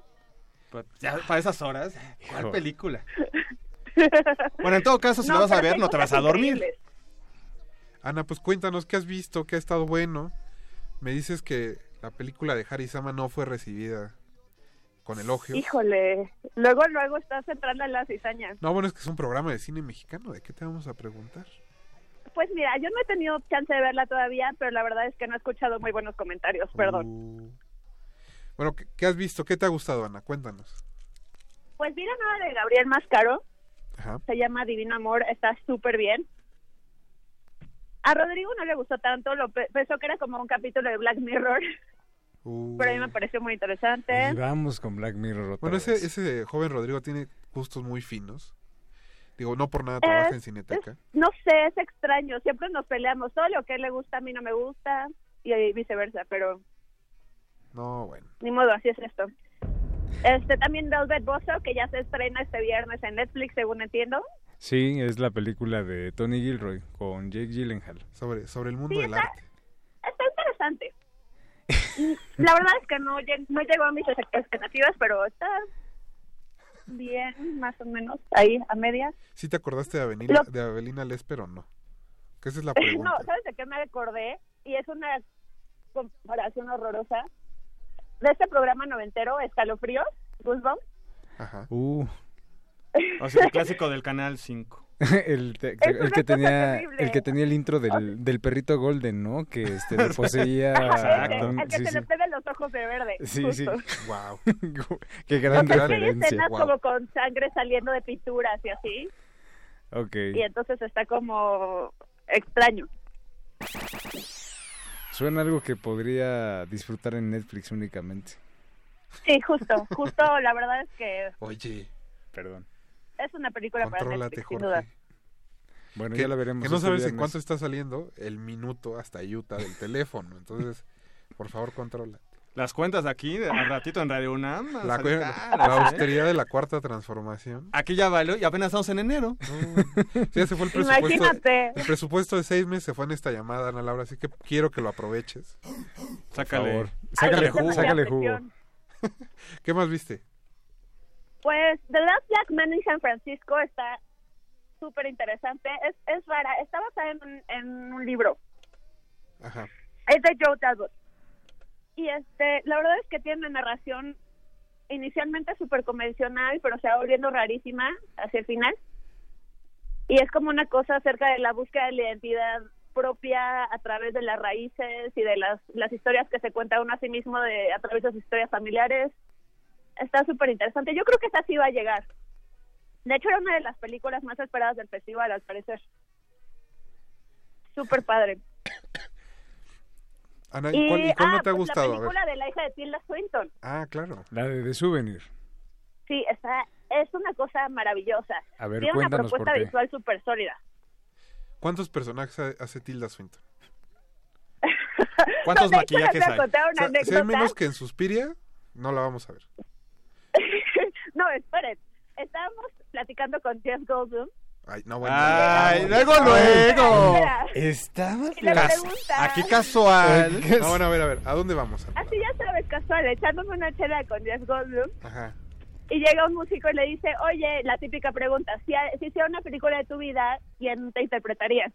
[0.72, 1.96] Pues, Ya para esas horas,
[2.30, 2.52] ¿cuál Hijo.
[2.52, 3.04] película?
[4.62, 6.56] Bueno, en todo caso, si No, la vas a ver, no te vas a dormir.
[6.56, 6.80] increíbles.
[8.02, 10.32] Ana, pues cuéntanos qué has visto, qué ha estado bueno.
[11.00, 14.14] Me dices que la película de Harry Sama no fue recibida
[15.04, 15.56] con elogio.
[15.56, 18.56] Híjole, luego, luego estás entrando en la cizaña.
[18.62, 20.32] No, bueno, es que es un programa de cine mexicano.
[20.32, 21.46] ¿De qué te vamos a preguntar?
[22.36, 25.26] Pues mira, yo no he tenido chance de verla todavía, pero la verdad es que
[25.28, 27.06] no he escuchado muy buenos comentarios, perdón.
[27.08, 27.52] Uh.
[28.58, 29.46] Bueno, ¿qué, qué has visto?
[29.46, 30.22] ¿Qué te ha gustado, Ana?
[30.22, 30.86] Cuéntanos.
[31.78, 33.44] Pues vi la nueva de Gabriel Mascaro,
[33.98, 34.20] Ajá.
[34.28, 36.26] se llama Divino Amor, está súper bien.
[38.04, 40.98] A Rodrigo no le gustó tanto, lo pe- pensó que era como un capítulo de
[40.98, 41.60] Black Mirror,
[42.46, 42.78] Uh.
[42.78, 44.30] pero a mí me pareció muy interesante.
[44.32, 46.04] Y vamos con Black Mirror otra Bueno, ese, vez.
[46.04, 48.56] ese joven Rodrigo tiene gustos muy finos.
[49.38, 50.96] Digo, no por nada trabaja en Es- Cineteca.
[51.12, 54.22] No sé, es extraño, siempre nos peleamos, todo lo que a él le gusta a
[54.22, 55.08] mí no me gusta
[55.44, 56.62] y viceversa, pero
[57.74, 58.28] No, bueno.
[58.42, 59.26] ni modo, así es esto.
[60.24, 64.22] Este también Velvet Bozo, que ya se estrena este viernes en Netflix, según entiendo.
[64.58, 68.00] Sí, es la película de Tony Gilroy con Jake Gyllenhaal.
[68.14, 69.44] Sobre, sobre el mundo Sí, del está- arte.
[72.38, 73.18] La verdad es que no,
[73.50, 75.48] no llegó a mis ex- expectativas, pero está
[76.88, 79.14] bien, más o menos, ahí, a medias.
[79.34, 81.66] ¿Sí te acordaste de Avelina, Lo- de Avelina Lesper o no?
[82.42, 83.18] Que esa es la no, pregunta.
[83.26, 84.40] ¿sabes de qué me acordé?
[84.64, 85.08] Y es una
[85.94, 87.24] comparación horrorosa.
[88.22, 90.06] De este programa noventero, Escalofríos,
[90.40, 90.86] Goosebumps.
[91.38, 91.68] Ajá.
[91.70, 92.06] Uh,
[93.22, 94.82] O sea, el clásico del Canal 5.
[95.28, 99.44] el, te- el que tenía el que tenía el intro del, del perrito Golden, ¿no?
[99.44, 100.74] Que este le poseía
[101.42, 101.96] Don- el que sí, se sí.
[101.96, 103.16] le pega los ojos de verde.
[103.26, 103.66] Sí, sí.
[103.66, 103.74] justo.
[104.08, 104.40] Wow.
[105.28, 106.26] Qué O gran sea, hay referencia.
[106.28, 106.60] escenas Wow.
[106.60, 109.10] como con sangre saliendo de pinturas y así.
[109.92, 110.16] Ok.
[110.34, 111.94] Y entonces está como
[112.28, 112.88] extraño.
[115.12, 118.34] Suena algo que podría disfrutar en Netflix únicamente.
[119.26, 121.88] Sí, justo, justo, la verdad es que Oye,
[122.34, 122.66] Perdón.
[123.18, 124.86] Es una película para contrólate, Netflix, sin duda.
[125.96, 126.64] Bueno, Que, ya la veremos.
[126.64, 130.38] que no este sabes en cuánto está saliendo el minuto hasta Utah del teléfono.
[130.38, 130.86] Entonces,
[131.38, 132.20] por favor, controla.
[132.54, 134.72] Las cuentas aquí, de- al ratito en Radio UNAM.
[134.86, 135.80] La, caras, la ¿eh?
[135.82, 137.68] austeridad de la cuarta transformación.
[137.74, 139.36] Aquí ya valió y apenas estamos en enero.
[140.32, 141.08] Sí, ese fue el presupuesto.
[141.08, 141.74] Imagínate.
[141.76, 144.72] El presupuesto de seis meses se fue en esta llamada, Ana Laura, así que quiero
[144.72, 145.58] que lo aproveches.
[146.32, 146.90] Sácale.
[147.12, 148.40] Sácale Ay, jugo, sácale jugo.
[149.64, 150.22] ¿Qué más viste?
[151.46, 154.00] Pues The Last Black Man in San Francisco está
[154.80, 155.70] súper interesante.
[155.88, 156.56] Es, es rara.
[156.60, 158.40] Está basada en un, en un libro.
[159.44, 159.68] Ajá.
[160.08, 160.90] Es de Joe Talbot.
[161.98, 164.18] Y este, la verdad es que tiene una narración
[164.90, 168.74] inicialmente súper convencional, pero se va volviendo rarísima hacia el final.
[170.08, 172.64] Y es como una cosa acerca de la búsqueda de la identidad
[172.96, 176.96] propia a través de las raíces y de las, las historias que se cuenta uno
[176.96, 179.12] a sí mismo de, a través de sus historias familiares.
[180.02, 180.96] Está súper interesante.
[180.96, 182.06] Yo creo que esa sí va a llegar.
[183.06, 185.82] De hecho, era una de las películas más esperadas del festival, al parecer.
[187.76, 188.40] Súper padre.
[190.52, 191.88] Ana, ¿y cuál, y cuál no te ha pues gustado?
[191.94, 193.52] La película de la hija de Tilda Swinton.
[193.62, 194.24] Ah, claro.
[194.32, 195.22] La de, de Souvenir.
[196.08, 198.36] Sí, está, es una cosa maravillosa.
[198.58, 200.58] A ver, Tiene una propuesta visual súper sólida.
[201.60, 203.42] ¿Cuántos personajes ha- hace Tilda Swinton?
[205.46, 206.40] ¿Cuántos maquillajes hay?
[206.40, 208.34] O sea, si hay menos que en Suspiria,
[208.74, 209.44] no la vamos a ver.
[211.16, 211.78] No, esperen.
[212.18, 214.28] Estábamos platicando con Jeff Goldblum.
[214.68, 215.16] Ay, no, bueno.
[215.18, 217.16] Ay, luego, Espera, luego.
[217.54, 218.66] espera.
[218.66, 220.42] Estaba Aquí casual.
[220.60, 221.88] No, bueno, a ver, a ver, ¿a dónde vamos?
[221.96, 224.90] así ya sabes, casual, echándome una chela con Jeff Goldblum.
[225.04, 225.34] Ajá.
[225.92, 229.42] Y llega un músico y le dice, oye, la típica pregunta, si, si hiciera una
[229.42, 231.72] película de tu vida, ¿quién te interpretaría?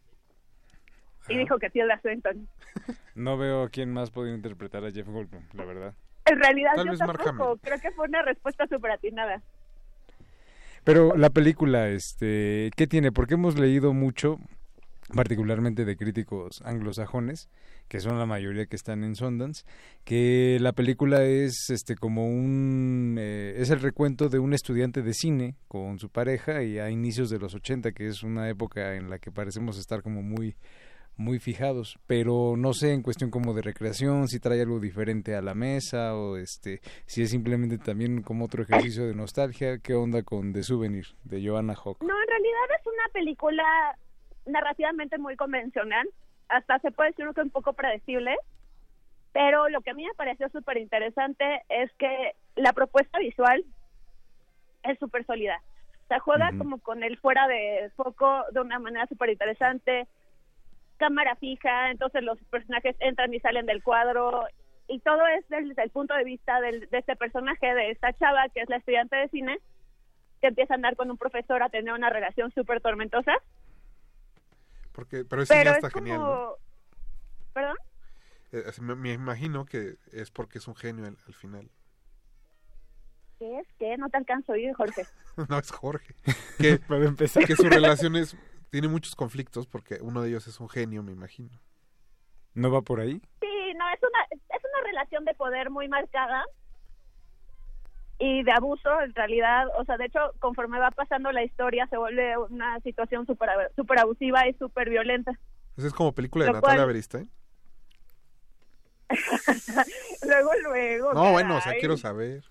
[1.28, 2.48] Y dijo que Tilda Swinton.
[3.14, 5.94] No veo a quién más podría interpretar a Jeff Goldblum, la verdad.
[6.31, 9.43] En realidad Tal yo tampoco, creo que fue una respuesta súper atinada.
[10.85, 13.12] Pero la película, este, ¿qué tiene?
[13.12, 14.39] Porque hemos leído mucho,
[15.15, 17.51] particularmente de críticos anglosajones,
[17.89, 19.65] que son la mayoría que están en Sundance,
[20.05, 25.12] que la película es, este, como un, eh, es el recuento de un estudiante de
[25.12, 29.11] cine con su pareja y a inicios de los 80, que es una época en
[29.11, 30.55] la que parecemos estar como muy
[31.20, 35.42] muy fijados, pero no sé en cuestión como de recreación, si trae algo diferente a
[35.42, 40.22] la mesa o este, si es simplemente también como otro ejercicio de nostalgia, ¿qué onda
[40.22, 42.02] con The Souvenir de Joanna Hawk?
[42.02, 43.64] No, en realidad es una película
[44.47, 46.09] narrativamente muy convencional,
[46.48, 48.34] hasta se puede decir que un poco predecible,
[49.32, 53.62] pero lo que a mí me pareció súper interesante es que la propuesta visual
[54.84, 55.60] es súper sólida.
[56.05, 60.09] O sea, juega como con el fuera de foco de una manera súper interesante,
[61.01, 64.44] cámara fija, entonces los personajes entran y salen del cuadro
[64.86, 68.48] y todo es desde el punto de vista del- de este personaje, de esta chava
[68.52, 69.59] que es la estudiante de cine,
[70.40, 73.32] que empieza a andar con un profesor a tener una relación súper tormentosa.
[74.93, 76.05] Porque, pero ese pero ya es está como...
[76.05, 76.52] genial, ¿no?
[77.55, 77.77] ¿Perdón?
[78.52, 81.70] Eh, me, me imagino que es porque es un genio al, al final.
[83.39, 83.66] ¿Qué es?
[83.78, 83.97] ¿Qué?
[83.97, 85.06] No te alcanzo a oír, Jorge.
[85.48, 86.14] no es Jorge.
[86.59, 87.44] Que, Para empezar.
[87.47, 88.36] que su relación es,
[88.70, 91.51] tiene muchos conflictos porque uno de ellos es un genio, me imagino.
[92.55, 93.20] ¿No va por ahí?
[93.40, 96.44] Sí, no, es una, es una relación de poder muy marcada
[98.18, 99.66] y de abuso, en realidad.
[99.78, 103.98] O sea, de hecho, conforme va pasando la historia, se vuelve una situación súper super
[103.98, 105.32] abusiva y súper violenta.
[105.76, 107.30] Esa es como película de Lo Natalia cual- Beristain.
[110.26, 111.14] luego, luego.
[111.14, 112.44] No, bueno, o sea, quiero saber.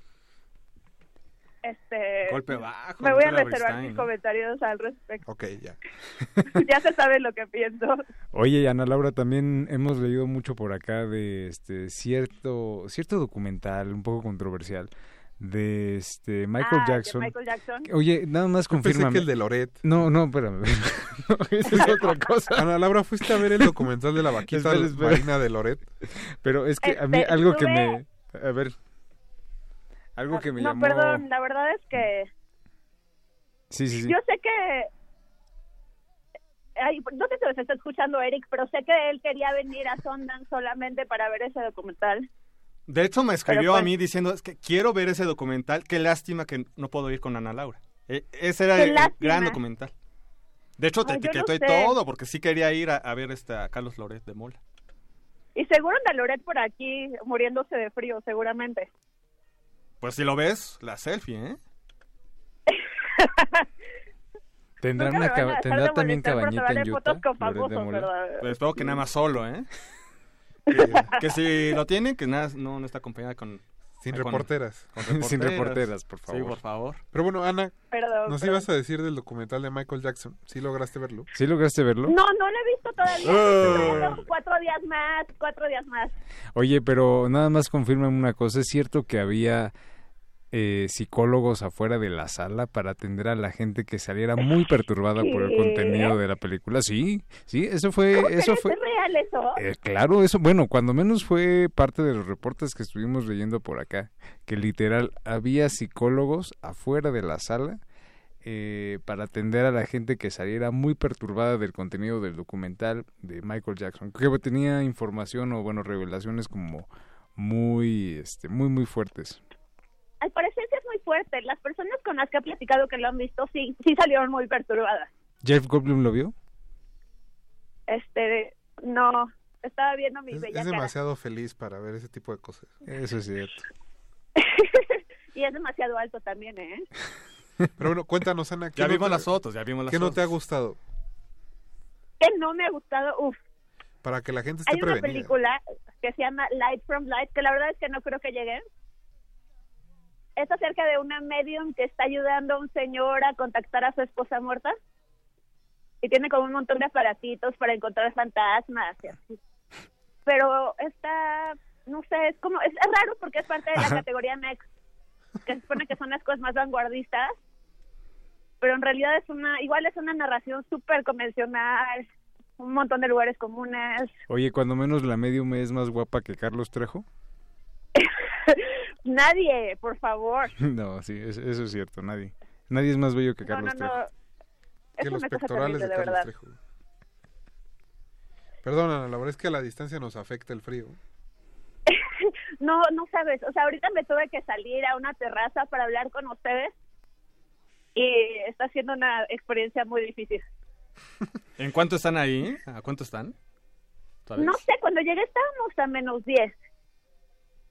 [1.61, 4.02] Este, Golpe bajo, Me voy a reservar Beristain, mis ¿no?
[4.02, 5.31] comentarios al respecto.
[5.31, 5.76] Ok, ya.
[6.69, 7.86] ya se sabe lo que pienso.
[8.31, 13.94] Oye, y Ana Laura, también hemos leído mucho por acá de este cierto cierto documental
[13.94, 14.90] un poco controversial
[15.40, 17.22] de este Michael Ah, de Jackson.
[17.22, 17.84] Michael Jackson.
[17.94, 19.10] Oye, nada más confirma.
[19.11, 19.72] que el de Loret.
[19.84, 20.64] No, no, espérame.
[21.30, 22.56] No, esa es otra cosa.
[22.60, 25.11] Ana Laura, ¿fuiste a ver el documental de la vaquita Espera, espera.
[25.11, 25.80] marina de Loret?
[26.41, 28.06] Pero es que a mí Este, algo que me
[28.41, 28.72] a ver
[30.20, 32.26] algo que me no, llamó perdón, la verdad es que
[33.70, 34.10] Sí, sí, sí.
[34.10, 34.84] yo sé que
[36.82, 39.98] Ay, no sé si los está escuchando Eric, pero sé que él quería venir a
[40.02, 42.30] Sundance solamente para ver ese documental.
[42.88, 45.84] De hecho, me escribió Pero, pues- a mí diciendo, es que quiero ver ese documental,
[45.84, 47.80] qué lástima que no puedo ir con Ana Laura.
[48.08, 49.16] E- ese era Qué el lástima.
[49.20, 49.91] gran documental.
[50.78, 53.54] De hecho, te Ay, etiquetó y todo, porque sí quería ir a, a ver este,
[53.54, 54.60] a Carlos Loret de Mola.
[55.54, 58.90] Y seguro anda Loret por aquí muriéndose de frío, seguramente.
[60.00, 61.58] Pues si lo ves, la selfie, ¿eh?
[64.82, 67.18] Tendrá una caba- tendrá también cabañita en fotos
[67.66, 67.84] Utah.
[68.40, 69.64] Pues espero que nada más solo, ¿eh?
[70.66, 73.60] Que, que si lo tienen, que nada, no, no está acompañada con
[74.02, 74.88] Sin Con- reporteras.
[74.94, 76.48] con Sin reporteras, por Sí, favor.
[76.48, 76.96] por favor.
[77.12, 78.56] Pero bueno, Ana, Perdón, nos perdón.
[78.56, 80.38] ibas a decir del documental de Michael Jackson.
[80.46, 81.26] ¿Sí lograste verlo?
[81.36, 82.08] ¿Sí lograste verlo?
[82.10, 83.30] No, no lo he visto todavía.
[83.30, 84.00] Oh.
[84.16, 86.10] Tengo Cuatro días más, cuatro días más.
[86.54, 88.62] Oye, pero nada más confirman una cosa.
[88.62, 89.74] ¿Es cierto que había
[90.52, 95.22] eh, psicólogos afuera de la sala para atender a la gente que saliera muy perturbada
[95.22, 96.82] por el contenido de la película?
[96.82, 98.16] Sí, sí, eso fue...
[98.16, 99.52] ¿Cómo eso fue ¿Es real eso?
[99.58, 103.80] Eh, claro, eso, bueno, cuando menos fue parte de los reportes que estuvimos leyendo por
[103.80, 104.12] acá,
[104.46, 107.80] que literal había psicólogos afuera de la sala
[108.42, 113.42] eh, para atender a la gente que saliera muy perturbada del contenido del documental de
[113.42, 116.88] Michael Jackson, que tenía información o, bueno, revelaciones como
[117.36, 119.44] muy, este, muy, muy fuertes.
[120.20, 121.41] Al parecer sí es muy fuerte.
[121.44, 124.48] Las personas con las que he platicado que lo han visto sí, sí salieron muy
[124.48, 125.10] perturbadas.
[125.44, 126.34] ¿Jeff Goldblum lo vio?
[127.88, 129.32] Este, no,
[129.64, 130.76] estaba viendo mi Es, bella es cara.
[130.78, 132.70] demasiado feliz para ver ese tipo de cosas.
[132.86, 133.64] Eso es cierto.
[135.36, 136.84] Y es demasiado alto también, ¿eh?
[137.58, 138.72] Pero bueno, cuéntanos, Ana.
[138.72, 140.30] ¿qué Ya no vimos te- las fotos, ya vimos las ¿Qué no te ha fotos.
[140.32, 140.78] gustado?
[142.20, 143.16] Que no me ha gustado.
[143.20, 143.38] Uf,
[144.02, 145.14] Para que la gente esté hay una prevenida.
[145.14, 145.62] película
[146.02, 148.62] que se llama Light from Light, que la verdad es que no creo que llegue.
[150.41, 154.02] Es acerca de una medium que está ayudando a un señor a contactar a su
[154.02, 154.72] esposa muerta.
[156.02, 159.40] Y tiene como un montón de aparatitos para encontrar fantasmas y así.
[160.24, 161.56] Pero está,
[161.88, 163.95] no sé, es como, es, es raro porque es parte de la Ajá.
[163.98, 164.70] categoría Next,
[165.45, 167.32] que se supone que son las cosas más vanguardistas.
[168.61, 172.07] Pero en realidad es una, igual es una narración súper convencional,
[172.56, 176.72] un montón de lugares comunes, Oye, cuando menos la medium es más guapa que Carlos
[176.72, 177.03] Trejo.
[179.04, 180.50] Nadie, por favor.
[180.62, 182.34] no, sí, es- eso es cierto, nadie.
[182.70, 183.92] Nadie es más bello que No, Carlos no, no.
[183.92, 184.10] Trejo.
[184.98, 186.22] Es que los una cosa pectorales terrible, de de Carlos.
[186.24, 186.48] Trejo.
[188.64, 190.88] Perdón, Ana, la verdad es que a la distancia nos afecta el frío.
[192.60, 193.42] No, no sabes.
[193.44, 196.74] O sea, ahorita me tuve que salir a una terraza para hablar con ustedes
[197.96, 200.42] y está siendo una experiencia muy difícil.
[201.58, 202.58] ¿En cuánto están ahí?
[202.66, 203.34] ¿A cuánto están?
[204.26, 204.44] ¿Sabes?
[204.46, 206.54] No sé, cuando llegué estábamos a menos 10.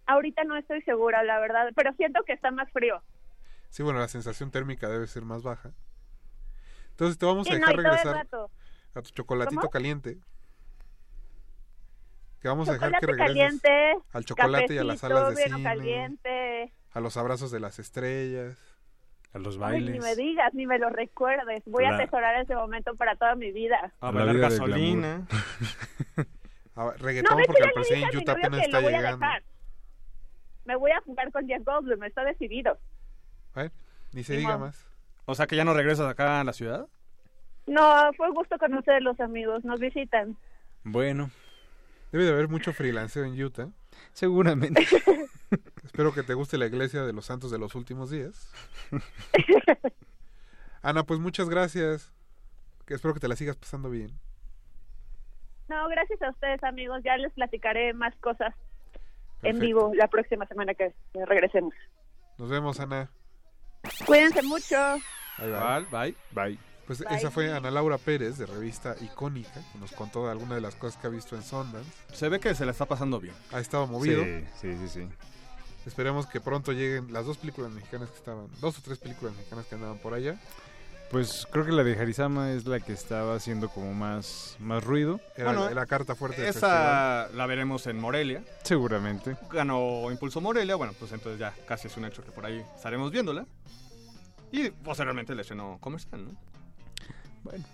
[0.08, 3.02] Ahorita no estoy segura, la verdad, pero siento que está más frío.
[3.68, 5.70] Sí, bueno, la sensación térmica debe ser más baja.
[6.90, 8.26] Entonces te vamos a Sí, no, dejar el regresar
[8.94, 9.70] a tu chocolatito ¿Cómo?
[9.70, 10.18] caliente.
[12.40, 15.36] Que vamos a dejar que Chocolate regreses caliente, al chocolate y a las cafecito, salas
[15.36, 16.72] de cine, caliente.
[16.92, 18.56] a los abrazos de las estrellas.
[19.34, 21.62] A los Ay, ni me digas, ni me lo recuerdes.
[21.66, 23.92] Voy a La- atesorar ese momento para toda mi vida.
[24.00, 25.26] A La bailar gasolina.
[26.74, 29.26] A- No, reggaetón hecho porque al a mi Utah apenas está a llegando.
[30.68, 32.78] Me voy a jugar con Jeff Goldblum, está decidido.
[33.54, 33.72] A ver,
[34.12, 34.86] ni se diga más.
[35.24, 36.86] O sea que ya no regresas acá a la ciudad.
[37.66, 40.36] No, fue un gusto conocer los amigos, nos visitan.
[40.84, 41.30] Bueno,
[42.12, 43.70] Debe de haber mucho freelanceo en Utah.
[44.12, 44.82] seguramente.
[45.84, 48.52] Espero que te guste la iglesia de los santos de los últimos días.
[50.82, 52.12] Ana, pues muchas gracias.
[52.84, 54.10] Que espero que te la sigas pasando bien.
[55.68, 58.54] No, gracias a ustedes amigos, ya les platicaré más cosas
[59.42, 61.74] en vivo la próxima semana que que regresemos.
[62.38, 63.10] Nos vemos, Ana.
[64.06, 64.76] Cuídense mucho.
[65.38, 65.86] Bye, bye.
[65.90, 66.16] Bye.
[66.32, 66.58] Bye.
[66.86, 67.16] Pues Bye.
[67.16, 70.74] esa fue Ana Laura Pérez de revista Icónica, que nos contó de algunas de las
[70.74, 71.90] cosas que ha visto en Sundance.
[72.12, 73.34] Se ve que se la está pasando bien.
[73.52, 74.24] Ha estado movido.
[74.24, 75.08] Sí, sí, sí, sí.
[75.84, 79.66] Esperemos que pronto lleguen las dos películas mexicanas que estaban, dos o tres películas mexicanas
[79.66, 80.38] que andaban por allá.
[81.10, 85.20] Pues creo que la de Harizama es la que estaba haciendo como más, más ruido.
[85.36, 87.26] Era Bueno, la, la carta fuerte del festival.
[87.28, 88.42] Esa la veremos en Morelia.
[88.62, 89.36] Seguramente.
[89.50, 90.76] Ganó Impulso Morelia.
[90.76, 93.46] Bueno, pues entonces ya casi es un hecho que por ahí estaremos viéndola.
[94.52, 96.32] Y posteriormente el estreno comercial, ¿no?
[97.42, 97.64] Bueno.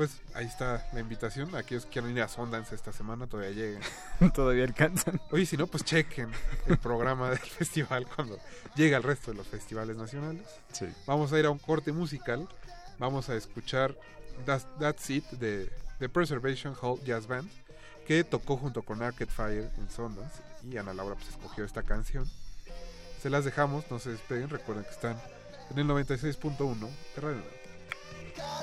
[0.00, 1.54] Pues ahí está la invitación.
[1.54, 3.82] Aquellos que quieran ir a Sundance esta semana todavía lleguen.
[4.32, 5.20] Todavía alcanzan.
[5.30, 6.30] Oye, si no, pues chequen
[6.68, 8.38] el programa del festival cuando
[8.76, 10.46] llegue al resto de los festivales nacionales.
[10.72, 10.86] Sí.
[11.04, 12.48] Vamos a ir a un corte musical.
[12.98, 13.94] Vamos a escuchar
[14.46, 17.50] That's, That's It de The Preservation Hall Jazz Band,
[18.06, 20.40] que tocó junto con Arcade Fire en Sundance.
[20.64, 22.24] Y Ana Laura pues escogió esta canción.
[23.20, 24.48] Se las dejamos, no se despeguen.
[24.48, 25.20] Recuerden que están
[25.70, 27.59] en el 96.1 de Radio.
[28.36, 28.60] De.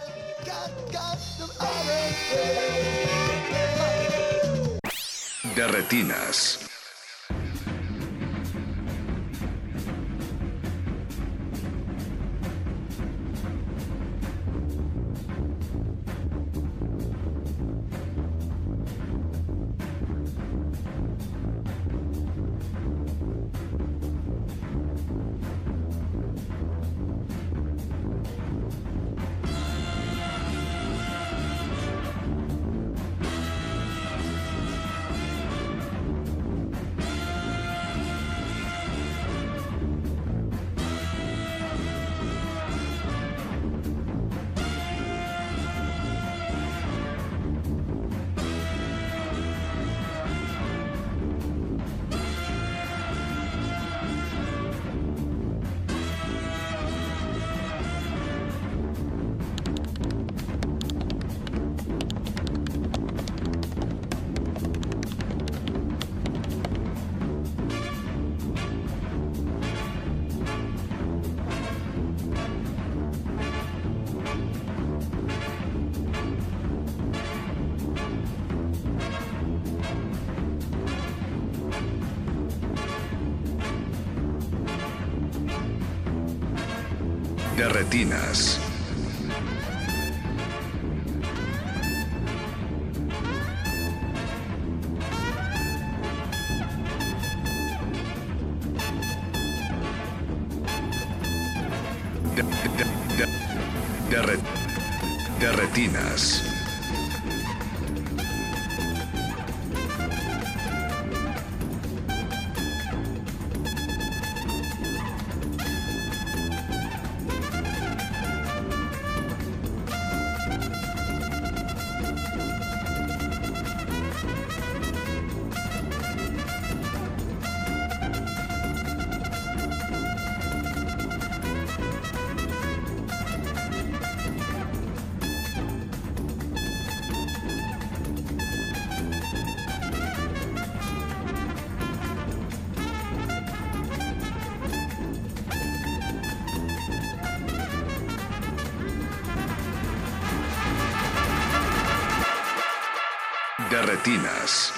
[154.07, 154.73] De retinas.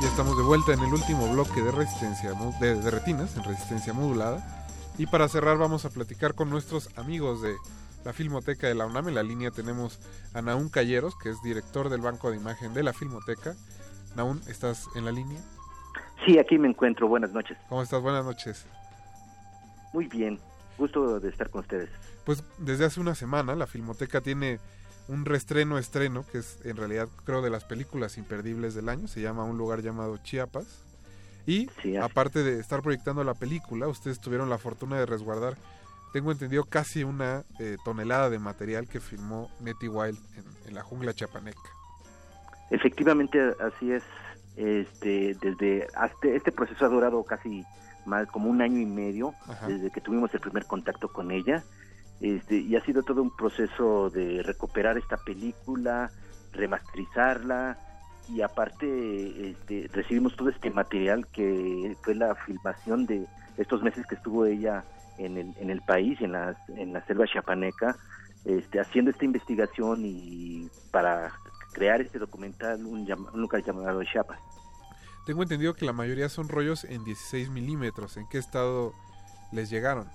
[0.00, 4.66] Ya estamos de vuelta en el último bloque de resistencia de retinas, en resistencia modulada.
[4.96, 7.54] Y para cerrar vamos a platicar con nuestros amigos de
[8.04, 9.08] la Filmoteca de la UNAM.
[9.08, 10.00] En la línea tenemos
[10.34, 13.54] a Naún Calleros, que es director del Banco de Imagen de la Filmoteca.
[14.16, 15.40] Naún, ¿estás en la línea?
[16.28, 17.08] Sí, aquí me encuentro.
[17.08, 17.56] Buenas noches.
[17.70, 18.02] ¿Cómo estás?
[18.02, 18.66] Buenas noches.
[19.94, 20.38] Muy bien.
[20.76, 21.88] Gusto de estar con ustedes.
[22.26, 24.60] Pues desde hace una semana la Filmoteca tiene
[25.08, 29.22] un restreno estreno, que es en realidad creo de las películas imperdibles del año, se
[29.22, 30.84] llama Un lugar llamado Chiapas.
[31.46, 35.56] Y aparte de estar proyectando la película, ustedes tuvieron la fortuna de resguardar,
[36.12, 40.82] tengo entendido, casi una eh, tonelada de material que filmó Nettie Wild en, en la
[40.82, 41.58] jungla chapaneca.
[42.70, 44.02] Efectivamente, así es.
[44.58, 47.64] Este, desde hasta este proceso ha durado casi
[48.06, 49.68] más como un año y medio Ajá.
[49.68, 51.62] desde que tuvimos el primer contacto con ella.
[52.20, 56.10] Este, y ha sido todo un proceso de recuperar esta película,
[56.52, 57.78] remasterizarla
[58.28, 63.26] y aparte este, recibimos todo este material que fue la filmación de
[63.56, 64.82] estos meses que estuvo ella
[65.18, 67.96] en el, en el país, en la, en la selva chapaneca,
[68.44, 71.32] este, haciendo esta investigación y para
[71.72, 74.40] crear este documental, un, un lugar llamado Chiapas.
[75.26, 78.16] Tengo entendido que la mayoría son rollos en 16 milímetros.
[78.16, 78.94] ¿En qué estado
[79.52, 80.08] les llegaron?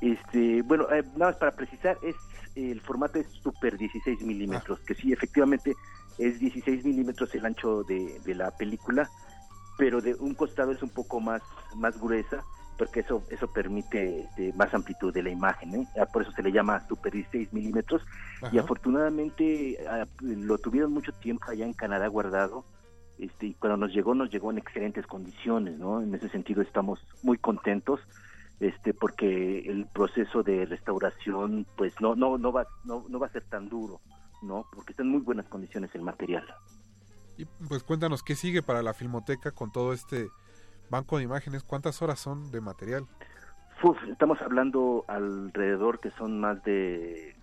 [0.00, 2.14] Este, bueno, eh, nada más para precisar, es
[2.54, 5.74] el formato es super 16 milímetros, que sí, efectivamente
[6.18, 9.10] es 16 milímetros el ancho de, de la película,
[9.76, 11.42] pero de un costado es un poco más,
[11.74, 12.42] más gruesa,
[12.76, 15.88] porque eso, eso permite este, más amplitud de la imagen, ¿eh?
[16.00, 18.02] Ah, por eso se le llama super 16 milímetros,
[18.52, 22.64] y afortunadamente ah, lo tuvieron mucho tiempo allá en Canadá guardado,
[23.18, 26.02] este, y cuando nos llegó, nos llegó en excelentes condiciones, ¿no?
[26.02, 28.00] En ese sentido estamos muy contentos,
[28.60, 33.32] este, porque el proceso de restauración, pues no, no, no va, no, no va a
[33.32, 34.00] ser tan duro,
[34.42, 34.66] ¿no?
[34.74, 36.44] Porque está en muy buenas condiciones el material.
[37.38, 40.28] Y pues cuéntanos qué sigue para la Filmoteca con todo este
[40.90, 41.62] banco de imágenes.
[41.62, 43.06] ¿Cuántas horas son de material?
[43.82, 47.36] Uf, estamos hablando alrededor que son más de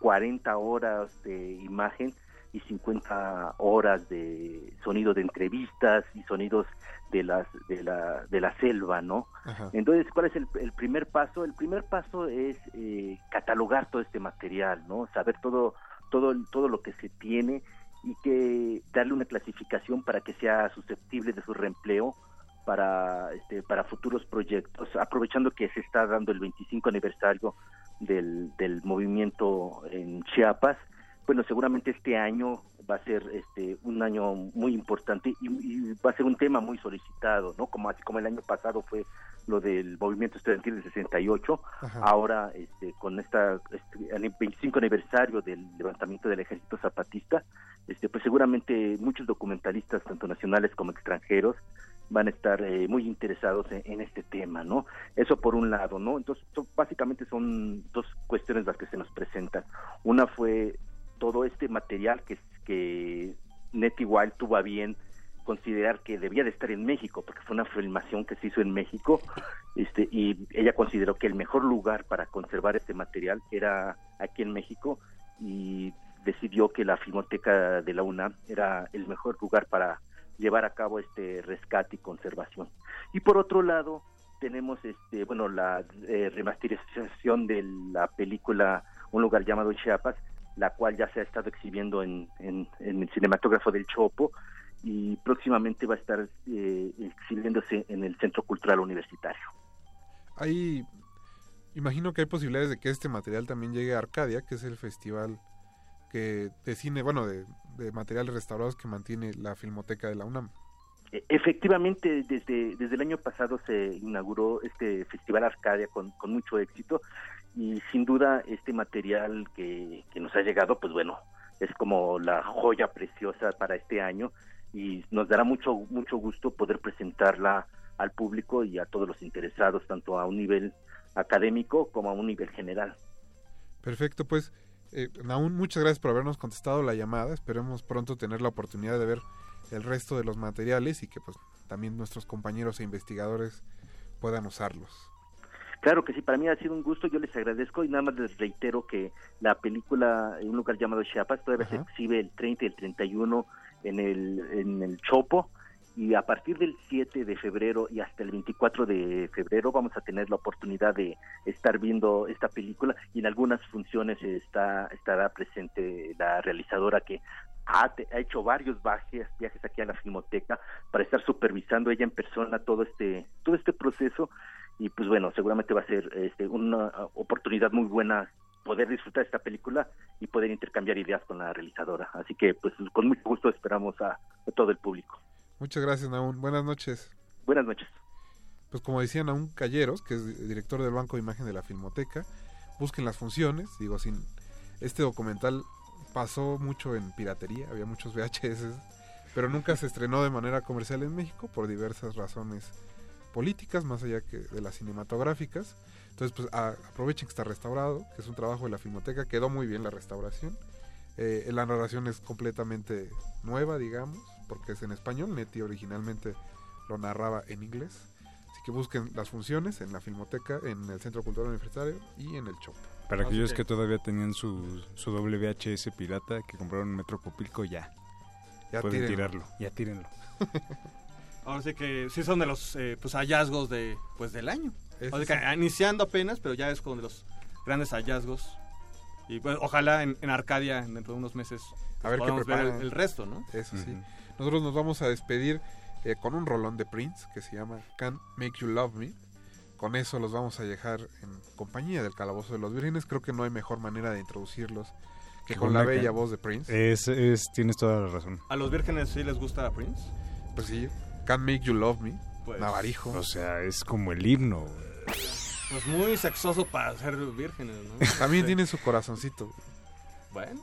[0.00, 2.12] 40 horas de imagen
[2.52, 6.66] y 50 horas de sonido de entrevistas y sonidos
[7.10, 9.26] de las de la de la selva, ¿no?
[9.44, 9.70] Ajá.
[9.72, 11.44] Entonces, ¿cuál es el, el primer paso?
[11.44, 15.06] El primer paso es eh, catalogar todo este material, ¿no?
[15.14, 15.74] Saber todo
[16.10, 17.62] todo todo lo que se tiene
[18.02, 22.14] y que darle una clasificación para que sea susceptible de su reempleo
[22.68, 27.54] para este, para futuros proyectos, aprovechando que se está dando el 25 aniversario
[27.98, 30.76] del, del movimiento en Chiapas.
[31.28, 36.10] Bueno, seguramente este año va a ser este un año muy importante y, y va
[36.10, 37.66] a ser un tema muy solicitado, ¿no?
[37.66, 39.04] Como así como el año pasado fue
[39.46, 42.00] lo del movimiento estudiantil del 68, Ajá.
[42.02, 47.44] ahora este, con esta este, el 25 aniversario del levantamiento del ejército zapatista,
[47.86, 51.56] este, pues seguramente muchos documentalistas, tanto nacionales como extranjeros,
[52.08, 54.86] van a estar eh, muy interesados en, en este tema, ¿no?
[55.14, 56.16] Eso por un lado, ¿no?
[56.16, 59.64] Entonces, son- básicamente son dos cuestiones las que se nos presentan.
[60.04, 60.78] Una fue
[61.18, 63.34] todo este material que, que
[63.72, 64.96] Nettie Wild tuvo a bien
[65.44, 68.70] considerar que debía de estar en México, porque fue una filmación que se hizo en
[68.70, 69.20] México,
[69.76, 74.52] este, y ella consideró que el mejor lugar para conservar este material era aquí en
[74.52, 74.98] México,
[75.40, 80.02] y decidió que la Filmoteca de la UNAM era el mejor lugar para
[80.36, 82.68] llevar a cabo este rescate y conservación.
[83.14, 84.02] Y por otro lado,
[84.40, 87.62] tenemos este, bueno, la eh, remasterización de
[87.92, 90.16] la película Un lugar llamado Chiapas,
[90.58, 94.32] la cual ya se ha estado exhibiendo en, en, en el cinematógrafo del Chopo
[94.82, 99.42] y próximamente va a estar eh, exhibiéndose en el Centro Cultural Universitario.
[100.36, 100.84] Hay,
[101.74, 104.76] imagino que hay posibilidades de que este material también llegue a Arcadia, que es el
[104.76, 105.40] festival
[106.10, 107.44] que de cine, bueno, de,
[107.76, 110.50] de materiales restaurados que mantiene la Filmoteca de la UNAM.
[111.12, 116.58] E- Efectivamente, desde, desde el año pasado se inauguró este Festival Arcadia con, con mucho
[116.58, 117.00] éxito
[117.58, 121.18] y sin duda este material que, que nos ha llegado, pues bueno,
[121.58, 124.30] es como la joya preciosa para este año
[124.72, 127.66] y nos dará mucho, mucho gusto poder presentarla
[127.96, 130.72] al público y a todos los interesados, tanto a un nivel
[131.16, 132.94] académico como a un nivel general.
[133.80, 134.52] Perfecto, pues,
[134.92, 135.08] eh,
[135.50, 137.34] muchas gracias por habernos contestado la llamada.
[137.34, 139.18] Esperemos pronto tener la oportunidad de ver
[139.72, 141.36] el resto de los materiales y que pues
[141.66, 143.64] también nuestros compañeros e investigadores
[144.20, 145.10] puedan usarlos.
[145.80, 148.14] Claro que sí, para mí ha sido un gusto, yo les agradezco y nada más
[148.14, 152.64] les reitero que la película en un lugar llamado Chiapas todavía se exhibe el 30
[152.64, 153.46] y el 31
[153.84, 155.50] en el, en el Chopo
[155.98, 160.00] y a partir del 7 de febrero y hasta el 24 de febrero vamos a
[160.00, 166.14] tener la oportunidad de estar viendo esta película y en algunas funciones está estará presente
[166.16, 167.20] la realizadora que
[167.68, 170.58] ha, hecho varios viajes, viajes aquí a la Filmoteca
[170.90, 174.30] para estar supervisando ella en persona todo este todo este proceso
[174.78, 178.30] y pues bueno seguramente va a ser este, una oportunidad muy buena
[178.64, 179.88] poder disfrutar esta película
[180.20, 184.12] y poder intercambiar ideas con la realizadora así que pues con mucho gusto esperamos a,
[184.12, 185.20] a todo el público
[185.60, 186.40] Muchas gracias, Naún.
[186.40, 187.10] Buenas noches.
[187.44, 187.88] buenas noches
[188.70, 192.24] Pues como decía Naún Calleros, que es director del Banco de Imagen de la Filmoteca,
[192.78, 193.68] busquen las funciones.
[193.80, 194.14] Digo, sin
[194.80, 195.62] este documental
[196.18, 198.74] pasó mucho en piratería, había muchos VHS,
[199.36, 202.64] pero nunca se estrenó de manera comercial en México por diversas razones
[203.32, 205.76] políticas, más allá que de las cinematográficas.
[206.10, 209.68] Entonces, pues aprovechen que está restaurado, que es un trabajo de la Filmoteca, quedó muy
[209.68, 210.58] bien la restauración.
[211.18, 213.08] Eh, la narración es completamente
[213.44, 214.18] nueva, digamos,
[214.48, 215.36] porque es en español.
[215.36, 216.34] Neti originalmente
[216.88, 217.92] lo narraba en inglés.
[218.50, 222.48] Así que busquen las funciones en la Filmoteca, en el Centro Cultural Universitario y en
[222.48, 222.97] el Chopo.
[223.08, 227.94] Para aquellos que todavía tenían su, su VHS pirata que compraron en Metro Popilco, ya.
[228.72, 229.08] Ya Pueden tírenlo.
[229.30, 230.08] tirarlo, ya tírenlo.
[231.46, 234.72] Ahora sí que sí son de los eh, pues hallazgos de pues del año.
[235.00, 237.24] Eso O sea que iniciando apenas, pero ya es como de los
[237.64, 238.54] grandes hallazgos.
[239.28, 241.62] Y pues ojalá en, en Arcadia dentro de unos meses
[242.02, 242.82] A ver qué podamos ver el, preparan.
[242.82, 243.44] el resto, ¿no?
[243.54, 243.96] Eso sí.
[244.38, 245.60] Nosotros nos vamos a despedir
[246.04, 249.12] eh, con un rolón de Prince que se llama Can't Make You Love Me.
[249.78, 253.06] Con eso los vamos a dejar en compañía del Calabozo de los Vírgenes.
[253.06, 254.88] Creo que no hay mejor manera de introducirlos
[255.46, 256.92] que con la bella can- voz de Prince.
[256.92, 258.38] Es, es, tienes toda la razón.
[258.50, 260.02] A los vírgenes sí les gusta Prince.
[260.54, 260.88] Pues sí,
[261.26, 262.20] Can't Make You Love Me.
[262.44, 263.10] Pues- Navarijo.
[263.10, 264.66] O sea, es como el himno.
[265.70, 268.06] Pues muy sexoso para ser vírgenes, ¿no?
[268.18, 268.46] También Sí.
[268.48, 269.50] tiene su corazoncito.
[270.32, 270.60] Bueno.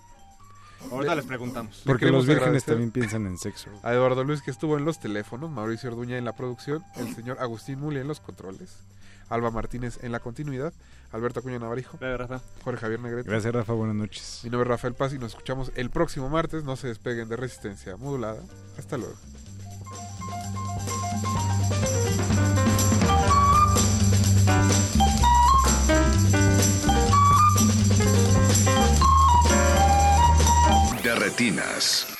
[0.91, 1.81] Ahorita Le- les preguntamos.
[1.85, 3.69] Porque los vírgenes agradecer también piensan en sexo.
[3.81, 7.37] A Eduardo Luis que estuvo en los teléfonos, Mauricio Orduña en la producción, el señor
[7.39, 8.77] Agustín Muli en los controles,
[9.30, 10.73] Alba Martínez en la continuidad,
[11.11, 11.97] Alberto Acuña Navarijo,
[12.64, 13.30] Jorge Javier Negrete.
[13.30, 13.73] Gracias, Rafa.
[13.73, 14.41] Buenas noches.
[14.43, 16.64] Mi nombre es Rafael Paz y nos escuchamos el próximo martes.
[16.64, 18.41] No se despeguen de resistencia modulada.
[18.77, 19.15] Hasta luego.
[31.03, 32.14] De retinas.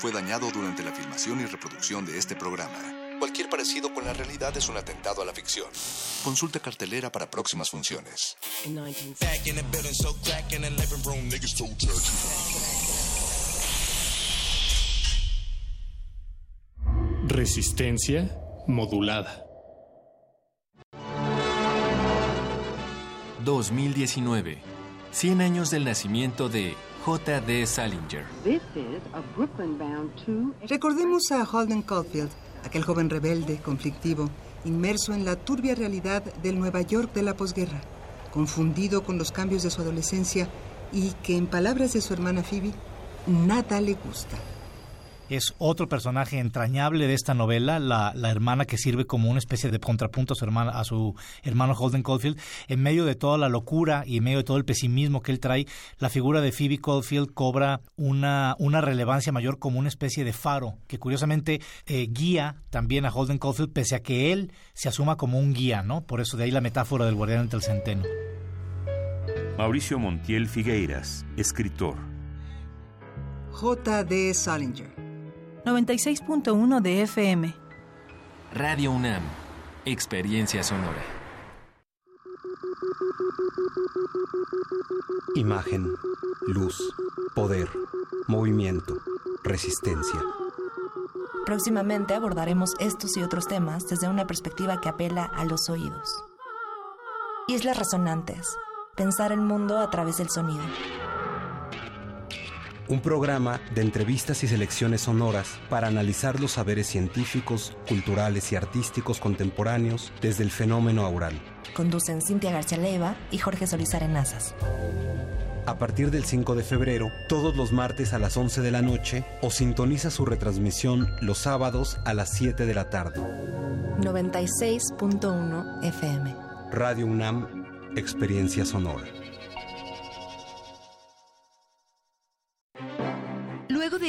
[0.00, 3.18] Fue dañado durante la filmación y reproducción de este programa.
[3.18, 5.68] Cualquier parecido con la realidad es un atentado a la ficción.
[6.24, 8.38] Consulta cartelera para próximas funciones.
[17.26, 18.34] Resistencia
[18.66, 19.44] modulada.
[23.44, 24.62] 2019.
[25.12, 26.74] 100 años del nacimiento de
[27.04, 27.66] J.D.
[27.66, 28.26] Salinger.
[30.68, 32.30] Recordemos a Holden Caulfield,
[32.64, 34.28] aquel joven rebelde, conflictivo,
[34.64, 37.80] inmerso en la turbia realidad del Nueva York de la posguerra,
[38.32, 40.48] confundido con los cambios de su adolescencia
[40.92, 42.72] y que, en palabras de su hermana Phoebe,
[43.26, 44.36] nada le gusta.
[45.30, 49.70] Es otro personaje entrañable de esta novela, la, la hermana que sirve como una especie
[49.70, 52.38] de contrapunto a su, hermana, a su hermano Holden Caulfield.
[52.68, 55.40] En medio de toda la locura y en medio de todo el pesimismo que él
[55.40, 55.66] trae,
[55.98, 60.78] la figura de Phoebe Caulfield cobra una, una relevancia mayor como una especie de faro
[60.86, 65.38] que curiosamente eh, guía también a Holden Caulfield pese a que él se asuma como
[65.38, 66.02] un guía, ¿no?
[66.02, 68.02] Por eso de ahí la metáfora del guardián entre el centeno.
[69.56, 71.96] Mauricio Montiel Figueiras, escritor.
[73.52, 74.32] J.D.
[74.32, 74.99] Salinger.
[75.64, 77.54] 96.1 de FM.
[78.54, 79.22] Radio UNAM.
[79.84, 81.02] Experiencia sonora.
[85.34, 85.86] Imagen,
[86.46, 86.82] luz,
[87.34, 87.68] poder,
[88.26, 88.96] movimiento,
[89.42, 90.20] resistencia.
[91.44, 96.24] Próximamente abordaremos estos y otros temas desde una perspectiva que apela a los oídos.
[97.48, 98.48] Islas resonantes.
[98.96, 100.62] Pensar el mundo a través del sonido.
[102.90, 109.20] Un programa de entrevistas y selecciones sonoras para analizar los saberes científicos, culturales y artísticos
[109.20, 111.40] contemporáneos desde el fenómeno aural.
[111.76, 114.56] Conducen Cintia García Leiva y Jorge Solís Arenazas.
[115.66, 119.24] A partir del 5 de febrero, todos los martes a las 11 de la noche
[119.40, 123.20] o sintoniza su retransmisión los sábados a las 7 de la tarde.
[124.00, 126.34] 96.1 FM.
[126.72, 127.46] Radio UNAM,
[127.94, 129.19] Experiencia Sonora.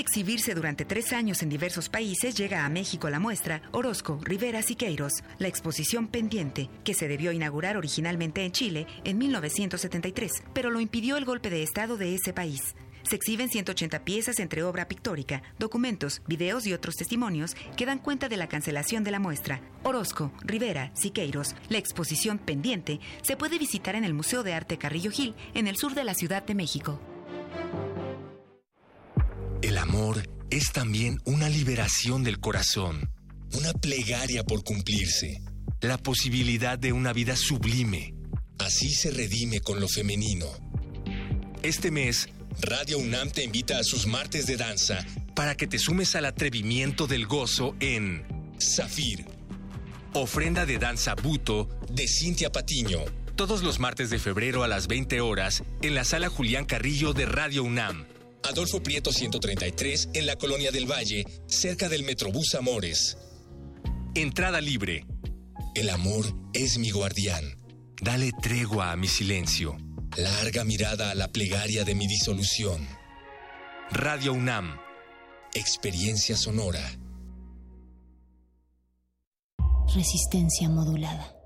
[0.01, 5.23] Exhibirse durante tres años en diversos países, llega a México la muestra Orozco, Rivera Siqueiros,
[5.39, 11.17] la exposición pendiente, que se debió inaugurar originalmente en Chile en 1973, pero lo impidió
[11.17, 12.75] el golpe de Estado de ese país.
[13.03, 18.29] Se exhiben 180 piezas entre obra pictórica, documentos, videos y otros testimonios que dan cuenta
[18.29, 19.61] de la cancelación de la muestra.
[19.83, 25.11] Orozco, Rivera, Siqueiros, la exposición pendiente, se puede visitar en el Museo de Arte Carrillo
[25.11, 26.99] Gil, en el sur de la Ciudad de México.
[29.61, 33.11] El amor es también una liberación del corazón,
[33.53, 35.39] una plegaria por cumplirse,
[35.81, 38.15] la posibilidad de una vida sublime.
[38.57, 40.47] Así se redime con lo femenino.
[41.61, 42.27] Este mes,
[42.59, 45.05] Radio UNAM te invita a sus martes de danza
[45.35, 48.25] para que te sumes al atrevimiento del gozo en
[48.59, 49.25] Zafir.
[50.13, 52.99] Ofrenda de danza buto de Cintia Patiño.
[53.35, 57.27] Todos los martes de febrero a las 20 horas en la sala Julián Carrillo de
[57.27, 58.10] Radio UNAM.
[58.43, 63.17] Adolfo Prieto 133 en la Colonia del Valle, cerca del Metrobús Amores.
[64.15, 65.05] Entrada libre.
[65.75, 67.57] El amor es mi guardián.
[68.01, 69.77] Dale tregua a mi silencio.
[70.17, 72.85] Larga mirada a la plegaria de mi disolución.
[73.91, 74.77] Radio UNAM.
[75.53, 76.99] Experiencia sonora.
[79.93, 81.40] Resistencia modulada.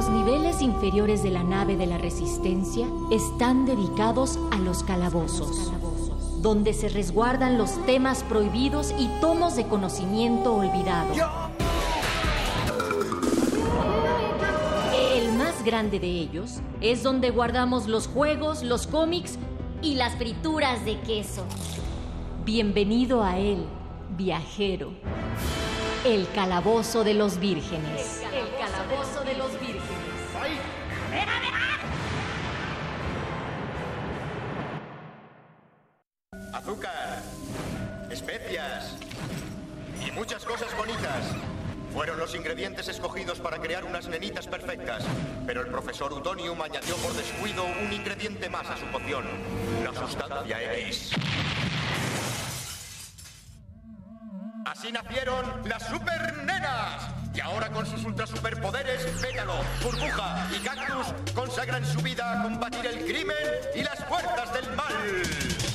[0.00, 5.70] Los niveles inferiores de la nave de la Resistencia están dedicados a los calabozos,
[6.40, 11.12] donde se resguardan los temas prohibidos y tomos de conocimiento olvidado.
[15.12, 19.38] El más grande de ellos es donde guardamos los juegos, los cómics
[19.82, 21.44] y las frituras de queso.
[22.46, 23.66] Bienvenido a él,
[24.16, 24.92] viajero.
[26.06, 28.22] El calabozo de los vírgenes.
[28.32, 29.69] El calabozo de los vírgenes.
[36.60, 37.22] Azúcar,
[38.10, 38.94] especias
[40.06, 41.24] y muchas cosas bonitas.
[41.94, 45.02] Fueron los ingredientes escogidos para crear unas nenitas perfectas,
[45.46, 49.24] pero el profesor Utonium añadió por descuido un ingrediente más a su poción,
[49.82, 51.12] la sustancia X.
[54.66, 57.08] Así nacieron las supernenas.
[57.34, 62.84] Y ahora con sus ultra superpoderes, Pétalo, Burbuja y Cactus consagran su vida a combatir
[62.84, 63.36] el crimen
[63.74, 65.69] y las fuerzas del mal.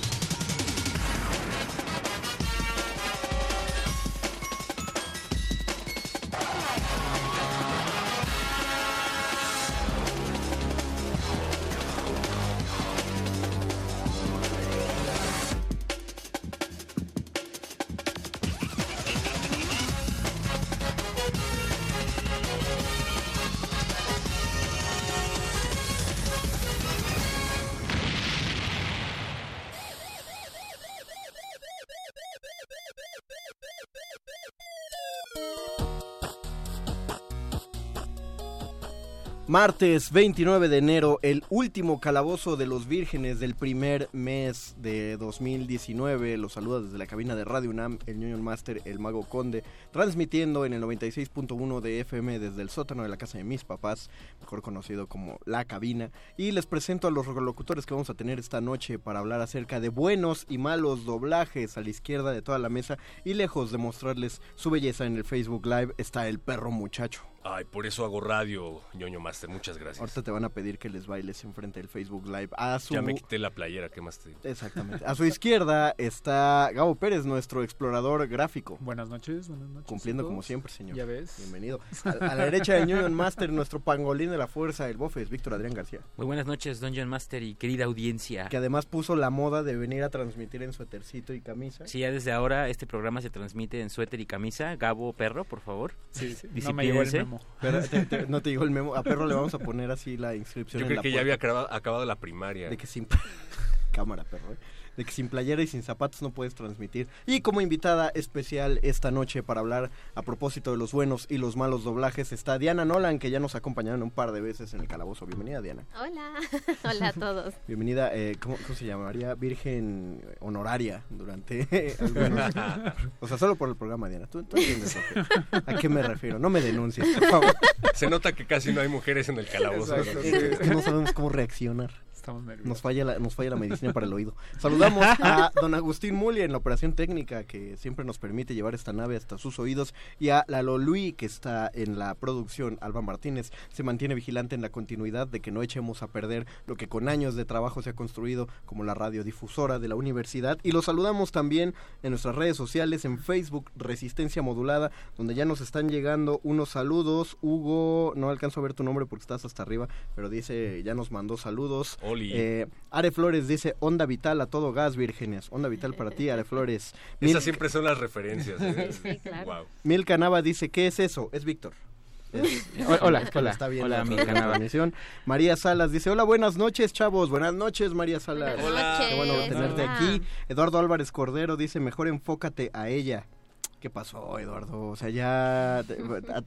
[39.55, 46.35] Martes 29 de enero, el último calabozo de los vírgenes del primer mes de 2019.
[46.35, 49.63] Los saluda desde la cabina de Radio UNAM, el Union Master, el Mago Conde,
[49.93, 54.09] transmitiendo en el 96.1 de FM desde el sótano de la casa de mis papás,
[54.41, 56.11] mejor conocido como La Cabina.
[56.35, 59.79] Y les presento a los locutores que vamos a tener esta noche para hablar acerca
[59.79, 62.97] de buenos y malos doblajes a la izquierda de toda la mesa.
[63.23, 67.21] Y lejos de mostrarles su belleza en el Facebook Live está el perro muchacho.
[67.47, 69.51] Ay, por eso hago radio, ñoño master.
[69.51, 69.99] Muchas gracias.
[69.99, 72.49] Ahorita te van a pedir que les bailes enfrente del Facebook Live.
[72.57, 72.95] A su...
[72.95, 74.41] Ya me quité la playera, ¿qué más te digo?
[74.43, 75.05] Exactamente.
[75.05, 78.79] A su izquierda está Gabo Pérez, nuestro explorador gráfico.
[78.81, 79.87] Buenas noches, buenas noches.
[79.87, 80.97] Cumpliendo como siempre, señor.
[80.97, 81.35] Ya ves.
[81.37, 81.81] Bienvenido.
[82.03, 85.29] A, a la derecha de Union Master, nuestro pangolín de la fuerza, el bofe, es
[85.29, 85.99] Víctor Adrián García.
[86.17, 88.49] Muy buenas noches, Dungeon Master y querida audiencia.
[88.49, 91.85] Que además puso la moda de venir a transmitir en suétercito y camisa.
[91.85, 94.75] Sí, ya desde ahora este programa se transmite en suéter y camisa.
[94.77, 95.93] Gabo Perro, por favor.
[96.09, 96.47] Sí, sí.
[96.65, 97.34] No me llegó el Disciplínense.
[97.39, 97.55] Memo.
[97.61, 98.95] Pero te- te- no te digo el memo.
[98.95, 101.21] A perro le vamos a poner así la inscripción Yo en creo la que ya
[101.21, 102.69] había acabado, acabado la primaria.
[102.69, 103.07] De que sin
[103.91, 104.53] cámara, perro.
[104.53, 104.57] ¿eh?
[104.97, 107.07] De que sin playera y sin zapatos no puedes transmitir.
[107.25, 111.55] Y como invitada especial esta noche para hablar a propósito de los buenos y los
[111.55, 114.81] malos doblajes está Diana Nolan, que ya nos ha acompañado un par de veces en
[114.81, 115.25] el calabozo.
[115.25, 115.85] Bienvenida, Diana.
[115.99, 116.33] Hola,
[116.83, 117.53] hola a todos.
[117.67, 119.35] Bienvenida, eh, ¿cómo, cómo se llamaría?
[119.35, 121.67] Virgen honoraria durante
[121.99, 122.53] algunos...
[123.19, 124.27] O sea, solo por el programa, Diana.
[124.27, 126.39] ¿Tú, tú entiendes a qué, a qué me refiero?
[126.39, 127.55] No me denuncies, por favor.
[127.93, 129.95] Se nota que casi no hay mujeres en el calabozo.
[129.95, 132.04] Exacto, sí, es que no sabemos cómo reaccionar.
[132.25, 132.67] Estamos nerviosos.
[132.67, 134.33] Nos falla, la, nos falla la medicina para el oído.
[134.57, 138.93] Saludamos a don Agustín Muli en la operación técnica que siempre nos permite llevar esta
[138.93, 142.79] nave hasta sus oídos y a Lalo Luis que está en la producción.
[142.81, 146.77] Alba Martínez se mantiene vigilante en la continuidad de que no echemos a perder lo
[146.77, 150.57] que con años de trabajo se ha construido como la radiodifusora de la universidad.
[150.63, 155.61] Y lo saludamos también en nuestras redes sociales, en Facebook Resistencia Modulada, donde ya nos
[155.61, 157.37] están llegando unos saludos.
[157.43, 161.11] Hugo, no alcanzo a ver tu nombre porque estás hasta arriba, pero dice, ya nos
[161.11, 161.99] mandó saludos.
[162.15, 162.31] Oli.
[162.33, 165.47] Eh, Are Flores dice, onda vital a todo gas, vírgenes.
[165.51, 166.93] Onda vital para ti, Are Flores.
[167.21, 168.61] Esas siempre son las referencias.
[168.61, 168.89] ¿eh?
[169.03, 169.45] Sí, claro.
[169.45, 169.65] Guau.
[169.83, 171.29] Milka Nava dice, ¿qué es eso?
[171.33, 171.73] Es Víctor.
[172.33, 172.67] Es-
[173.01, 174.91] Hola, es que hola, está viendo hola, la.
[175.25, 177.29] María Salas dice, hola, buenas noches, chavos.
[177.29, 178.59] Buenas noches, María Salas.
[178.61, 179.05] Hola.
[179.09, 179.95] Qué bueno tenerte Hola.
[179.95, 180.21] aquí.
[180.49, 183.25] Eduardo Álvarez Cordero dice, mejor enfócate a ella.
[183.79, 184.87] ¿Qué pasó, Eduardo?
[184.87, 185.83] O sea, ya a,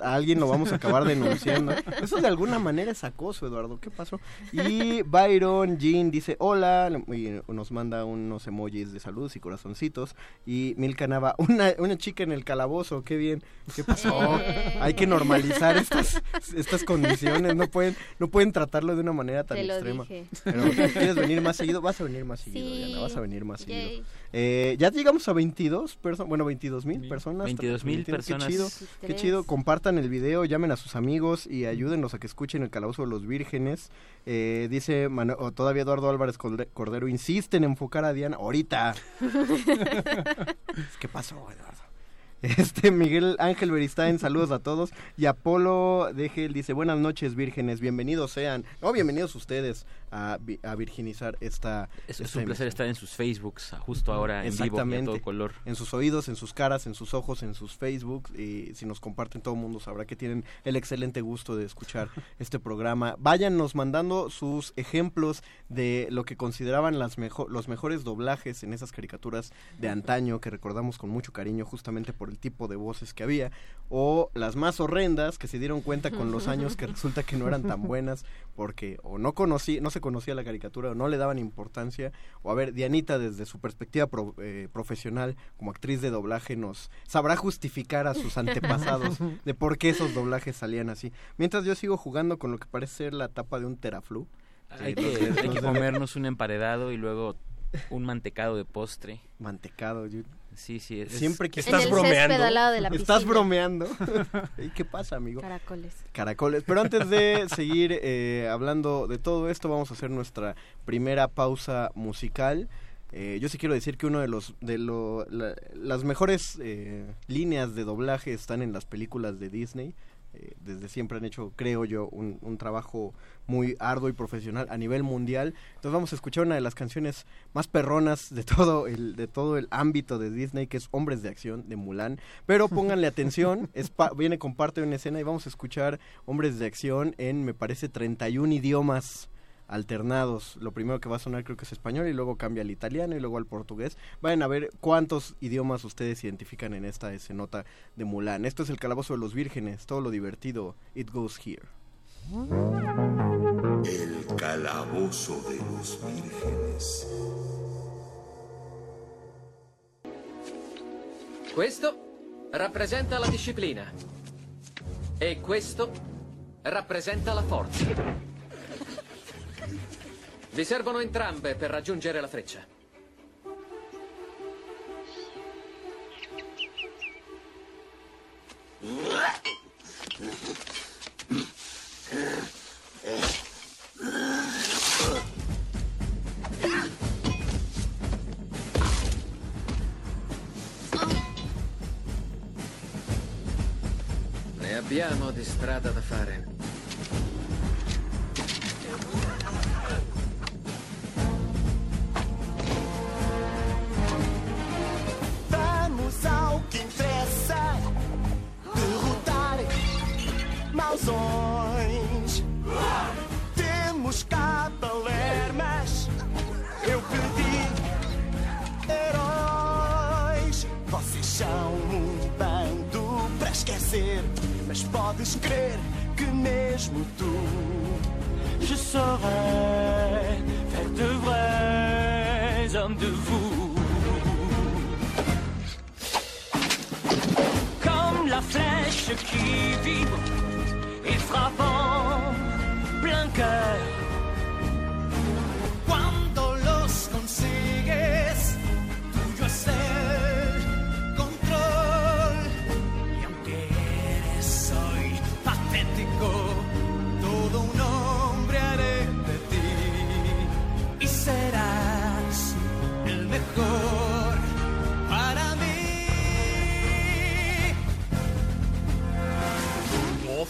[0.01, 1.73] a alguien lo vamos a acabar denunciando.
[2.03, 3.79] Eso de alguna manera es acoso, Eduardo.
[3.81, 4.19] ¿Qué pasó?
[4.53, 10.17] Y Byron Jean dice hola y nos manda unos emojis de saludos y corazoncitos.
[10.47, 13.45] Y Milka Nava, una, una chica en el calabozo, qué bien.
[13.77, 14.41] ¿Qué pasó?
[14.41, 14.79] Eh.
[14.81, 16.21] Hay que normalizar estas,
[16.57, 17.55] estas condiciones.
[17.55, 20.03] No pueden, no pueden tratarlo de una manera tan Te lo extrema.
[20.05, 20.27] dije.
[20.43, 21.81] Pero ¿quieres venir más seguido?
[21.83, 22.85] Vas a venir más seguido, Sí.
[22.85, 23.03] Diana.
[23.03, 23.89] Vas a venir más Yay.
[23.89, 24.05] seguido.
[24.33, 27.47] Eh, ya llegamos a 22 personas, bueno, 22 mil personas.
[27.47, 28.47] 22,000 Qué personas.
[28.49, 28.69] chido,
[29.01, 29.45] qué chido.
[29.45, 33.09] Compartan el video, llamen a sus amigos y ayúdenlos a que escuchen el calabozo de
[33.09, 33.91] los vírgenes.
[34.27, 38.95] Eh, dice Manu- o todavía Eduardo Álvarez Cordero, insisten en enfocar a Diana ahorita.
[41.01, 41.88] ¿Qué pasó, Eduardo?
[42.43, 44.91] Este Miguel Ángel Beristain, saludos a todos.
[45.17, 48.65] Y Apolo de Gel dice, buenas noches vírgenes, bienvenidos sean.
[48.81, 51.89] No, bienvenidos ustedes a, vi- a virginizar esta...
[52.07, 55.07] Es, un placer estar en sus Facebooks, justo ahora en vivo y a Exactamente.
[55.07, 55.53] todo color.
[55.65, 58.29] En sus oídos, en sus caras, en sus ojos, en sus Facebook.
[58.39, 62.09] Y si nos comparten, todo el mundo sabrá que tienen el excelente gusto de escuchar
[62.39, 63.17] este programa.
[63.19, 68.93] Váyanos mandando sus ejemplos de lo que consideraban las mejo- los mejores doblajes en esas
[68.93, 73.23] caricaturas de antaño que recordamos con mucho cariño justamente por el tipo de voces que
[73.23, 73.51] había.
[73.91, 77.49] O las más horrendas que se dieron cuenta con los años que resulta que no
[77.49, 78.25] eran tan buenas
[78.55, 82.13] porque o no conocí, no se conocía la caricatura o no le daban importancia.
[82.43, 86.91] O a ver, Dianita desde su perspectiva pro- eh, profesional como actriz de doblaje nos
[87.07, 91.13] sabrá justificar a sus antepasados de por qué esos doblajes salían así.
[91.39, 94.27] Mientras yo sigo jugando con lo que parece ser la tapa de un teraflu.
[94.69, 97.37] Hay Eh, que, los de- hay los que de- comernos un emparedado y luego
[97.89, 99.21] un mantecado de postre.
[99.39, 100.21] Mantecado, yo-
[100.59, 101.01] Sí, sí.
[101.01, 103.87] es- Siempre que En el césped al lado de la Estás bromeando.
[104.59, 105.41] ¿Y qué pasa, amigo?
[105.41, 105.95] Caracoles.
[106.13, 106.65] Caracoles.
[106.67, 111.91] Pero antes de seguir eh, hablando de todo esto, vamos a hacer nuestra primera pausa
[111.95, 112.69] musical.
[113.13, 117.07] Eh, yo sí quiero decir que uno de los de lo- la- las mejores eh,
[117.29, 119.95] líneas de doblaje están en las películas de Disney.
[120.41, 123.13] Eh, desde siempre han hecho, creo yo, un, un trabajo
[123.47, 125.55] muy arduo y profesional a nivel mundial.
[125.71, 129.59] Entonces vamos a escuchar una de las canciones más perronas de todo el de todo
[129.59, 132.21] el ámbito de Disney, que es Hombres de Acción de Mulan.
[132.47, 135.99] Pero pónganle atención, es pa- viene con parte de una escena y vamos a escuchar
[136.27, 139.29] Hombres de Acción en, me parece, 31 idiomas
[139.69, 140.57] alternados.
[140.57, 143.15] Lo primero que va a sonar creo que es español y luego cambia al italiano
[143.15, 143.97] y luego al portugués.
[144.21, 147.65] Vayan a ver cuántos idiomas ustedes identifican en esta escenota
[147.95, 148.45] de Mulan.
[148.45, 150.75] Esto es el calabozo de los vírgenes, todo lo divertido.
[150.95, 151.63] It goes here.
[153.85, 157.07] El calabozo de los vírgenes.
[161.55, 161.97] Questo
[162.53, 163.93] rappresenta la disciplina
[165.19, 165.91] e questo
[166.63, 168.28] rappresenta la forza.
[170.51, 172.67] Vi servono entrambe per raggiungere la freccia.
[194.59, 196.58] Ne abbiamo di strada da fare.
[210.79, 212.45] Mausões.
[213.57, 216.09] Temos cabalermas.
[216.87, 217.67] Eu pedi
[218.89, 220.67] heróis.
[220.87, 224.23] Vocês são um bando para esquecer.
[224.69, 225.79] Mas podes crer
[226.17, 227.35] que mesmo tu.
[228.61, 230.39] Je saurais
[230.71, 233.75] faire de vrais hommes de vous.
[237.83, 240.38] Comme la flèche qui vibre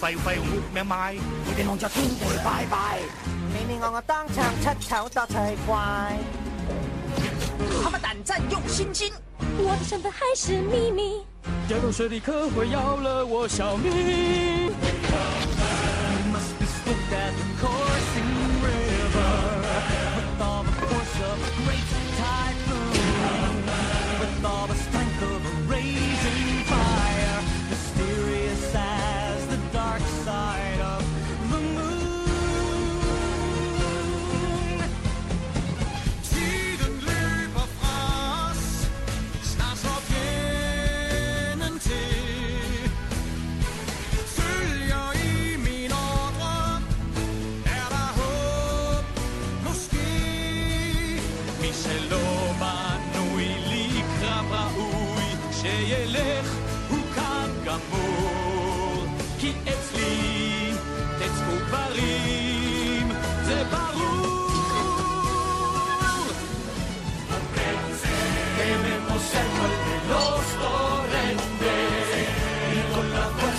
[0.09, 1.19] 我廢廢活咩賣？
[1.45, 2.99] 你哋望着天地拜拜，
[3.53, 5.35] 你你我我當場出醜多趣
[5.67, 6.17] 怪。
[7.83, 9.13] 他們膽戰用心經，
[9.59, 11.27] 我的身份还是秘密。
[11.67, 14.73] 掉入水里可会要了我小命。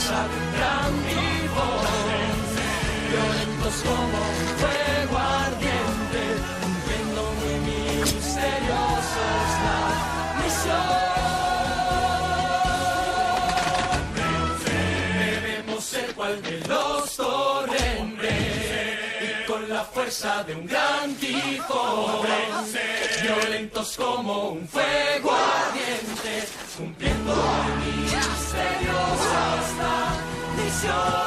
[0.10, 2.52] szat, bram i wąs.
[3.11, 4.22] Biorę to słowo,
[19.80, 22.27] la fuerza de un gran tifón,
[23.23, 29.97] violentos como un fuego ardiente, cumpliendo muy misteriosos la
[30.57, 31.19] misión.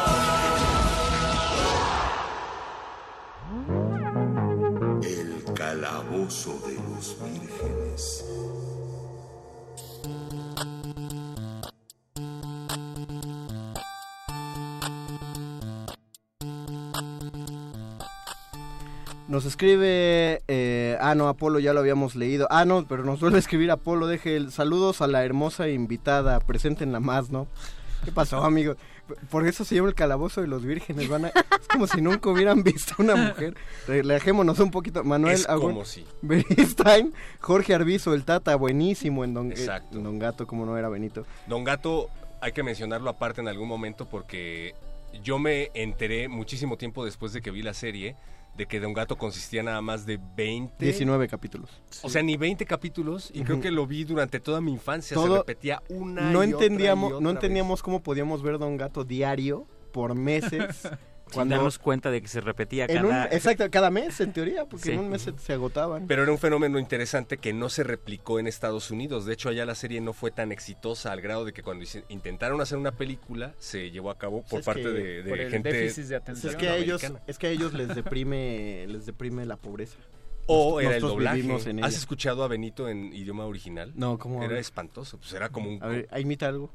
[5.03, 8.05] El calabozo de los vírgenes.
[19.33, 22.47] Nos escribe, eh, ah no, Apolo ya lo habíamos leído.
[22.51, 26.39] Ah no, pero nos vuelve a escribir Apolo, deje el saludos a la hermosa invitada,
[26.41, 27.47] preséntenla más, ¿no?
[28.05, 28.75] ¿Qué pasó, amigo?
[29.31, 32.29] Por eso se llama el calabozo de los vírgenes, van a, es como si nunca
[32.29, 33.55] hubieran visto una mujer.
[33.89, 35.03] Relajémonos un poquito.
[35.03, 36.05] Manuel Es Agüen- como si.
[36.21, 39.97] Beristain, Jorge Arbizo, el Tata, buenísimo en Don, eh, Exacto.
[39.97, 41.25] en Don Gato, como no era Benito.
[41.47, 42.11] Don Gato,
[42.43, 44.75] hay que mencionarlo aparte en algún momento porque
[45.25, 48.15] yo me enteré muchísimo tiempo después de que vi la serie
[48.57, 50.85] de que Don Gato consistía nada más de 20...
[50.85, 51.71] 19 capítulos.
[52.03, 55.17] O sea, ni 20 capítulos y creo que lo vi durante toda mi infancia.
[55.17, 57.37] Se repetía una no y otra y entendíamos, otra no vez.
[57.37, 60.89] entendíamos cómo podíamos ver Don Gato diario por meses.
[61.33, 63.27] Sin darnos cuenta de que se repetía un- cada...
[63.27, 64.91] exacto, cada mes en teoría, porque Sí.
[64.93, 66.07] en un mes se, se agotaban.
[66.07, 69.25] Pero era un fenómeno interesante que no se replicó en Estados Unidos.
[69.27, 72.61] De hecho, allá la serie no fue tan exitosa al grado de que cuando intentaron
[72.61, 75.51] hacer una película se llevó a cabo por Es parte que de, de por el
[75.51, 76.51] gente déficit de atención.
[76.53, 79.97] es que a ellos, es que a ellos les deprime, les deprime la pobreza.
[80.47, 81.45] O Nos- era el doblaje.
[81.83, 83.93] ¿Has escuchado a Benito en idioma original?
[83.95, 85.19] No, ¿cómo Era espantoso.
[85.19, 85.83] Pues era como un.
[85.83, 86.71] A ver, imita algo.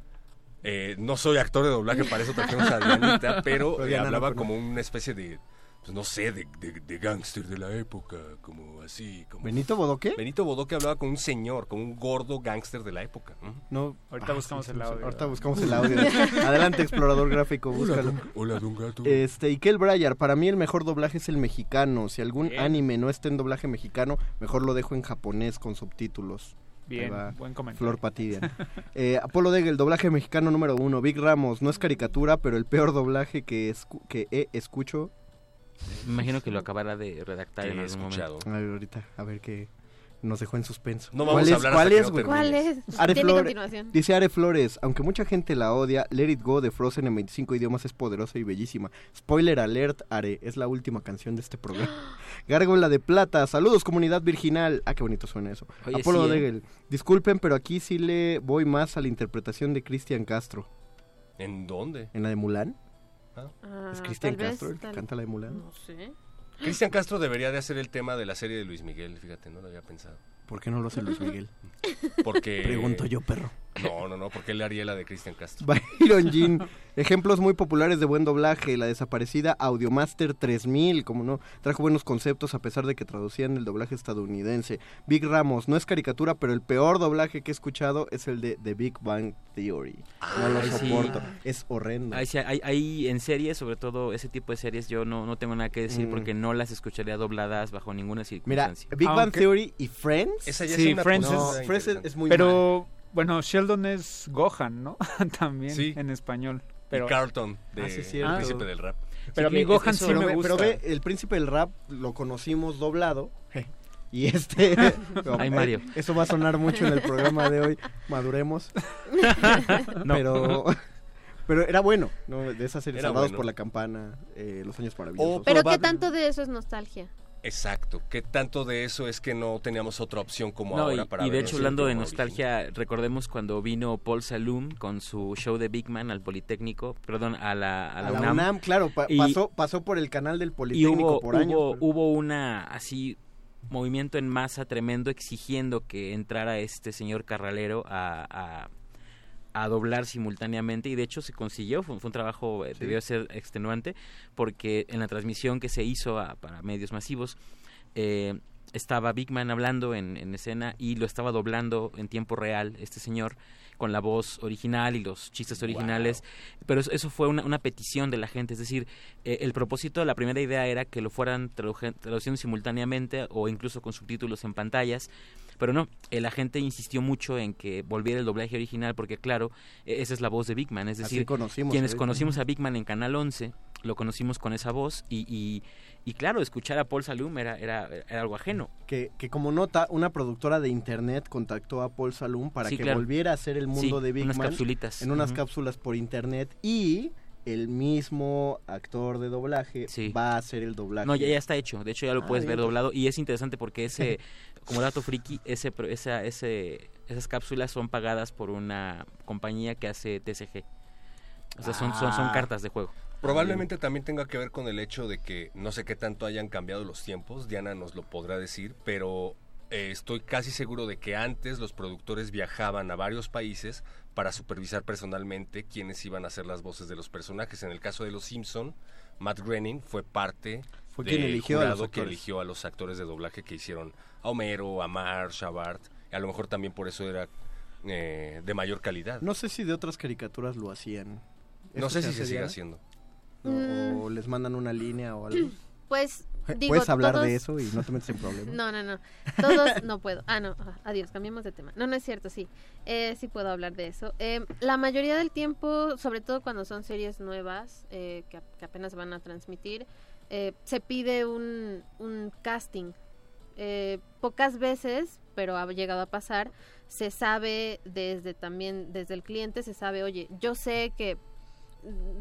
[0.70, 4.04] Eh, no soy actor de doblaje, para eso trajimos a Dianita, pero Pero eh, no
[4.06, 5.40] hablaba como una especie de.
[5.82, 9.26] Pues no sé, de, de, de gángster de la época, como así.
[9.32, 9.46] Como...
[9.46, 10.14] ¿Benito Bodoque?
[10.18, 13.38] Benito Bodoque hablaba con un señor, con un gordo gángster de la época.
[13.42, 13.54] Ujú.
[13.70, 13.96] No.
[14.12, 15.06] Ahorita Ah, buscamos sí, el audio.
[15.06, 15.98] Ahorita buscamos el audio.
[16.46, 18.12] Adelante, explorador gráfico, búscalo.
[18.36, 19.04] Hola, don gato.
[19.06, 22.10] Este, Ikel Brayar, para mí el mejor doblaje es el mexicano.
[22.10, 22.62] Si algún Bien.
[22.64, 26.58] anime no está en doblaje mexicano, mejor lo dejo en japonés con subtítulos.
[26.88, 27.78] Bien, buen comentario.
[27.78, 28.42] Flor Patidian.
[28.96, 31.02] Eh, Apolo Deg, el doblaje mexicano número uno.
[31.02, 35.12] Big Ramos, no es caricatura, pero el peor doblaje que, escu- que he escucho.
[36.08, 38.40] Me imagino que lo acabará de redactar en he algún escuchado.
[38.46, 38.50] momento.
[38.50, 39.68] A ver, ahorita, a ver qué
[40.22, 41.10] nos dejó en suspenso.
[41.14, 42.24] No vamos ¿Cuál a hablar ¿Cuál es, no?
[42.24, 43.00] ¿Cuál es?
[43.00, 43.92] Are Tiene continuación.
[43.92, 47.56] Dice Are Flores, aunque mucha gente la odia, Let It Go de Frozen en 25
[47.56, 48.90] idiomas es poderosa y bellísima.
[49.16, 51.92] Spoiler alert, Are, es la última canción de este programa.
[52.48, 54.82] Gárgola de Plata, saludos comunidad virginal.
[54.86, 55.68] Ah, qué bonito suena eso.
[55.86, 56.34] Oye, Apolo sí, ¿eh?
[56.34, 60.68] Degel, disculpen, pero aquí sí le voy más a la interpretación de Cristian Castro.
[61.38, 62.10] ¿En dónde?
[62.14, 62.76] ¿En la de Mulan?
[63.36, 65.60] Ah, ¿Es Cristian tal vez, Castro el que tal- canta la de Mulan?
[65.60, 66.12] No sé.
[66.60, 69.62] Cristian Castro debería de hacer el tema de la serie de Luis Miguel, fíjate, no
[69.62, 70.18] lo había pensado.
[70.48, 71.50] ¿Por qué no lo hace Luis Miguel?
[72.24, 72.62] Porque...
[72.64, 73.52] Pregunto yo, perro.
[73.84, 75.66] No, no, no, porque él haría la de Cristian Castro.
[76.00, 81.82] Byron Jean, ejemplos muy populares de buen doblaje, la desaparecida Audiomaster 3000, como no, trajo
[81.84, 84.80] buenos conceptos a pesar de que traducían el doblaje estadounidense.
[85.06, 88.58] Big Ramos, no es caricatura, pero el peor doblaje que he escuchado es el de
[88.64, 89.96] The Big Bang Theory.
[90.40, 90.70] No lo sí.
[90.90, 92.16] soporto, es horrendo.
[92.16, 95.38] Ahí sí, hay, hay en series, sobre todo ese tipo de series, yo no, no
[95.38, 96.12] tengo nada que decir Mm.
[96.12, 98.26] porque no las escucharía dobladas bajo ninguna Mira,
[98.76, 98.90] circunstancia.
[98.96, 100.48] Big Bang Aunque- Theory y Friends.
[100.48, 102.38] Esa ya Sí, es una Friends No, cosa Friends es, es muy mal.
[103.18, 104.96] Bueno, Sheldon es Gohan, ¿no?
[105.40, 105.94] También Sí.
[105.98, 106.62] en español.
[106.64, 108.36] Y Pero, Carlton, de Ah, sí, El.
[108.36, 108.96] Príncipe del Rap.
[109.34, 110.56] pero a que Gohan eso- sí me gusta.
[110.56, 113.32] pero ve, el príncipe del rap lo conocimos doblado.
[114.12, 114.76] Y este.
[115.40, 115.82] Ay, Mario.
[115.96, 117.80] Eso va a sonar mucho en el programa de hoy.
[118.08, 118.72] Maduremos.
[120.06, 120.14] No.
[120.14, 120.66] Pero.
[121.48, 122.42] Pero era bueno, ¿no?
[122.54, 123.38] De esas series Era Salvados bueno.
[123.38, 125.40] por la Campana, eh, Los Años Maravillosos.
[125.40, 127.08] O- Pero ¿qué tanto de eso es nostalgia?
[127.44, 128.02] Exacto.
[128.10, 131.26] ¿Qué tanto de eso es que no teníamos otra opción como No, ahora y, para
[131.26, 135.70] y de hecho, hablando de nostalgia, recordemos cuando vino Paul Salum con su show de
[135.70, 138.34] Big Man al Politécnico, perdón, a la, a a la la UNAM.
[138.34, 141.58] UNAM, claro, pa- Y- pasó, pasó por el canal del y Politécnico hubo, por años.
[141.58, 143.18] hubo, pero- hubo una así
[143.70, 148.70] movimiento en masa tremendo exigiendo que entrara este señor Carralero a, a,
[149.54, 152.80] a doblar simultáneamente y de hecho se consiguió, fue, fue un trabajo, eh, Sí.
[152.82, 153.96] debió ser extenuante
[154.36, 157.38] porque en la transmisión que se hizo a- para medios masivos
[157.96, 158.40] eh,
[158.74, 163.00] estaba Big Man hablando en, en escena y lo estaba doblando en tiempo real este
[163.00, 163.36] señor
[163.78, 166.24] con la voz original y los chistes originales,
[166.66, 168.88] pero eso, eso fue una, una petición de la gente, es decir,
[169.24, 173.80] eh, el propósito, la primera idea era que lo fueran tradu- traduciendo simultáneamente o incluso
[173.82, 175.12] con subtítulos en pantallas,
[175.58, 179.52] Pero no, el agente insistió mucho en que volviera el doblaje original porque, claro,
[179.86, 180.88] e- esa es la voz de Big Man.
[180.88, 183.54] Es decir, conocimos quienes conocimos a Big Man en Canal 11,
[183.84, 185.64] lo conocimos con esa voz y, y,
[186.06, 188.70] y claro, escuchar a Paul Salum era, era, era algo ajeno.
[188.86, 192.84] Que, que como nota, una productora de internet contactó a Paul Salum para Sí, que
[192.84, 193.00] claro.
[193.00, 195.02] volviera a hacer el mundo Sí, de Big unas Man capsulitas.
[195.02, 197.12] en unas cápsulas por internet y
[197.46, 199.86] el mismo actor de doblaje
[200.16, 201.08] va a hacer el doblaje.
[201.08, 201.84] No, ya, ya está hecho.
[201.84, 202.58] De hecho, ya lo Ah, puedes bien.
[202.58, 202.92] ver doblado.
[202.92, 204.20] Y es interesante porque ese,
[204.68, 209.88] como dato friki, ese, pro- esa, ese, esas cápsulas son pagadas por una compañía que
[209.88, 210.64] hace TCG.
[211.60, 212.32] O sea, son, son, son Ah.
[212.34, 212.92] cartas de juego.
[213.22, 216.50] Probablemente también tenga que ver con el hecho de que no sé qué tanto hayan
[216.50, 219.36] cambiado los tiempos, Diana nos lo podrá decir, pero
[219.72, 223.84] eh, estoy casi seguro de que antes los productores viajaban a varios países
[224.14, 227.64] para supervisar personalmente quiénes iban a hacer las voces de los personajes.
[227.64, 228.76] En el caso de Los Simpson,
[229.20, 232.66] Matt Groening fue parte Fue del quien eligió a los jurado que eligió a los
[232.66, 233.94] actores de doblaje que hicieron
[234.28, 235.82] a Homero, a Marsh, a Bart,
[236.12, 237.28] y a lo mejor también por eso era
[237.86, 239.22] eh, de mayor calidad.
[239.22, 241.16] No sé si de otras caricaturas lo hacían.
[241.74, 242.80] No ¿Esto sé si se sigue haciendo.
[243.44, 244.02] Mm.
[244.02, 245.50] O les mandan una línea o algo.
[245.88, 246.28] Pues,
[246.58, 248.54] digo, Puedes hablar todos- de eso y no te metes en problemas.
[248.54, 249.00] No, no, no.
[249.40, 250.22] Todos no puedo.
[250.28, 250.54] Ah, no.
[250.60, 251.72] ah, Adiós, cambiemos de tema.
[251.78, 252.50] No, no es cierto, sí.
[252.86, 254.14] Eh, sí puedo hablar de eso.
[254.20, 258.96] Eh, la mayoría del tiempo, sobre todo cuando son series nuevas eh, que, que apenas
[258.96, 259.88] van a transmitir,
[260.30, 262.92] eh, se pide un, un casting.
[263.58, 266.52] Eh, pocas veces, pero ha llegado a pasar,
[266.88, 271.18] se sabe desde también, desde el cliente, se sabe, oye, yo sé que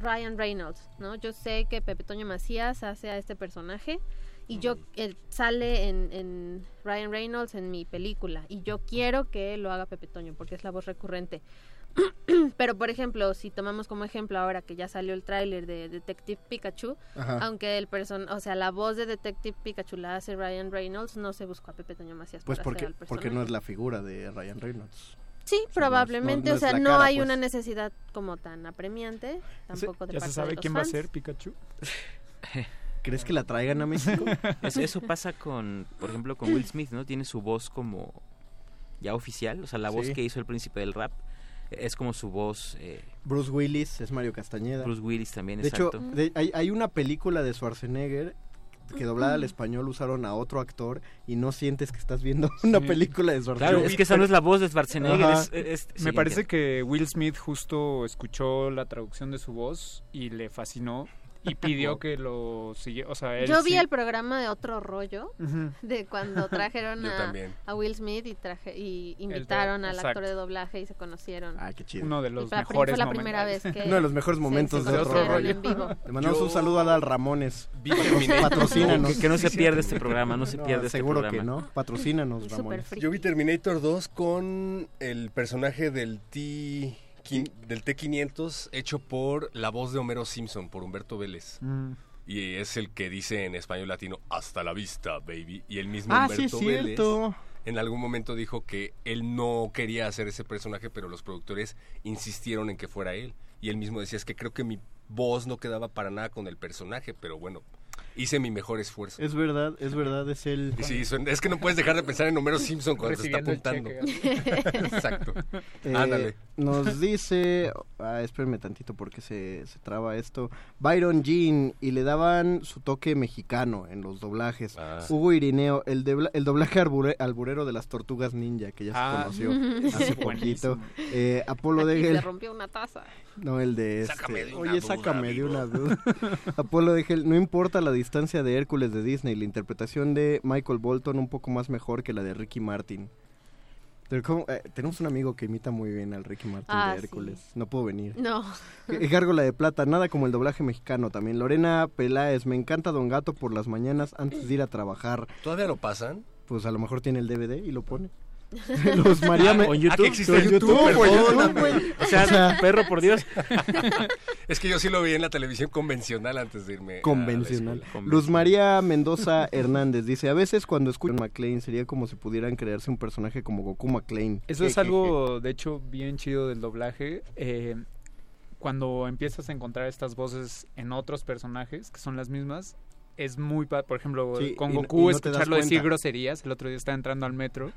[0.00, 1.14] Ryan Reynolds, ¿no?
[1.14, 4.00] Yo sé que Pepe Toño Macías hace a este personaje
[4.48, 9.56] y yo él sale en, en Ryan Reynolds en mi película y yo quiero que
[9.56, 11.42] lo haga Pepe Toño porque es la voz recurrente.
[12.56, 16.38] Pero por ejemplo, si tomamos como ejemplo ahora que ya salió el tráiler de Detective
[16.48, 17.38] Pikachu, Ajá.
[17.38, 21.32] aunque el person, o sea, la voz de Detective Pikachu la hace Ryan Reynolds, no
[21.32, 23.60] se buscó a Pepe Toño Macías Pues para porque, hacer al porque no es la
[23.60, 25.16] figura de Ryan Reynolds.
[25.44, 27.24] Sí, probablemente, no o sea, no cara, hay pues.
[27.26, 30.80] una necesidad como tan apremiante, tampoco de ¿Ya parte se de sabe los quién va
[30.80, 31.54] a ser Pikachu?
[33.02, 34.24] ¿Crees que la traigan a México?
[34.62, 37.06] Eso, eso pasa con, por ejemplo, con Will Smith, ¿no?
[37.06, 38.12] Tiene su voz como
[39.00, 40.12] ya oficial, o sea, la voz Sí.
[40.12, 41.12] que hizo el príncipe del rap
[41.70, 42.76] es como su voz.
[42.80, 44.84] eh, Bruce Willis es Mario Castañeda.
[44.84, 45.98] Bruce Willis también, De exacto.
[45.98, 48.34] hecho, de- hay, hay una película de Schwarzenegger
[48.96, 52.80] que doblada al español usaron a otro actor y no sientes que estás viendo una
[52.80, 53.74] película de Schwarzenegger.
[53.78, 55.24] Claro, es que esa no es la voz de Schwarzenegger.
[55.24, 55.42] Ajá.
[55.42, 56.48] es- es- Me sí, parece entiendo.
[56.48, 61.08] que Will Smith justo escuchó la traducción de su voz y le fascinó
[61.46, 63.08] y pidió que lo siguiera.
[63.10, 65.32] O sea, él Yo vi sí- el programa de Otro Rollo,
[65.82, 70.08] de cuando trajeron a, Will Smith y, traje, y invitaron al exacto.
[70.08, 71.56] actor de doblaje y se conocieron.
[71.58, 72.04] Ah, qué chido.
[72.04, 73.22] Uno de los mejores Fue la momentos.
[73.24, 75.50] primera vez que Uno de los mejores momentos de otro rollo.
[75.50, 75.88] en vivo.
[76.06, 77.70] Le mandamos Yo- un saludo a Dal Ramones.
[78.42, 79.14] Patrocínanos.
[79.14, 81.38] Que- que no se pierda este programa, no se pierda este Seguro programa.
[81.38, 81.68] que no.
[81.74, 82.90] Patrocínanos, Ramones.
[82.98, 86.96] Yo vi Terminator 2 con el personaje del T
[87.30, 91.58] del T500 hecho por la voz de Homero Simpson, por Humberto Vélez.
[91.60, 91.92] Mm.
[92.26, 95.62] Y es el que dice en español latino, hasta la vista, baby.
[95.68, 96.98] Y el mismo Ah, sí, Humberto es Vélez
[97.66, 102.70] en algún momento dijo que él no quería hacer ese personaje, pero los productores insistieron
[102.70, 103.34] en que fuera él.
[103.60, 104.78] Y él mismo decía, es que creo que mi
[105.08, 107.62] voz no quedaba para nada con el personaje, pero bueno,
[108.16, 109.22] hice mi mejor esfuerzo.
[109.22, 110.74] Es verdad, es verdad, es el...
[110.78, 113.26] Y sí, suena- es que no puedes dejar de pensar en Homero Simpson cuando se
[113.26, 113.90] está apuntando.
[114.74, 115.32] Exacto.
[115.84, 116.34] Eh, Ándale.
[116.56, 120.50] Nos dice, ah, espérenme tantito porque se, se traba esto.
[120.78, 124.76] Byron Jean y le daban su toque mexicano en los doblajes.
[124.78, 125.04] Ah.
[125.08, 128.98] Hugo Irineo, el, debla- el doblaje arbure- alburero de las tortugas ninja que ya se
[128.98, 129.22] Ah.
[129.24, 129.50] conoció
[129.94, 130.78] hace poquito.
[131.12, 132.14] Eh, Apolo Degel.
[132.16, 133.04] se rompió una taza.
[133.36, 134.14] No, el de este.
[134.16, 135.48] Sácame de una Oye, duda, sácame de amigo.
[135.50, 135.98] una duda.
[136.56, 140.78] Apolo de Hell, no importa la distancia de Hércules de Disney, la interpretación de Michael
[140.78, 143.08] Bolton un poco más mejor que la de Ricky Martin.
[144.10, 147.04] Eh, tenemos un amigo que imita muy bien al Ricky Martin Ah, de sí.
[147.06, 147.50] Hércules.
[147.56, 148.14] No puedo venir.
[148.16, 148.44] No.
[148.88, 151.40] Gárgola de Plata, nada como el doblaje mexicano también.
[151.40, 155.26] Lorena Peláez, me encanta Don Gato por las mañanas antes de ir a trabajar.
[155.42, 156.24] ¿Todavía lo pasan?
[156.46, 158.08] Pues a lo mejor tiene el DVD y lo pone.
[158.96, 159.90] Los María en YouTube.
[159.92, 160.78] Ah, que existe en YouTube.
[162.00, 163.24] O sea, perro, por Dios.
[164.48, 166.92] Es que yo sí lo vi en la televisión convencional antes de irme.
[166.94, 167.82] a la Convencional.
[168.04, 172.54] Luz María Mendoza Hernández dice, a veces cuando escucho a McLean sería como si pudieran
[172.54, 174.42] crearse un personaje como Goku McLean.
[174.46, 177.24] Eso es algo, de hecho, bien chido del doblaje.
[177.34, 177.74] Eh,
[178.60, 182.76] cuando empiezas a encontrar estas voces en otros personajes, que son las mismas,
[183.16, 183.66] es muy...
[183.66, 186.44] pa- Por ejemplo, Sí, con Goku, y no escucharlo decir groserías.
[186.44, 187.72] El otro día estaba entrando al metro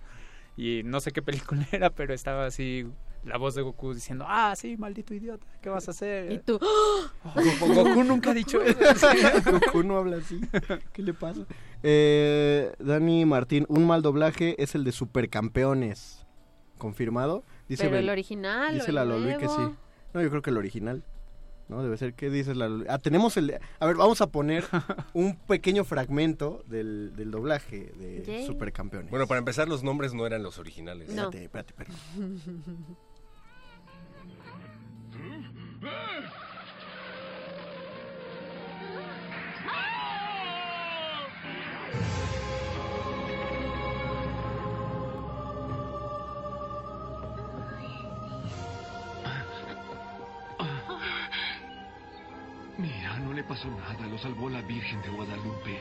[0.59, 2.85] y no sé qué película era, pero estaba así
[3.23, 6.31] la voz de Goku diciendo, ah, sí, maldito idiota, ¿qué vas a hacer?
[6.33, 6.59] Y tú,
[7.23, 9.07] Oh, Goku, Goku nunca ha dicho eso.
[9.49, 10.41] Goku no habla así.
[10.91, 11.45] ¿Qué le pasa?
[11.81, 16.25] Eh, Dani Martín, un mal doblaje es el de Supercampeones.
[16.77, 17.45] ¿Confirmado?
[17.69, 18.73] Dice pero el original.
[18.73, 19.61] Dice la Lolui que sí.
[20.13, 21.03] No, yo creo que el original.
[21.69, 21.83] ¿No?
[21.83, 22.15] Debe ser.
[22.15, 22.67] ¿Qué dices la?
[22.89, 23.59] Ah, tenemos el...
[23.79, 24.65] A ver, vamos a poner
[25.13, 28.45] un pequeño fragmento del, del doblaje de Yay.
[28.47, 29.09] Supercampeones.
[29.11, 31.09] Bueno, para empezar, los nombres no eran los originales.
[31.09, 31.29] No.
[31.29, 31.95] Espérate, espérate, espérate.
[53.29, 55.79] no le pasó nada, lo salvó la Virgen de Guadalupe.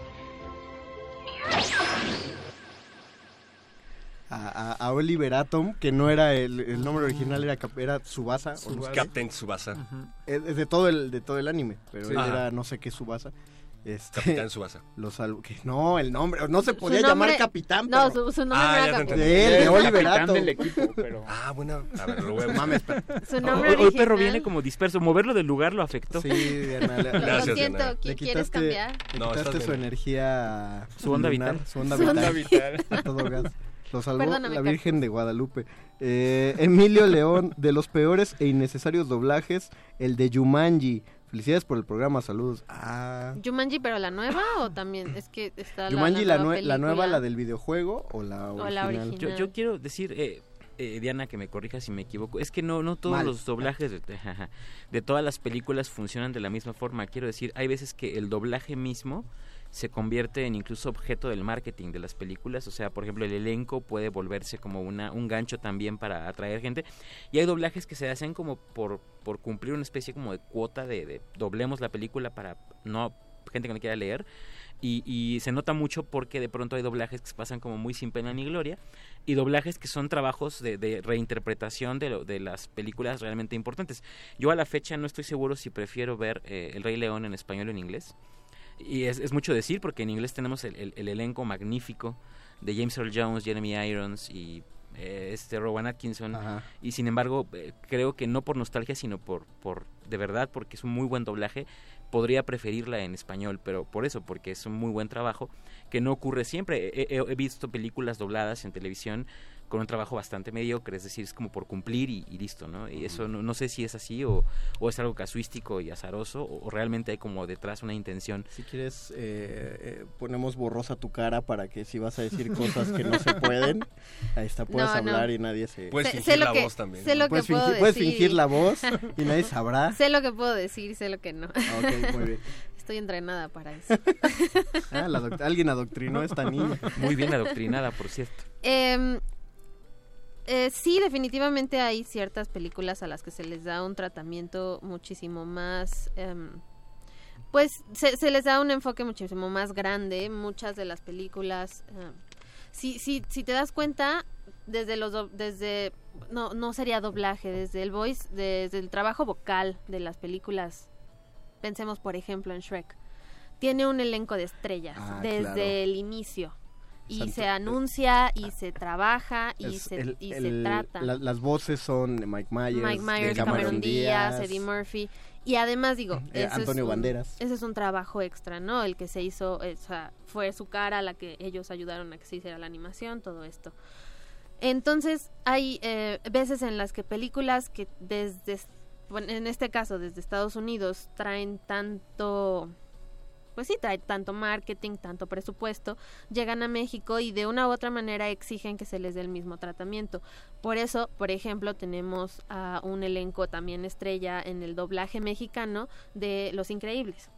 [4.31, 8.55] A, a- a Oliver Atom, que no era el, el nombre original, era, era Subasa.
[8.59, 8.93] qué.
[8.95, 9.75] Captain Tsubasa.
[10.27, 12.13] Es, es de todo el de todo el anime, pero Sí.
[12.13, 13.31] él era no sé qué Subasa.
[13.85, 14.83] Este, Capitán Tsubasa.
[14.97, 17.89] Lo salvo, que no, el nombre, no se podía nombre- llamar capitán.
[17.89, 19.19] No, pero- su, su nombre Ah, era Capitán.
[19.19, 21.25] de él, de Oliver del equipo, pero...
[21.29, 21.85] Ah, bueno.
[21.99, 22.49] A ver, lo voy a...
[22.49, 25.01] Mames, pero- Su nombre Hoy, hoy perro viene como disperso.
[25.01, 26.21] Moverlo del lugar lo afectó.
[26.21, 28.01] Sí, Diana, le- Lo, Gracias, lo siento, Diana.
[28.01, 28.97] ¿qui- le ¿quieres cambiar?
[29.15, 29.81] le No, quitaste su bien.
[29.85, 31.67] energía Su onda lunar, vital.
[31.69, 32.85] Su onda Su onda vital.
[32.91, 33.45] A todo gas.
[33.91, 34.61] Lo salvó Perdóname, la.
[34.61, 35.65] Virgen de Guadalupe.
[36.01, 41.03] Eh, Emilio León, de los peores e innecesarios doblajes, el de Yumanji.
[41.31, 42.65] Felicidades por el programa, saludos.
[42.69, 43.35] Ah.
[43.45, 45.15] ¿Jumanji, pero la nueva o también?
[45.17, 48.51] Es que está Yumanji, la, la, nueva nue- la nueva, la del videojuego o la
[48.53, 48.75] O original.
[48.75, 49.19] la original.
[49.19, 50.41] Yo, yo quiero decir, eh,
[50.79, 53.27] eh, Diana, que me corrija si me equivoco, es que no, no todos Mal.
[53.27, 54.01] los doblajes de,
[54.91, 57.07] de todas las películas funcionan de la misma forma.
[57.07, 59.25] Quiero decir, hay veces que el doblaje mismo
[59.71, 62.67] se convierte en incluso objeto del marketing de las películas.
[62.67, 66.61] O sea, por ejemplo, el elenco puede volverse como una, un gancho también para atraer
[66.61, 66.85] gente.
[67.33, 70.87] Y hay doblajes que se hacen como por, por cumplir una especie como de cuota
[70.87, 73.15] de, de doblemos la película para no
[73.53, 74.27] gente que no quiera leer.
[74.81, 77.95] Y, y se nota mucho porque de pronto hay doblajes que se pasan como muy
[77.95, 78.79] sin pena ni gloria
[79.27, 84.05] y doblajes que son trabajos de, de reinterpretación de, lo- de las películas realmente importantes.
[84.39, 87.35] Yo a la fecha no estoy seguro si prefiero ver eh, El Rey León en
[87.35, 88.15] español o en inglés.
[88.79, 92.17] Y es, es mucho decir porque en inglés tenemos el, el- el elenco magnífico
[92.61, 94.63] de James Earl Jones, Jeremy Irons y
[94.97, 96.35] eh, este Rowan Atkinson.
[96.35, 96.63] Ajá.
[96.83, 100.77] Y sin embargo, eh, creo que no por nostalgia, sino por, por de verdad, porque
[100.77, 101.67] es un muy buen doblaje,
[102.11, 105.51] podría preferirla en español, pero por eso, porque es un muy buen trabajo,
[105.91, 106.89] que no ocurre siempre.
[106.89, 109.27] He, he- he visto películas dobladas en televisión
[109.69, 112.89] con un trabajo bastante mediocre, es decir, es como por cumplir y, y listo, ¿no?
[112.89, 114.45] Y eso no, no sé si es así o,
[114.81, 118.47] o es algo casuístico y azaroso o, o realmente hay como detrás una intención.
[118.51, 122.91] Si quieres, eh, eh, ponemos borrosa tu cara para que si vas a decir cosas
[122.93, 123.85] que no se pueden,
[124.37, 125.11] ahí está, puedes No, no.
[125.13, 125.89] hablar y nadie se...
[125.89, 127.05] Puedes Sé- fingir sé lo la que- voz también.
[127.05, 128.11] sé lo que puedes, puedo fingir, puedes decir.
[128.13, 128.81] fingir la voz
[129.17, 129.93] y nadie sabrá.
[129.93, 131.49] Sé lo que puedo decir, sé lo que no.
[131.55, 132.39] Ah, ok, muy bien.
[132.77, 133.95] Estoy entrenada para eso.
[134.93, 136.79] Ah, la alguien adoctrinó a esta niña.
[136.97, 138.45] Muy bien adoctrinada, por cierto.
[138.63, 139.21] Em,
[140.49, 145.45] eh, sí, definitivamente hay ciertas películas a las que se les da un tratamiento muchísimo
[145.45, 146.11] más...
[146.17, 146.61] em,
[147.53, 150.29] pues se, se les da un enfoque muchísimo más grande.
[150.31, 151.85] Muchas de las películas...
[151.91, 152.13] em,
[152.73, 154.25] si, si, si te das cuenta,
[154.67, 155.13] desde los...
[155.13, 155.93] do- desde
[156.31, 160.89] no, no sería doblaje, desde el voice, desde el trabajo vocal de las películas.
[161.61, 162.97] Pensemos, por ejemplo, en Shrek.
[163.61, 165.61] Tiene un elenco de estrellas Ah, desde claro.
[165.61, 166.55] el inicio.
[167.09, 171.01] Y Santo- se anuncia, y se trabaja, y se, el- y el- se trata.
[171.03, 175.09] la- las voces son Mike Myers, Mike Myers, de Cameron, Díaz, Eddie Murphy.
[175.45, 177.37] Y además digo, Eh, Antonio es un, Banderas.
[177.41, 178.83] Ese es un trabajo extra, ¿no?
[178.85, 182.27] El que se hizo, o sea, fue su cara la que ellos ayudaron a que
[182.27, 183.73] se hiciera la animación, todo esto.
[184.61, 188.59] Entonces, hay eh, veces en las que películas que desde,
[189.09, 192.69] bueno, en este caso, desde Estados Unidos, traen tanto
[193.59, 195.97] pues sí, trae tanto marketing, tanto presupuesto,
[196.31, 199.27] llegan a México y de una u otra manera exigen que se les dé el
[199.27, 200.23] mismo tratamiento.
[200.63, 206.53] Por eso, por ejemplo, tenemos a un elenco también estrella en el doblaje mexicano de
[206.55, 207.33] Los Increíbles.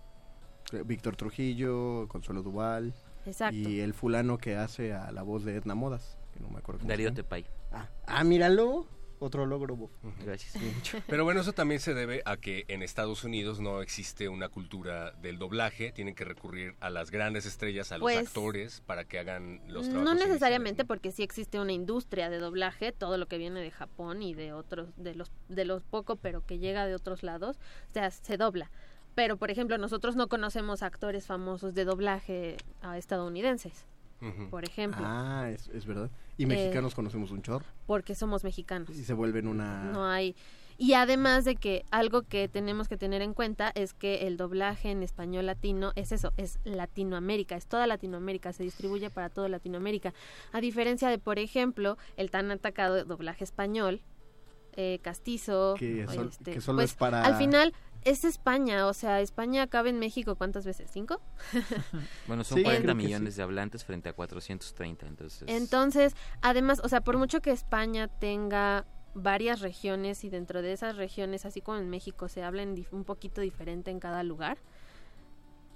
[0.84, 2.92] Víctor Trujillo, Consuelo Duval.
[3.24, 3.57] Exacto.
[3.57, 6.86] Y el fulano que hace a la voz de Edna Modas, que no me acuerdo
[6.86, 7.15] Darío.
[7.15, 7.47] Tepay.
[7.73, 8.84] Ah, ah, míralo.
[9.20, 9.76] Otro logro.
[9.76, 9.90] Bob.
[10.24, 10.55] Gracias.
[11.07, 15.12] Pero bueno, eso también se debe a que en Estados Unidos no existe una cultura
[15.12, 15.92] del doblaje.
[15.92, 19.89] Tienen que recurrir a las grandes estrellas, a los Pues, actores, para que hagan los
[19.89, 20.05] trabajos.
[20.05, 24.23] No necesariamente porque sí existe una industria de doblaje, todo lo que viene de Japón
[24.23, 27.58] y de otros, de los, de los poco, pero que llega de otros lados,
[27.89, 28.70] o sea, se dobla.
[29.15, 32.57] Pero, por ejemplo, nosotros no conocemos actores famosos de doblaje
[34.50, 35.02] por ejemplo.
[35.05, 36.10] Ah, es, es verdad.
[36.36, 37.65] Y Eh, mexicanos conocemos un chorro.
[37.86, 38.90] Porque somos mexicanos.
[38.90, 39.84] Y se vuelven una...
[39.84, 40.34] No hay.
[40.78, 44.90] Y además de que algo que tenemos que tener en cuenta es que el doblaje
[44.90, 50.15] en español latino es eso, es Latinoamérica, es toda Latinoamérica, se distribuye para toda Latinoamérica.
[50.52, 54.00] A diferencia de, por ejemplo, el tan atacado doblaje español,
[54.76, 55.74] eh, castizo.
[55.78, 57.74] Que sol- este, que solo pues, es para- Al final
[58.05, 60.91] es España, o sea, España cabe en México, ¿cuántas veces?
[60.93, 61.20] ¿Cinco?
[62.27, 65.45] Bueno, son Sí, 40 creo que millones de hablantes frente a 430, entonces...
[65.49, 70.97] Entonces, además, o sea, por mucho que España tenga varias regiones y dentro de esas
[70.97, 74.59] regiones, así como en México, se hablen dif- un poquito diferente en cada lugar,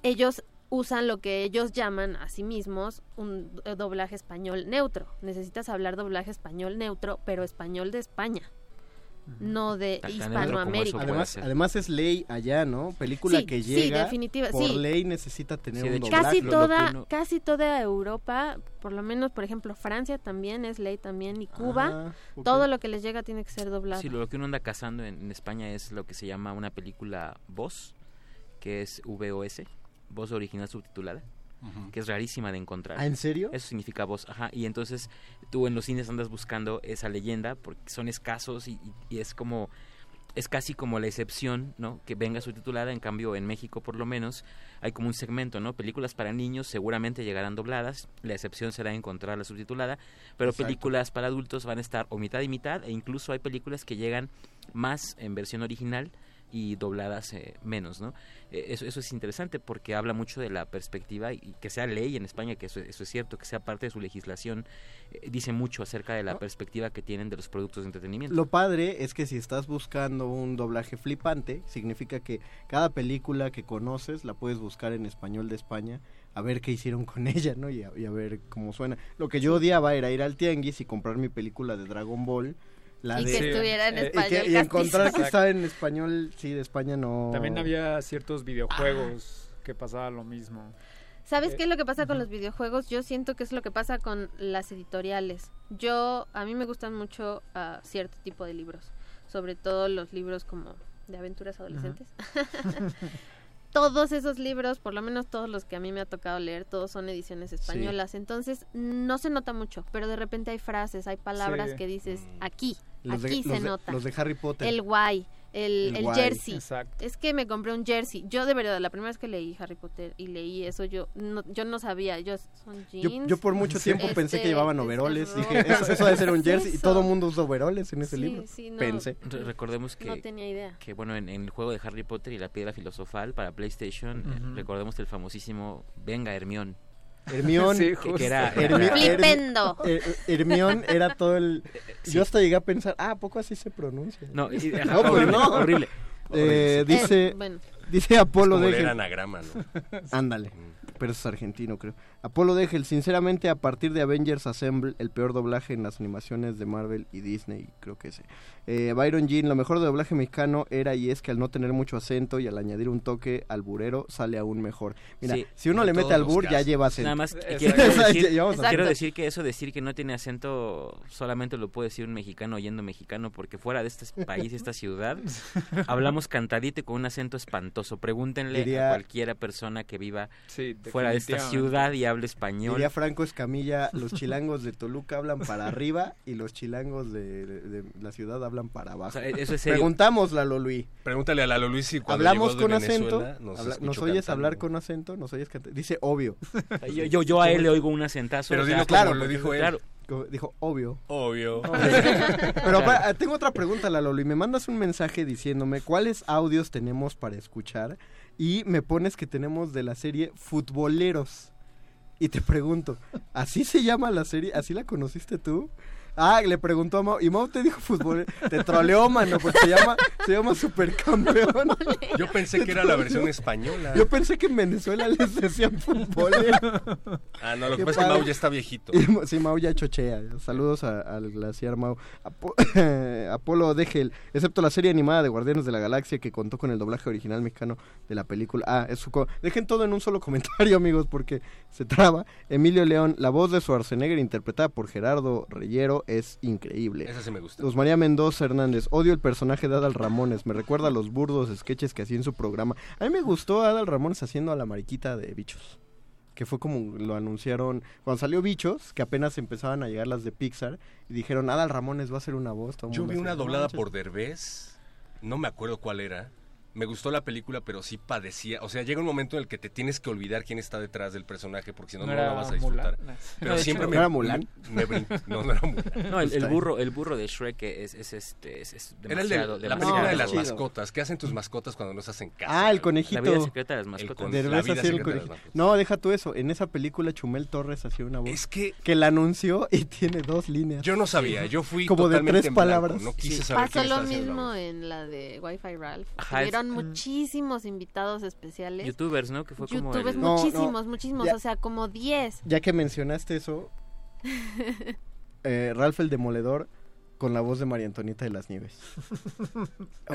[0.02, 5.06] ellos usan lo que ellos llaman a sí mismos un eh, doblaje español neutro.
[5.22, 8.50] Necesitas hablar doblaje español neutro, pero español de España,
[9.40, 10.98] no de Hispanoamérica.
[11.00, 12.92] Además, además es ley allá, ¿no?
[12.98, 14.76] Película Sí, que sí, llega definitiva- por sí.
[14.76, 16.22] ley necesita tener Sí, un doblaje.
[16.24, 21.40] casi toda casi toda Europa por lo menos por ejemplo Francia también es ley también
[21.40, 22.12] y Cuba Ah,
[22.44, 25.04] todo lo que les llega tiene que ser doblado Sí, lo que uno anda cazando
[25.04, 27.94] en, en España es lo que se llama una película voz,
[28.60, 29.62] que es VOS,
[30.10, 31.22] voz original subtitulada,
[31.92, 32.98] Que es rarísima de encontrar.
[32.98, 33.50] ¿Ah, en serio?
[33.52, 34.50] Eso significa voz, ajá.
[34.52, 35.08] Y entonces
[35.50, 39.34] tú en los cines andas buscando esa leyenda porque son escasos y, y- y es
[39.34, 39.70] como
[40.34, 42.00] es casi como la excepción, ¿no?
[42.04, 44.44] Que venga subtitulada, en cambio en México por lo menos
[44.80, 45.74] hay como un segmento, ¿no?
[45.74, 49.96] Películas para niños seguramente llegarán dobladas, la excepción será encontrarla subtitulada,
[50.36, 50.66] pero Exacto.
[50.66, 53.94] películas para adultos van a estar o mitad y mitad e incluso hay películas que
[53.96, 54.28] llegan
[54.72, 56.10] más en versión original
[56.54, 58.14] y dobladas eh, menos, ¿no?
[58.52, 62.16] Eh, eso, eso es interesante porque habla mucho de la perspectiva y, que sea ley
[62.16, 64.64] en España, que eso, eso es cierto, que sea parte de su legislación,
[65.10, 68.36] eh, dice mucho acerca de la perspectiva que tienen de los productos de entretenimiento.
[68.36, 73.64] Lo padre es que si estás buscando un doblaje flipante, significa que cada película que
[73.64, 76.00] conoces la puedes buscar en español de España,
[76.34, 77.68] a ver qué hicieron con ella, ¿no?
[77.68, 78.96] Y a, y a ver cómo suena.
[79.18, 82.54] Lo que yo odiaba era ir al tianguis y comprar mi película de Dragon Ball.
[83.04, 85.62] La Y de, que estuviera en eh, y español que- y, encontrar que estaba en
[85.62, 87.28] español, sí, de España no.
[87.34, 90.72] También había ciertos videojuegos que pasaba lo mismo.
[91.22, 92.88] ¿Sabes Eh, qué es lo que pasa con los videojuegos?
[92.88, 95.50] Yo siento que es lo que pasa con las editoriales.
[95.68, 98.90] Yo, a mí me gustan mucho ah, cierto tipo de libros,
[99.26, 100.74] sobre todo los libros como
[101.06, 102.08] de aventuras adolescentes.
[103.74, 106.64] todos esos libros, por lo menos todos los que a mí me ha tocado leer,
[106.64, 108.14] todos son ediciones españolas.
[108.14, 111.76] Entonces, no se nota mucho, pero de repente hay frases, hay palabras Sí.
[111.76, 113.90] que dices aquí, Los de- aquí los se de- nota.
[113.90, 114.68] los de Harry Potter.
[114.68, 116.54] El guay, el, El jersey.
[116.54, 117.02] Exacto.
[117.04, 118.24] Es que me compré un jersey.
[118.28, 121.42] Yo de verdad, la primera vez que leí Harry Potter y leí eso, yo no,
[121.50, 122.18] yo no sabía.
[122.20, 123.26] Yo, son jeans.
[123.28, 125.28] yo por mucho tiempo pensé que Este, llevaban este overoles.
[125.34, 125.48] rojo.
[125.48, 126.74] Dije, eso, eso debe ser un ¿Qué es jersey.
[126.74, 128.44] Y todo el mundo usa overoles en ese Sí, libro.
[128.46, 128.78] sí, no.
[128.78, 129.16] Pensé.
[129.22, 130.76] Re- recordemos que No tenía idea.
[130.78, 134.20] que bueno en, en el juego de Harry Potter y la piedra filosofal para PlayStation
[134.20, 136.76] eh, recordemos el famosísimo Venga Hermión
[137.32, 139.76] Hermión, Sí, que, era, Hermi- era- Her- Flipendo.
[139.84, 141.62] Her- Hermión era todo el...
[142.02, 142.12] Sí.
[142.12, 144.28] Yo hasta llegué a pensar, ah, ¿a poco así se pronuncia?
[144.32, 145.46] No, y- ajá, no, pues horrible, no.
[145.48, 145.88] horrible.
[146.32, 147.58] Eh, Eh, dice, bueno.
[147.90, 148.88] dice Apolo leer Degel.
[148.88, 149.64] anagrama, ¿no?
[150.10, 150.50] Ándale,
[150.98, 151.94] pero eso es argentino, creo.
[152.22, 156.64] Apolo Degel, sinceramente, a partir de Avengers Assemble, el peor doblaje en las animaciones de
[156.66, 158.22] Marvel y Disney, creo que ese.
[158.66, 161.72] Eh, Byron Jean, lo mejor de doblaje mexicano era y es que al no tener
[161.72, 164.94] mucho acento y al añadir un toque alburero, sale aún mejor.
[165.20, 167.04] Mira, Sí, si uno le mete los albur, ya lleva acento.
[167.06, 168.28] Nada más quiero, decir,
[168.70, 172.82] quiero que eso decir que no tiene acento solamente lo puede decir un mexicano oyendo
[172.82, 175.18] mexicano porque fuera de este país, esta ciudad,
[175.86, 177.98] hablamos cantadito y con un acento espantoso.
[177.98, 182.74] Pregúntenle Diría- a cualquiera persona que viva Sí, fuera de esta ciudad y hable español.
[182.74, 187.60] Diría Franco Escamilla, los chilangos de Toluca hablan para arriba y los chilangos de, de-
[187.60, 189.08] de la ciudad hablan para abajo.
[189.08, 189.74] O sea, eso es serio.
[189.76, 190.86] Preguntamos, Lalo Luis.
[191.02, 193.20] Pregúntale a Lalo Luis si cuando ¿Hablamos llegó de con acento?
[193.40, 194.32] Nos, Habla- escuchó ¿Nos oyes cantando.
[194.32, 195.16] hablar con acento?
[195.16, 195.72] ¿Nos oyes cantar?
[195.72, 196.36] Dice obvio.
[196.92, 198.48] Yo, yo, yo a él le oigo un acentazo.
[198.50, 199.60] Pero o sea, dilo claro, como lo dijo él.
[199.60, 199.78] claro.
[200.30, 200.98] Dijo obvio.
[201.06, 201.62] Obvio.
[202.64, 204.26] Pero pa- tengo otra pregunta, Lalo Luis.
[204.26, 207.96] Me mandas un mensaje diciéndome cuáles audios tenemos para escuchar
[208.36, 211.50] y me pones que tenemos de la serie Futboleros.
[212.20, 212.96] Y te pregunto,
[213.32, 214.52] ¿así se llama la serie?
[214.54, 215.68] ¿Así la conociste tú?
[216.16, 217.18] Ah, le preguntó a Mau.
[217.20, 218.24] Y Mau te dijo fútbol.
[218.48, 221.68] Te troleó, mano, porque se llama, se llama Supercampeón.
[222.18, 223.94] Yo pensé que era la versión española.
[223.96, 226.56] Yo pensé que en Venezuela les decían futbolero.
[227.42, 228.12] Ah, no, lo que pasa es que.
[228.14, 228.92] Mau ya está viejito.
[228.94, 230.22] Y Sí, Mau ya chochea.
[230.38, 231.96] Saludos a- al glaciar Mau.
[232.22, 232.54] Apo-
[233.32, 236.78] Apolo Degel, excepto la serie animada de Guardianes de la Galaxia que contó con el
[236.78, 237.76] doblaje original mexicano
[238.08, 238.64] de la película.
[238.68, 242.24] Ah, es su co- Dejen todo en un solo comentario, amigos, porque se traba.
[242.48, 247.08] Emilio León, la voz de Schwarzenegger interpretada por Gerardo Reyero es increíble.
[247.08, 247.62] Esa sí me gusta.
[247.62, 251.56] Luz María Mendoza Hernández, odio el personaje de Adal Ramones, me recuerda a los burdos
[251.58, 252.74] sketches que hacía en su programa.
[252.98, 255.78] A mí me gustó Adal Ramones haciendo a la mariquita de bichos.
[256.34, 260.32] que fue como lo anunciaron cuando salió Bichos, que apenas empezaban a llegar las de
[260.32, 262.76] Pixar, y dijeron, Adal Ramones va a ser una voz.
[262.90, 263.76] Yo vi una "No doblada manches".
[263.78, 264.76] por Derbez,
[265.22, 266.32] no me acuerdo cuál era.
[266.74, 268.58] Me gustó la película, pero sí padecía.
[268.62, 271.12] O sea, llega un momento en el que te tienes que olvidar quién está detrás
[271.12, 272.98] del personaje, porque si no, ¿No no, lo vas a disfrutar.
[272.98, 273.16] Mulan?
[273.38, 273.94] Pero No, siempre hecho, me.
[273.96, 274.48] ¿no era Mulan?
[274.70, 275.84] me brin- no, no era Mulan.
[276.10, 279.36] No, el, burro, el burro de Shrek es, es este, es, es Era el de
[279.36, 279.58] demasiado.
[279.58, 280.42] la demasiado película de las chido.
[280.42, 280.92] mascotas.
[280.92, 282.66] ¿Qué hacen tus mascotas cuando no estás en casa?
[282.66, 283.22] Ah, el conejito.
[283.22, 284.32] La vida secreta de las El mascotas.
[284.32, 285.54] La vida hacía el secreta de las mascotas.
[285.54, 286.34] No, deja tú eso.
[286.34, 290.22] En esa película Chumel Torres hacía una voz Es que que la anunció y tiene
[290.22, 290.82] dos líneas.
[290.82, 291.46] yo no sabía.
[291.46, 293.00] Yo fui Como de tres palabras.
[293.00, 293.42] No quise Sí.
[293.44, 296.08] saber Pasó lo mismo en la de Wi-Fi Ralph.
[296.16, 298.86] Ajá, muchísimos invitados especiales.
[298.86, 299.44] Youtubers, ¿no?
[299.44, 300.90] Que fue como Youtubers, el- No, muchísimos, no.
[300.90, 301.34] muchísimos, Ya.
[301.36, 302.40] o sea, como 10.
[302.44, 303.70] Ya que mencionaste eso,
[305.44, 306.68] eh, Ralph el Demoledor
[307.18, 308.76] con la voz de María Antonieta de las Nieves.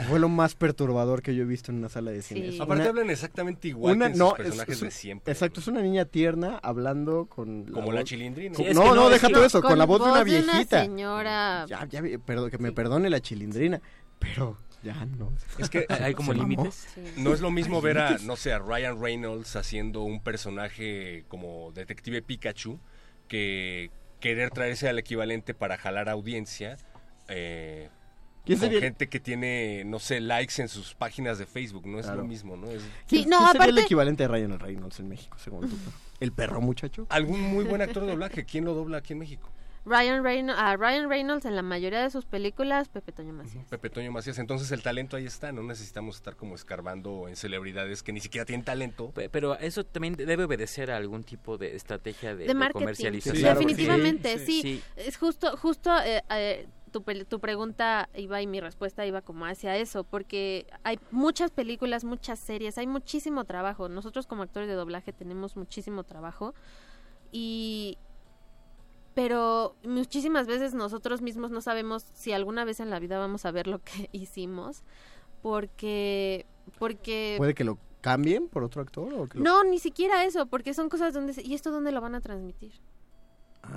[0.10, 2.52] Fue lo más perturbador que yo he visto en una sala de cine.
[2.52, 2.60] Sí.
[2.62, 5.32] Aparte una- hablan exactamente igual una- que en no, sus personajes es- de siempre.
[5.34, 8.54] Exacto, es una niña tierna hablando con Como la chilindrina.
[8.56, 10.26] con- Sí, es no, no, no, deja todo eso, con, la voz de una de
[10.26, 10.82] viejita.
[10.84, 11.66] señora.
[11.68, 13.82] Ya, ya, perdón, que me perdone la chilindrina,
[14.20, 15.32] pero ya no.
[15.58, 16.88] Es que Hay como límites.
[16.96, 17.02] Sí.
[17.18, 21.72] No es lo mismo ver a, no sé, a Ryan Reynolds haciendo un personaje como
[21.74, 22.80] detective Pikachu
[23.28, 26.78] que querer traerse al equivalente para jalar audiencia.
[27.28, 27.90] Eh,
[28.46, 31.86] ¿Quién con sería- gente que tiene, no sé, likes en sus páginas de Facebook.
[31.86, 32.22] No es Claro.
[32.22, 32.68] lo mismo, ¿no?
[32.72, 35.76] Es Sí, ¿Quién- no, sería el aparte, equivalente de Ryan Reynolds en México, según tú?
[36.20, 37.06] ¿El perro muchacho?
[37.10, 38.46] algún muy buen actor de doblaje.
[38.46, 39.50] ¿Quién lo dobla aquí en México?
[39.86, 43.66] Ryan, Reynolds, a Ryan Reynolds en la mayoría de sus películas, Pepe Toño Macías.
[43.70, 44.38] Pepe Toño Macías.
[44.38, 45.52] Entonces el talento ahí está.
[45.52, 49.12] No necesitamos estar como escarbando en celebridades que ni siquiera tienen talento.
[49.12, 52.80] Pe- Pero eso también debe obedecer a algún tipo de estrategia de, de de marketing.
[52.80, 53.36] comercialización.
[53.36, 54.62] Sí, claro, Definitivamente, sí, sí.
[54.62, 54.84] sí.
[54.98, 59.78] Es justo, justo eh, eh, tu, tu pregunta iba y mi respuesta iba como hacia
[59.78, 63.90] eso, porque hay muchas películas, muchas series, hay muchísimo trabajo.
[63.90, 66.54] Nosotros como actores de doblaje tenemos muchísimo trabajo
[67.32, 67.98] y
[69.20, 73.52] pero muchísimas veces nosotros mismos no sabemos si alguna vez en la vida vamos a
[73.52, 74.84] ver lo que hicimos
[75.42, 76.46] porque
[76.78, 79.14] porque ¿Puede que lo cambien por otro actor?
[79.14, 81.34] O que lo- no, ni siquiera eso, porque son cosas donde...
[81.34, 82.72] se- ¿Y esto dónde lo van a transmitir?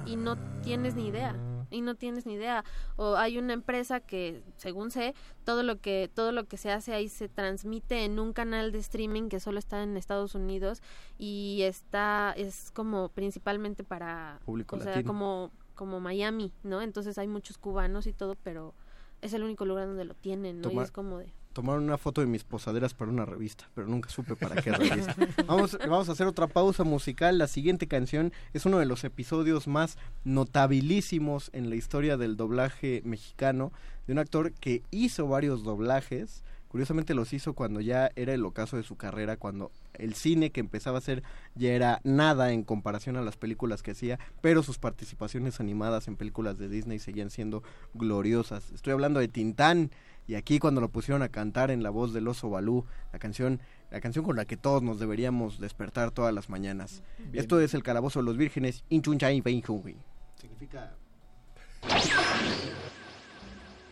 [0.07, 1.37] Y no tienes ni idea.
[1.71, 2.65] Y no tienes ni idea.
[2.97, 6.93] O hay una empresa que, según sé, todo lo que todo lo que se hace
[6.93, 10.83] ahí se transmite en un canal de streaming que solo está en Estados Unidos
[11.19, 15.07] y está es como principalmente para Público o sea, latino.
[15.09, 16.83] como como Miami, ¿no?
[16.83, 18.75] Entonces hay muchos cubanos y todo, pero
[19.23, 20.69] es el único lugar donde lo tienen, ¿no?
[20.69, 23.87] Toma- Y es como de Tomaron una foto de mis posaderas para una revista, pero
[23.87, 25.15] nunca supe para qué revista.
[25.47, 27.39] vamos, vamos a hacer otra pausa musical.
[27.39, 33.03] La siguiente canción es uno de los episodios más notabilísimos en la historia del doblaje
[33.05, 33.73] mexicano,
[34.07, 36.43] de un actor que hizo varios doblajes.
[36.69, 40.61] Curiosamente los hizo cuando ya era el ocaso de su carrera, cuando el cine que
[40.61, 41.23] empezaba a hacer
[41.55, 46.17] ya era nada en comparación a las películas que hacía, pero sus participaciones animadas en
[46.17, 48.71] películas de Disney seguían siendo gloriosas.
[48.73, 49.91] Estoy hablando de Tintán
[50.27, 53.61] y aquí cuando lo pusieron a cantar en la voz del oso Balú, la canción,
[53.91, 57.03] la canción con la que todos nos deberíamos despertar todas las mañanas.
[57.19, 57.43] Bien.
[57.43, 59.97] Esto es el calabozo de los vírgenes, Inchunchay Benjungi.
[60.37, 60.95] Significa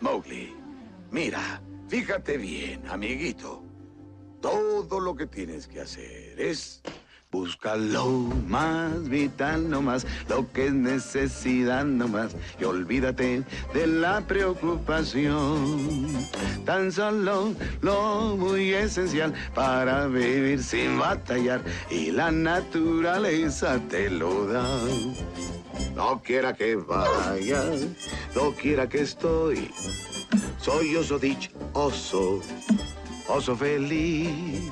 [0.00, 0.54] Mowgli,
[1.10, 3.62] mira, fíjate bien, amiguito.
[4.40, 6.82] Todo lo que tienes que hacer es
[7.30, 8.06] buscar lo
[8.48, 16.08] más vital nomás, lo que es necesidad nomás, y olvídate de la preocupación.
[16.64, 24.66] Tan solo lo muy esencial para vivir sin batallar, y la naturaleza te lo da.
[25.94, 27.64] No quiera que vaya,
[28.34, 29.70] no quiera que estoy.
[30.58, 32.40] Soy oso dichoso,
[33.30, 34.70] oso feliz.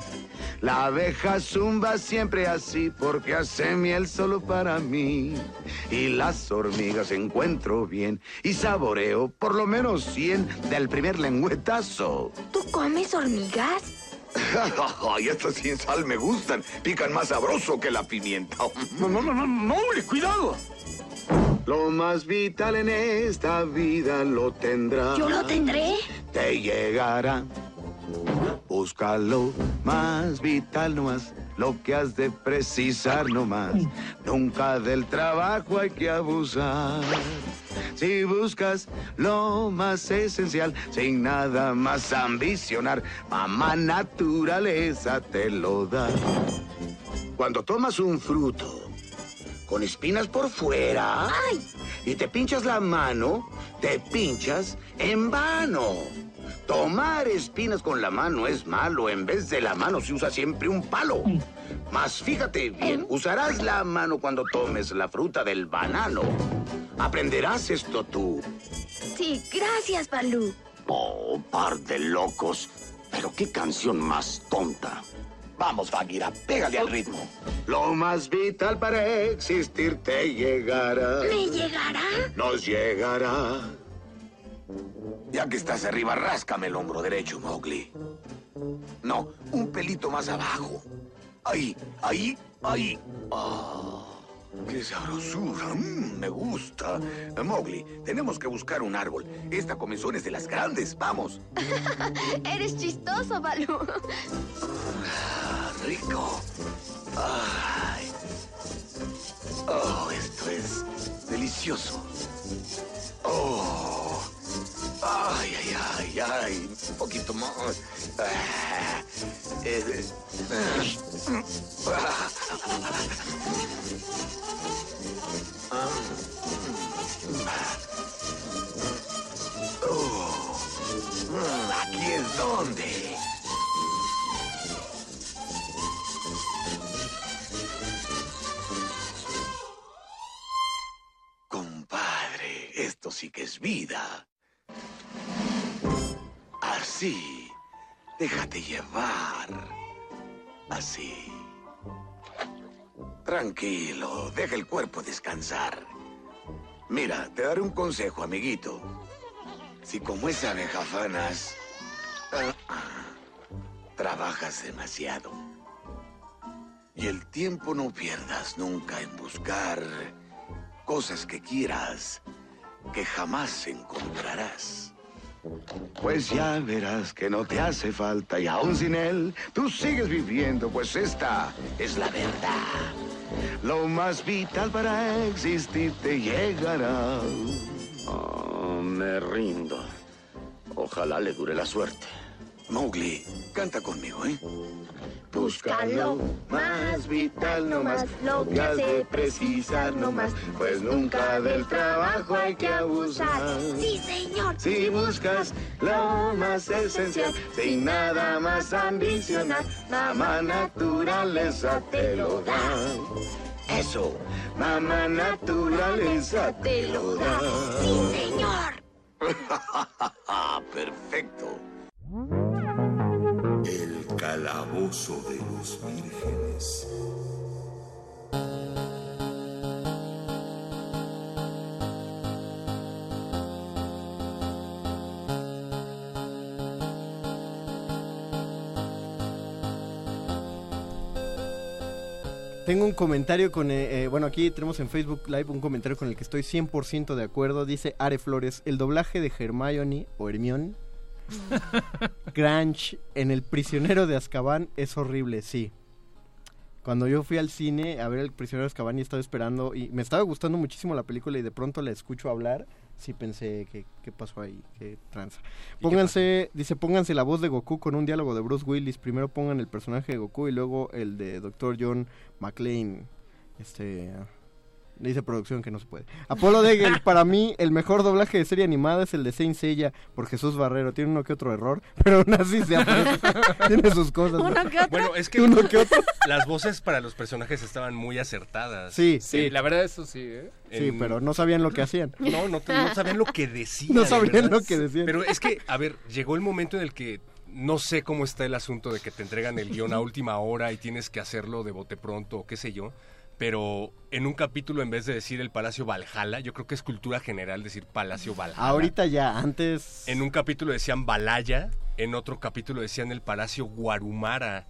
[0.61, 5.35] La abeja zumba siempre así porque hace miel solo para mí.
[5.89, 12.31] Y las hormigas encuentro bien y saboreo por lo menos 100 del primer lengüetazo.
[12.51, 14.15] ¿Tú comes hormigas?
[15.09, 16.61] Ay, estas sin sal me gustan.
[16.83, 18.57] Pican más sabroso que la pimienta.
[18.99, 20.55] No, no, no, no, no, hombre, cuidado.
[21.65, 25.17] Lo más vital en esta vida lo tendrás.
[25.17, 25.95] ¿Yo lo tendré?
[26.33, 27.45] Te llegará.
[28.67, 29.51] Búscalo
[29.83, 31.33] más vital nomás.
[31.57, 33.73] Lo que has de precisar nomás.
[34.25, 37.01] Nunca del trabajo hay que abusar.
[37.95, 46.07] Si buscas lo más esencial, sin nada más ambicionar, mamá naturaleza te lo da.
[47.35, 48.89] Cuando tomas un fruto
[49.65, 51.27] con espinas por fuera
[52.05, 53.49] y te pinchas la mano,
[53.81, 55.95] te pinchas en vano.
[56.69, 60.69] Tomar espinas con la mano es malo, en vez de la mano se usa siempre
[60.69, 61.23] un palo.
[61.91, 66.21] Mas fíjate bien, usarás la mano cuando tomes la fruta del banano.
[66.99, 68.39] Aprenderás esto tú.
[69.17, 70.53] Sí, gracias, Balú.
[70.85, 72.69] Oh, par de locos.
[73.09, 75.01] Pero qué canción más tonta.
[75.57, 77.27] Vamos, Bagheera, pégale al ritmo.
[77.65, 81.21] Lo más vital para existir te llegará.
[81.21, 82.03] ¿Me llegará?
[82.35, 83.59] Nos llegará.
[85.31, 87.91] Ya que estás arriba, ráscame el hombro derecho, Mowgli.
[89.03, 90.81] No, un pelito más abajo.
[91.43, 92.99] Ahí, ahí, ahí.
[93.31, 94.03] Ah,
[94.67, 95.73] ¡Qué sabrosura!
[95.73, 96.99] Mm, me gusta.
[97.43, 99.25] Mowgli, tenemos que buscar un árbol.
[99.51, 100.97] Esta comezón es de las grandes.
[100.97, 101.39] Vamos.
[102.43, 103.79] Eres chistoso, Balú.
[105.45, 106.41] Ah, rico.
[107.15, 108.11] Ay.
[109.67, 112.03] Oh, esto es delicioso.
[113.23, 114.21] Oh.
[115.01, 116.69] Ay, ay, ay, ay.
[116.89, 117.51] Un poquito más.
[118.17, 119.03] Ah,
[119.63, 120.05] eh,
[129.81, 130.59] Oh.
[131.29, 133.17] Mm, Aquí es donde.
[148.19, 149.47] Déjate llevar.
[150.69, 151.31] Así.
[153.23, 155.87] Tranquilo, deja el cuerpo descansar.
[156.89, 158.81] Mira, te daré un consejo, amiguito.
[159.83, 161.55] Si como esa abeja fanas,
[162.33, 163.05] ah,
[163.95, 165.31] trabajas demasiado.
[166.95, 169.81] Y el tiempo no pierdas nunca en buscar
[170.83, 172.21] cosas que quieras,
[172.91, 174.88] que jamás encontrarás.
[176.01, 180.69] Pues ya verás que no te hace falta y aún sin él, tú sigues viviendo,
[180.69, 182.93] pues esta es la verdad.
[183.63, 187.19] Lo más vital para existir te llegará.
[188.07, 189.83] Oh, me rindo.
[190.75, 192.07] Ojalá le dure la suerte.
[192.69, 194.39] Mowgli, canta conmigo, ¿eh?
[195.31, 196.17] Búscalo
[196.49, 202.35] más vital no más, lo que has de precisar no más, pues nunca del trabajo
[202.35, 203.59] hay que abusar.
[203.79, 204.55] Sí, señor.
[204.57, 212.59] Si buscas lo más esencial, sin nada más ambicionar, mamá naturaleza te lo da.
[213.77, 214.17] Eso,
[214.57, 217.39] mamá naturaleza te lo da.
[217.81, 218.73] Sí, señor.
[220.73, 222.48] Perfecto.
[224.29, 226.87] Calabozo de los vírgenes.
[242.67, 246.07] Tengo un comentario con, eh, eh, bueno, aquí tenemos en Facebook Live un comentario con
[246.07, 247.65] el que estoy 100% de acuerdo.
[247.65, 250.75] Dice Are Flores, el doblaje de Hermione o Hermione
[252.33, 255.71] Grange en El prisionero de Azkaban es horrible, sí.
[256.83, 259.89] Cuando yo fui al cine a ver El prisionero de Azkaban y estaba esperando y
[259.89, 262.65] me estaba gustando muchísimo la película y de pronto la escucho hablar,
[262.97, 265.41] sí pensé que qué pasó ahí, qué tranza.
[265.81, 269.59] Pónganse, dice, pónganse la voz de Goku con un diálogo de Bruce Willis, primero pongan
[269.59, 271.77] el personaje de Goku y luego el de Dr.
[271.79, 272.07] John
[272.39, 273.03] McClane.
[273.59, 274.13] Este
[274.99, 276.05] dice producción que no se puede.
[276.27, 279.93] Apolo Degel, para mí el mejor doblaje de serie animada es el de Saint Seiya
[280.15, 280.93] por Jesús Barrero.
[280.93, 282.75] Tiene uno que otro error, pero aún así se.
[283.67, 284.39] Tiene sus cosas.
[284.39, 284.53] ¿no?
[284.89, 286.01] Bueno, es que Uno que otro.
[286.27, 288.93] las voces para los personajes estaban muy acertadas.
[288.93, 290.51] Sí, Sí, la verdad eso sí, ¿eh?
[290.71, 292.15] Sí, En- pero no sabían lo que hacían.
[292.19, 293.95] No, no, te- no sabían lo que decían.
[293.95, 295.05] No sabían lo que decían.
[295.05, 298.45] Pero es que, a ver, llegó el momento en el que no sé cómo está
[298.45, 301.63] el asunto de que te entregan el guion a última hora y tienes que hacerlo
[301.63, 302.91] de bote pronto o qué sé yo.
[303.39, 306.83] Pero en un capítulo, en vez de decir el Palacio Valhalla, yo creo que es
[306.83, 308.61] cultura general decir Palacio Valhalla.
[308.61, 310.03] Ahorita ya, antes.
[310.07, 314.67] En un capítulo decían Balaya, en otro capítulo decían el Palacio Guarumara.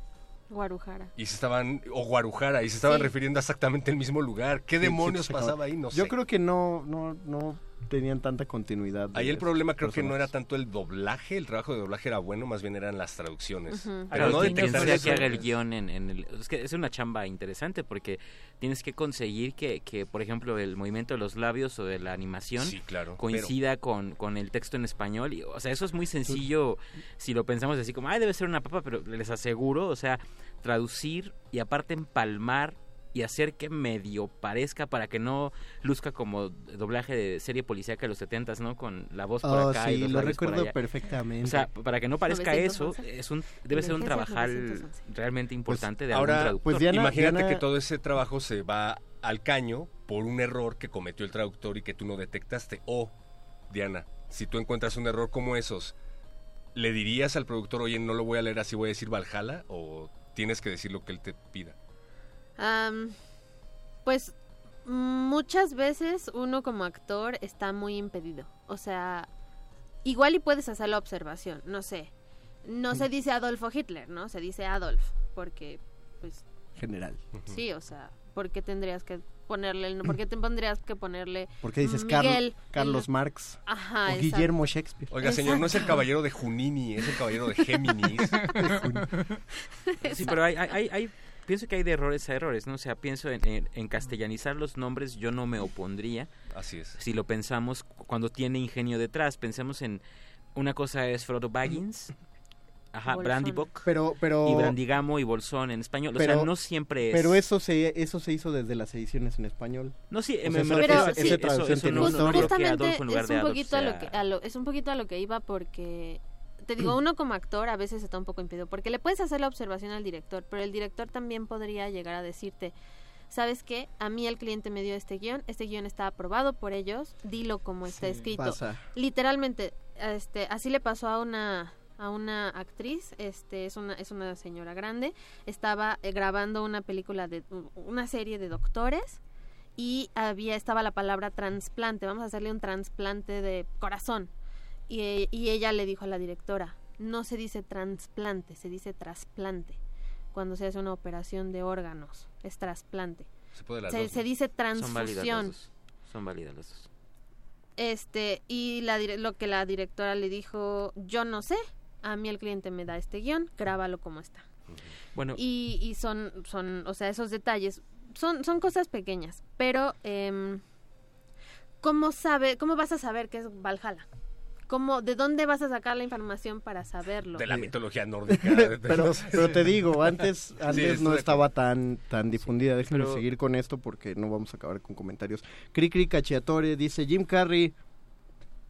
[0.51, 1.07] Guarujara.
[1.17, 3.03] Y se estaban, o Guarujara, y se estaban Sí.
[3.03, 4.61] refiriendo a exactamente el mismo lugar.
[4.63, 5.75] ¿Qué Sí, demonios sí, pasaba ahí?
[5.75, 6.09] No Yo sé.
[6.09, 7.57] creo que no, no, no
[7.87, 9.09] tenían tanta continuidad.
[9.09, 12.09] de Ahí el problema creo que no era tanto el doblaje, el trabajo de doblaje
[12.09, 13.85] era bueno, más bien eran las traducciones.
[13.85, 14.07] Ujú.
[14.09, 15.03] Pero Pero no eso.
[15.03, 16.27] que haga el guion en, en el...
[16.39, 18.19] Es que es una chamba interesante porque
[18.59, 22.13] tienes que conseguir que, que, por ejemplo, el movimiento de los labios o de la
[22.13, 25.33] animación Sí, claro, coincida con, con el texto en español.
[25.33, 26.77] Y, o sea, eso es muy sencillo
[27.17, 30.19] si lo pensamos así como, ay, debe ser una papa, pero les aseguro, o sea,
[30.61, 32.73] traducir y aparte empalmar
[33.13, 38.09] y hacer que medio parezca para que no luzca como doblaje de serie policíaca de
[38.09, 38.75] los 70 ¿no?
[38.75, 40.73] Con la voz por Oh, acá y sí, los lo por recuerdo allá.
[40.73, 41.43] perfectamente.
[41.45, 43.19] O sea, para que no parezca eso, 911.
[43.19, 45.03] es un debe ser un trabajal 911.
[45.13, 46.63] realmente importante de algún Ahora, traductor.
[46.63, 50.77] Pues Diana- imagínate Diana- que todo ese trabajo se va al caño por un error
[50.77, 52.81] que cometió el traductor y que tú no detectaste.
[52.85, 53.11] O,
[53.73, 55.95] Diana, si tú encuentras un error como esos,
[56.75, 59.65] ¿le dirías al productor, oye, no lo voy a leer así, voy a decir Valhalla?
[59.67, 61.75] ¿O tienes que decir lo que él te pida?
[64.05, 64.33] Pues
[64.85, 68.45] muchas veces uno como actor está muy impedido.
[68.67, 69.27] O sea,
[70.03, 72.11] igual y puedes hacer la observación, no sé.
[72.65, 74.29] No se dice Adolfo Hitler, ¿no?
[74.29, 75.01] Se dice Adolf,
[75.35, 75.79] porque,
[76.21, 76.43] pues,
[76.75, 77.15] General.
[77.45, 80.95] sí, o sea, ¿por qué tendrías que ponerle el no- ¿Por qué te pondrías que
[80.95, 82.55] ponerle ¿Por qué dices Carl- Miguel?
[82.71, 84.21] Carlos el- Marx Ajá, o exacto.
[84.21, 85.09] Guillermo Shakespeare?
[85.11, 88.21] Oiga, señor, no es el caballero de Junini, es el caballero de Géminis.
[90.13, 91.09] Sí, pero hay, hay, hay- hay-
[91.49, 92.75] pienso que hay de errores a errores, ¿no?
[92.75, 96.27] O sea, pienso en, en- en castellanizar los nombres, yo no me opondría.
[96.55, 96.95] Así es.
[96.99, 99.99] Si lo pensamos cu- cuando tiene ingenio detrás, pensemos en
[100.53, 102.13] una cosa es Frodo Baggins,
[102.93, 103.23] ajá, Bolsón.
[103.25, 106.15] Brandy Book, Pero, pero, y Brandigamo y Bolsón en español.
[106.15, 107.15] o sea, no siempre es.
[107.15, 109.91] pero eso se, eso se hizo desde las ediciones en español.
[110.11, 110.67] No, sí, me, es de un
[113.41, 116.19] poquito a lo que a lo- es un poquito a lo que iba porque
[116.69, 119.41] te digo uno como actor a veces está un poco impedido porque le puedes hacer
[119.41, 122.73] la observación al director pero el director también podría llegar a decirte
[123.27, 126.73] sabes qué a mí el cliente me dio este guion este guion está aprobado por
[126.73, 128.79] ellos dilo como está Sí, escrito pasa.
[128.95, 134.35] literalmente este así le pasó a una a una actriz este es una es una
[134.35, 135.13] señora grande
[135.45, 137.43] estaba eh, grabando una película de
[137.75, 139.21] una serie de doctores
[139.75, 144.29] y había estaba la palabra trasplante vamos a hacerle un trasplante de corazón
[144.89, 149.73] y, y ella le dijo a la directora no se dice trasplante se dice trasplante.
[150.33, 153.25] Cuando se hace una operación de órganos es trasplante.
[153.53, 154.23] Se puede las se, dos, se ¿no?
[154.23, 155.53] dice transfusión.
[156.11, 156.89] Son válidas las dos.
[157.77, 161.55] este y la lo que la directora le dijo yo no sé
[162.03, 164.43] a mí el cliente me da este guion grábalo como está.
[165.15, 167.81] Bueno, y, y son son o sea esos detalles
[168.13, 170.61] son son cosas pequeñas pero em,
[171.81, 174.05] cómo sabe cómo vas a saber qué es Valhalla
[174.69, 178.47] cómo de dónde vas a sacar la información para saberlo De la mitología nórdica.
[178.81, 179.25] pero, no sé.
[179.31, 182.77] pero te digo, antes, antes no de estaba tan, tan difundida.
[182.77, 185.43] Déjenme pero- seguir con esto porque no vamos a acabar con comentarios.
[185.71, 187.73] Cri Cri Cachiatore dice Jim Carrey.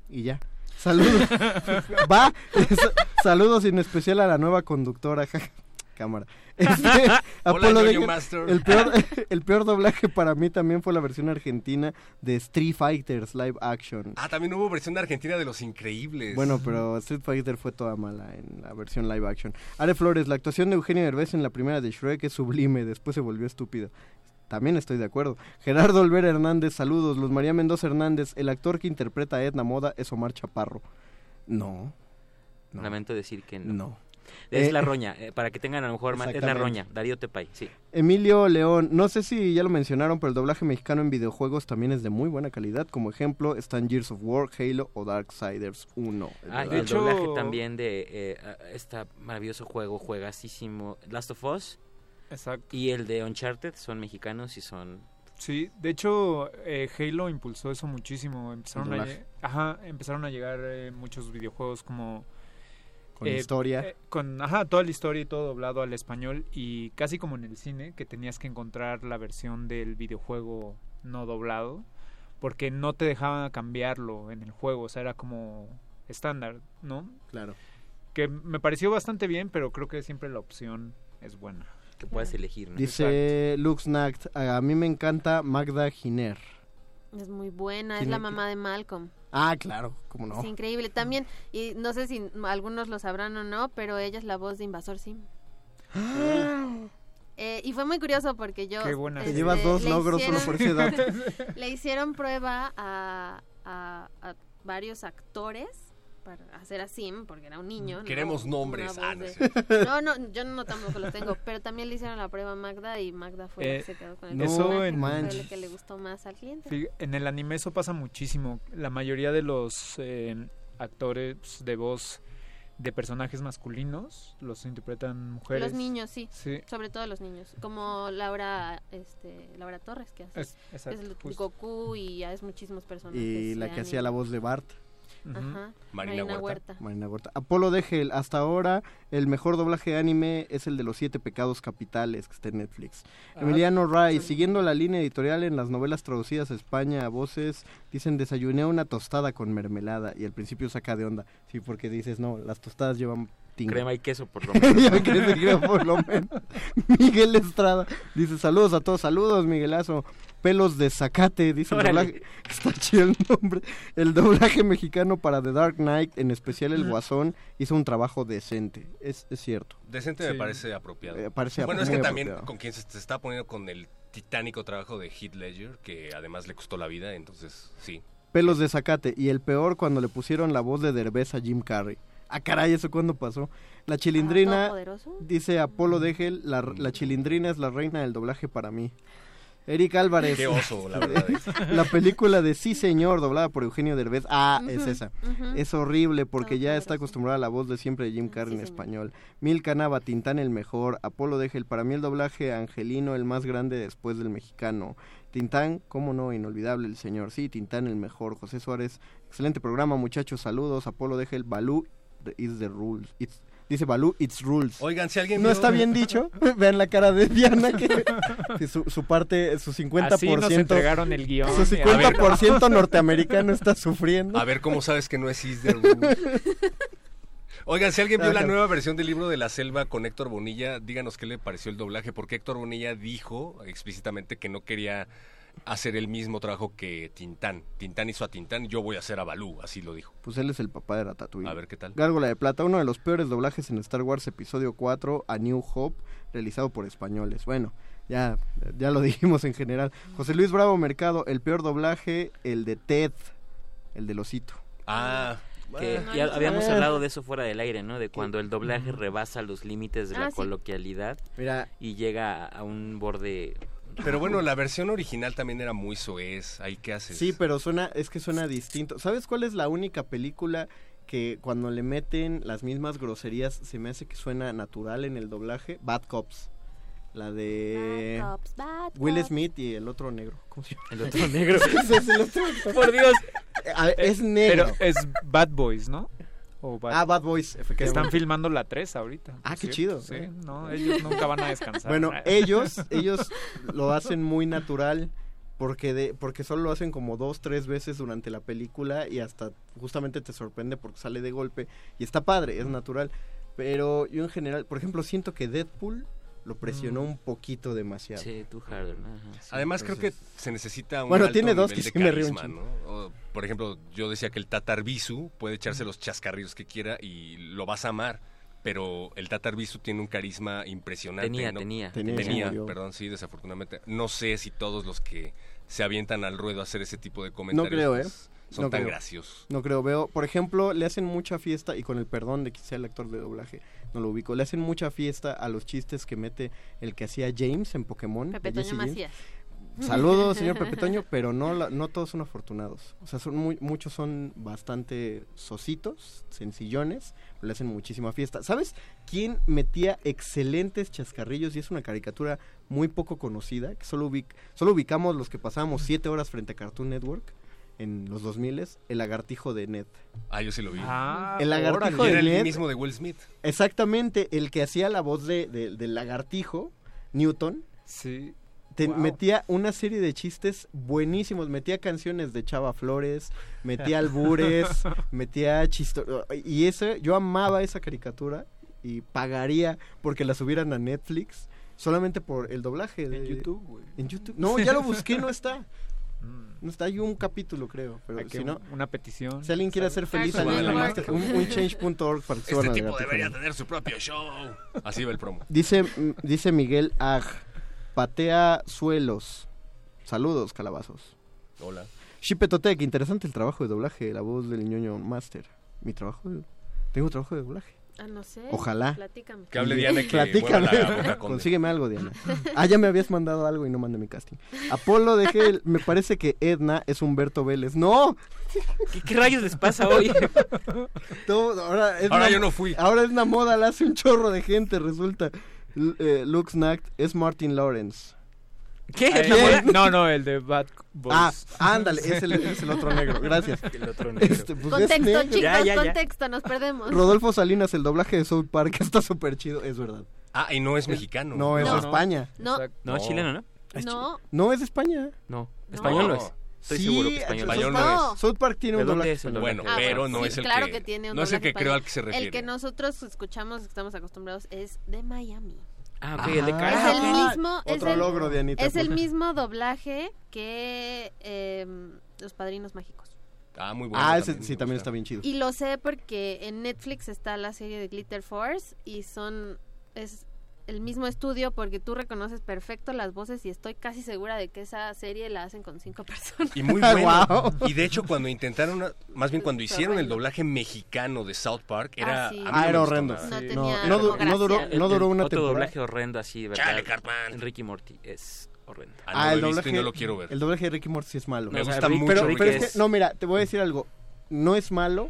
[0.09, 0.39] Y ya.
[0.77, 1.27] Saludos.
[2.11, 2.33] Va.
[3.23, 5.27] Saludos en especial a la nueva conductora.
[5.99, 6.25] Cámara.
[6.59, 6.89] Este,
[7.45, 8.49] Apolo Master.
[8.49, 8.91] el peor,
[9.29, 14.13] el peor doblaje para mí también fue la versión argentina de Street Fighters live action.
[14.17, 16.35] Ah, también hubo versión de Argentina de Los Increíbles.
[16.35, 19.53] Bueno, pero Street Fighter fue toda mala en la versión live action.
[19.77, 23.15] Ale Flores, la actuación de Eugenio Derbez en la primera de Shrek es sublime, después
[23.15, 23.89] se volvió estúpido.
[24.49, 25.37] También estoy de acuerdo.
[25.61, 27.17] Gerardo Olvera Hernández, saludos.
[27.17, 30.81] Luz María Mendoza Hernández, el actor que interpreta a Edna Moda es Omar Chaparro.
[31.47, 31.93] No.
[32.73, 33.73] no, lamento decir que no.
[33.73, 34.08] No.
[34.51, 36.87] Es Eh, la roña, eh, para que tengan a lo mejor más, es la roña,
[36.93, 37.69] Darío Tepay, sí.
[37.91, 41.91] Emilio León, no sé si ya lo mencionaron, pero el doblaje mexicano en videojuegos también
[41.91, 42.87] es de muy buena calidad.
[42.87, 46.29] Como ejemplo están Gears of War, Halo o Darksiders 1.
[46.43, 48.37] El Ah, y doblaje- el hecho- doblaje también de eh,
[48.73, 51.79] este maravilloso juego, juegasísimo, Last of Us
[52.29, 52.75] Exacto.
[52.75, 55.01] y el de Uncharted son mexicanos y son...
[55.37, 58.51] Sí, de hecho, eh, Halo impulsó eso muchísimo.
[58.51, 59.07] Empezaron, a,
[59.41, 62.25] ajá, empezaron a llegar eh, muchos videojuegos como...
[63.19, 63.81] Con eh, historia.
[63.81, 66.45] eh, con, ajá, toda la historia y todo doblado al español.
[66.51, 71.25] Y casi como en el cine, que tenías que encontrar la versión del videojuego no
[71.25, 71.83] doblado.
[72.39, 74.83] Porque no te dejaban cambiarlo en el juego.
[74.83, 75.67] O sea, era como
[76.07, 77.09] estándar, ¿no?
[77.29, 77.53] Claro.
[78.13, 81.65] Que me pareció bastante bien, pero creo que siempre la opción es buena.
[81.97, 82.69] que puedas elegir.
[82.69, 82.77] ¿no?
[82.77, 86.37] Dice Luxnacht, a mí me encanta Magda Giner.
[87.17, 90.39] Es muy buena es la que- mamá de Malcolm Ah, claro, cómo no.
[90.39, 90.89] Es increíble.
[90.89, 94.57] También, y no sé si algunos lo sabrán o no, pero ella es la voz
[94.57, 95.21] de Invasor Sim.
[97.37, 98.83] Eh, y fue muy curioso porque yo...
[98.83, 99.21] Qué buena.
[99.21, 101.03] Te este, llevas dos le logros solo por ese dato.
[101.55, 105.88] Le hicieron prueba a, a- a varios actores
[106.37, 107.99] para hacer a Sim, porque era un niño.
[107.99, 108.05] ¿no?
[108.05, 108.97] Queremos Una nombres.
[108.97, 109.85] Ah, no de-.
[109.85, 112.99] No, no, yo no tampoco los tengo, pero también le hicieron la prueba a Magda
[112.99, 115.35] y Magda fue la Eh, que se quedó con el no fue manches.
[115.41, 116.91] el que le gustó más al cliente.
[116.99, 118.59] En el anime eso pasa muchísimo.
[118.73, 122.21] La mayoría de los eh, actores de voz
[122.77, 125.63] de personajes masculinos los interpretan mujeres.
[125.63, 126.29] Los niños, sí.
[126.31, 126.61] Sí.
[126.65, 127.53] Sobre todo los niños.
[127.59, 130.39] Como Laura, este, Laura Torres, que hace.
[130.39, 131.35] Es- exacto, es.
[131.35, 133.21] Goku y ya es muchísimos personajes.
[133.21, 134.63] Y la que hacía la voz de Bart.
[135.33, 135.71] Ajá.
[135.91, 136.75] Marina Huerta.
[136.79, 137.31] Marina Huerta.
[137.33, 141.61] Apolo Degel, hasta ahora el mejor doblaje de anime es el de los siete pecados
[141.61, 143.03] capitales que está en Netflix.
[143.35, 147.65] Ah, Emiliano Ray, siguiendo la línea editorial en las novelas traducidas a España a voces,
[147.91, 151.25] dicen desayuné una tostada con mermelada y al principio saca de onda.
[151.47, 153.73] Sí, porque dices, no, las tostadas llevan tinga.
[153.73, 155.01] Crema y queso, por lo menos.
[155.01, 156.29] Crema y queso, por lo menos.
[156.99, 157.85] Miguel Estrada
[158.15, 160.05] dice saludos a todos, saludos Miguelazo.
[160.41, 162.21] Pelos de zacate, dice el doblaje.
[162.49, 163.61] Está chido el nombre.
[163.97, 168.87] El doblaje mexicano para The Dark Knight, en especial el Guasón, hizo un trabajo decente.
[169.01, 169.75] Es, es cierto.
[169.89, 170.31] Decente Sí.
[170.31, 171.17] me parece apropiado.
[171.17, 172.45] Eh, parece bueno, es que también apropiado.
[172.47, 176.47] con quien se, se está poniendo con el titánico trabajo de Heath Ledger, que además
[176.47, 178.01] le costó la vida, entonces sí.
[178.31, 179.13] Pelos de zacate.
[179.17, 181.97] Y el peor cuando le pusieron la voz de Derbez a Jim Carrey.
[182.27, 183.49] Ah, caray, ¿eso cuándo pasó?
[183.87, 185.17] La chilindrina, ¿Todopoderoso?
[185.19, 188.91] dice Apolo Degel, la, la chilindrina es la reina del doblaje para mí.
[189.69, 190.35] Eric Álvarez.
[190.35, 191.25] Qué oso, la verdad.
[191.71, 194.25] la película de Sí Señor, doblada por Eugenio Derbez.
[194.29, 195.11] Ah, es esa.
[195.55, 198.61] Es horrible porque ya está acostumbrada a la voz de siempre de Jim Carrey en
[198.61, 199.13] español.
[199.39, 200.99] Mil Canava, Tintán el mejor.
[201.03, 204.97] Apolo Degel, para mí el doblaje angelino el más grande después del mexicano.
[205.31, 207.29] Tintán, cómo no, inolvidable el señor.
[207.29, 208.35] Sí, Tintán el mejor.
[208.35, 210.87] José Suárez, excelente programa, muchachos, saludos.
[210.87, 211.85] Apolo Degel, Balú
[212.37, 213.13] is the rules.
[213.19, 214.77] It's- dice Balú, it's rules.
[214.81, 216.31] Oigan, si alguien ¿No vio- está bien dicho?
[216.57, 217.87] Vean la cara de Diana, que,
[218.59, 220.11] que su, su parte, su 50%.
[220.13, 221.49] Así nos entregaron el guion.
[221.55, 222.15] Su y a ver.
[222.15, 224.37] 50% norteamericano está sufriendo.
[224.37, 225.75] A ver cómo sabes que no es Is the?
[227.65, 230.79] Oigan, si alguien vio la nueva versión del libro de la selva con Héctor Bonilla,
[230.79, 235.07] díganos qué le pareció el doblaje, porque Héctor Bonilla dijo explícitamente que no quería
[235.65, 237.63] hacer el mismo trabajo que Tintán.
[237.77, 240.13] Tintán hizo a Tintán, yo voy a hacer a Balú, así lo dijo.
[240.21, 241.49] Pues él es el papá de Ratatouille.
[241.49, 241.93] A ver qué tal.
[241.95, 245.63] Gárgola de Plata, uno de los peores doblajes en Star Wars Episodio 4, A New
[245.73, 246.01] Hope,
[246.33, 247.45] realizado por españoles.
[247.45, 247.73] Bueno,
[248.07, 248.37] ya,
[248.77, 249.91] ya lo dijimos en general.
[250.17, 253.11] José Luis Bravo Mercado, el peor doblaje, el de Ted,
[253.95, 254.53] el del osito.
[254.87, 255.37] Ah,
[255.79, 256.15] Que bueno.
[256.15, 256.73] ya habíamos Bueno.
[256.75, 257.99] hablado de eso fuera del aire, ¿no?
[257.99, 260.35] De cuando el doblaje rebasa los límites de Ah, la sí.
[260.35, 261.69] coloquialidad Mira.
[261.79, 263.55] y llega a un borde...
[264.03, 266.59] Pero bueno, la versión original también era muy soez.
[266.61, 267.17] ¿Ahí qué haces?
[267.17, 268.97] Sí, pero suena, es que suena distinto.
[268.99, 270.67] ¿Sabes cuál es la única película
[271.05, 275.29] que cuando le meten las mismas groserías se me hace que suena natural en el
[275.29, 275.79] doblaje?
[275.81, 276.49] Bad Cops.
[277.13, 279.27] La de Bad Cops, Bad Will Cops.
[279.27, 280.39] Smith y el otro negro.
[280.47, 280.87] ¿Cómo se llama?
[280.91, 281.55] El otro negro.
[281.81, 282.43] Ese es el otro.
[282.73, 283.13] Por Dios.
[283.75, 284.71] A- es negro.
[284.77, 286.09] Pero es Bad Boys, ¿no?
[286.61, 287.99] O Bad- Ah, Bad Boys, que efectivamente.
[287.99, 289.37] están filmando la 3 ahorita.
[289.43, 289.75] Ah, qué cierto.
[289.75, 290.01] chido.
[290.01, 291.89] Sí, no, ellos nunca van a descansar.
[291.89, 293.31] Bueno, ellos, ellos
[293.73, 295.09] lo hacen muy natural
[295.57, 299.51] porque de, porque solo lo hacen como dos, tres veces durante la película y hasta
[299.79, 303.09] justamente te sorprende porque sale de golpe y está padre, es natural.
[303.55, 306.05] Pero yo en general, por ejemplo, siento que Deadpool
[306.49, 308.21] lo presionó un poquito demasiado.
[308.23, 308.97] Sí, tú harder.
[308.97, 309.49] ajá, sí.
[309.51, 312.31] Además, creo que se necesita un Bueno, alto tiene dos nivel que sí me río.
[312.47, 312.61] ¿no?
[312.87, 316.97] O, por ejemplo, yo decía que el Tatar Bisu puede echarse los chascarrillos que quiera
[316.99, 318.19] y lo vas a amar.
[318.63, 321.29] Pero el Tatar Bisu tiene un carisma impresionante.
[321.29, 321.59] Tenía, ¿no?
[321.59, 321.91] tenía.
[321.93, 323.79] Tenía, Tenía, perdón, sí, desafortunadamente.
[323.85, 325.33] No sé si todos los que
[325.67, 328.01] se avientan al ruedo a hacer ese tipo de comentarios creo, ¿eh?
[328.01, 328.89] pues, son No tan creo.
[328.89, 329.45] graciosos.
[329.49, 332.59] No creo, veo, por ejemplo, le hacen mucha fiesta, y con el perdón de que
[332.59, 333.61] sea el actor de doblaje,
[333.93, 337.31] no lo ubico, le hacen mucha fiesta a los chistes que mete el que hacía
[337.35, 338.31] James en Pokémon.
[338.31, 338.75] Pepe Toño.
[338.75, 339.11] Macías.
[339.79, 342.95] Saludos, señor Pepe Toño, pero no, la- no todos son afortunados.
[343.01, 348.43] O sea, son muy, muchos son bastante sositos, sencillones, pero le hacen muchísima fiesta.
[348.43, 353.75] ¿Sabes quién metía excelentes chascarrillos y es una caricatura muy poco conocida?
[353.75, 357.33] Que solo, ubic- solo ubicamos los que pasábamos siete horas frente a Cartoon Network
[357.79, 359.85] en los 2000 el lagartijo de Ned.
[360.29, 360.79] Ah, yo sí lo vi.
[360.83, 362.43] Ah, El lagartijo de era el Ned.
[362.43, 363.17] mismo de Will Smith.
[363.41, 366.71] Exactamente, el que hacía la voz de, de- del lagartijo,
[367.13, 368.35] Newton, Sí.
[368.75, 368.97] te Wow.
[368.97, 371.49] metía una serie de chistes buenísimos.
[371.49, 373.31] Metía canciones de Chava Flores,
[373.63, 374.67] metía albures,
[375.11, 376.05] metía chistos.
[376.45, 378.45] Y ese, yo amaba esa caricatura
[378.83, 383.09] y pagaría porque la subieran a Netflix solamente por el doblaje.
[383.09, 383.85] De, En YouTube, güey.
[383.97, 384.35] En YouTube.
[384.37, 385.65] No, ya lo busqué, no está.
[386.61, 388.01] No está, hay un capítulo, creo.
[388.05, 389.43] Pero si no, una petición.
[389.45, 390.73] si alguien quiere hacer feliz a Network.
[390.75, 394.27] Master, un, un change.org para que suban Este tipo debería tener su propio show.
[394.83, 395.39] Así va el promo.
[395.47, 395.85] Dice,
[396.21, 397.23] dice Miguel Ag,
[397.93, 399.47] patea suelos.
[400.03, 401.15] Saludos, calabazos.
[401.61, 401.85] Hola.
[402.21, 405.45] Shipetotec, interesante el trabajo de doblaje, la voz del ñoño master.
[405.81, 406.43] Mi trabajo, de-
[406.91, 407.78] tengo trabajo de doblaje.
[408.01, 408.41] Ah, no sé.
[408.51, 408.95] Ojalá.
[408.95, 409.45] Platícame.
[409.51, 410.67] Que hable Diana y que Platícame.
[411.03, 411.17] la.
[411.19, 412.11] Consígueme algo, Diana.
[412.55, 414.37] Ah, ya me habías mandado algo y no mandé mi casting.
[414.71, 417.75] Apolo de Gel, me parece que Edna es Humberto Vélez.
[417.75, 418.15] ¡No!
[418.93, 420.11] ¿Qué, qué rayos les pasa hoy?
[421.27, 422.75] Todo- ahora, es Ahora una- yo no fui.
[422.77, 425.29] Ahora es una moda, la hace un chorro de gente, resulta.
[425.75, 428.15] L- eh, Luke Snack es Martin Lawrence.
[428.99, 431.15] Eh, No, no, el de Bad Boys.
[431.17, 431.31] Ah,
[431.75, 433.59] ándale, es el, es el otro negro, gracias.
[433.73, 434.33] El otro negro.
[434.33, 435.21] Este, pues, es Contexto, negro.
[435.23, 435.75] chicos, Ya, ya, ya.
[435.83, 436.91] contexto, nos perdemos.
[436.91, 440.03] Rodolfo Salinas, el doblaje de South Park está súper chido, es verdad.
[440.33, 441.35] Ah, y no es mexicano.
[441.35, 441.73] No, es No.
[441.73, 442.29] de España.
[442.37, 443.43] No, No, es chileno, ¿no?
[443.85, 445.09] no, No, es de España.
[445.27, 446.33] No, español no es.
[446.61, 448.13] Estoy Sí, seguro que español, español no.
[448.13, 448.19] es.
[448.19, 449.41] South Park tiene ¿De un doblaje es español.
[449.41, 451.39] Bueno, Ah, pero no sí, es el claro que, que tiene un no es el
[451.39, 452.25] que creo al que se refiere.
[452.25, 455.57] El que nosotros escuchamos, que estamos acostumbrados, es de Miami.
[456.01, 456.91] Ah, ok, el de Ah, Es cara.
[456.91, 458.65] el mismo, es Otro el, logro de Anita.
[458.65, 463.17] es el mismo doblaje que em, Los Padrinos Mágicos.
[463.57, 464.05] Ah, muy bueno.
[464.05, 465.21] Ah, ese también sí, también está bien chido.
[465.23, 469.57] Y lo sé porque en Netflix está la serie de Glitter Force y son
[469.95, 470.25] es
[470.69, 474.61] el mismo estudio porque tú reconoces perfecto las voces y estoy casi segura de que
[474.61, 476.55] esa serie la hacen con cinco personas.
[476.55, 477.53] Y muy bueno.
[477.67, 478.83] Y de hecho, cuando intentaron,
[479.13, 482.27] más bien cuando hicieron el doblaje mexicano de South Park, era.
[482.27, 482.43] Ah, sí.
[482.45, 483.15] Ah, era horrendo.
[483.15, 483.47] No Sí.
[483.47, 485.53] tenía no, no duró, no duró una Otro temporada.
[485.53, 486.63] doblaje horrendo así, de verdad.
[486.65, 487.41] Chale, Cartman.
[487.41, 488.95] Ricky Morty es horrendo.
[489.07, 490.31] Ah, Ah, el doblaje, no lo quiero ver.
[490.31, 491.51] El doblaje de Ricky Morty es malo.
[491.51, 492.13] Me o sea, gusta Rick- mucho.
[492.13, 493.87] pero, Rick pero es es- que, no, mira, te voy a decir algo.
[494.29, 495.09] No es malo,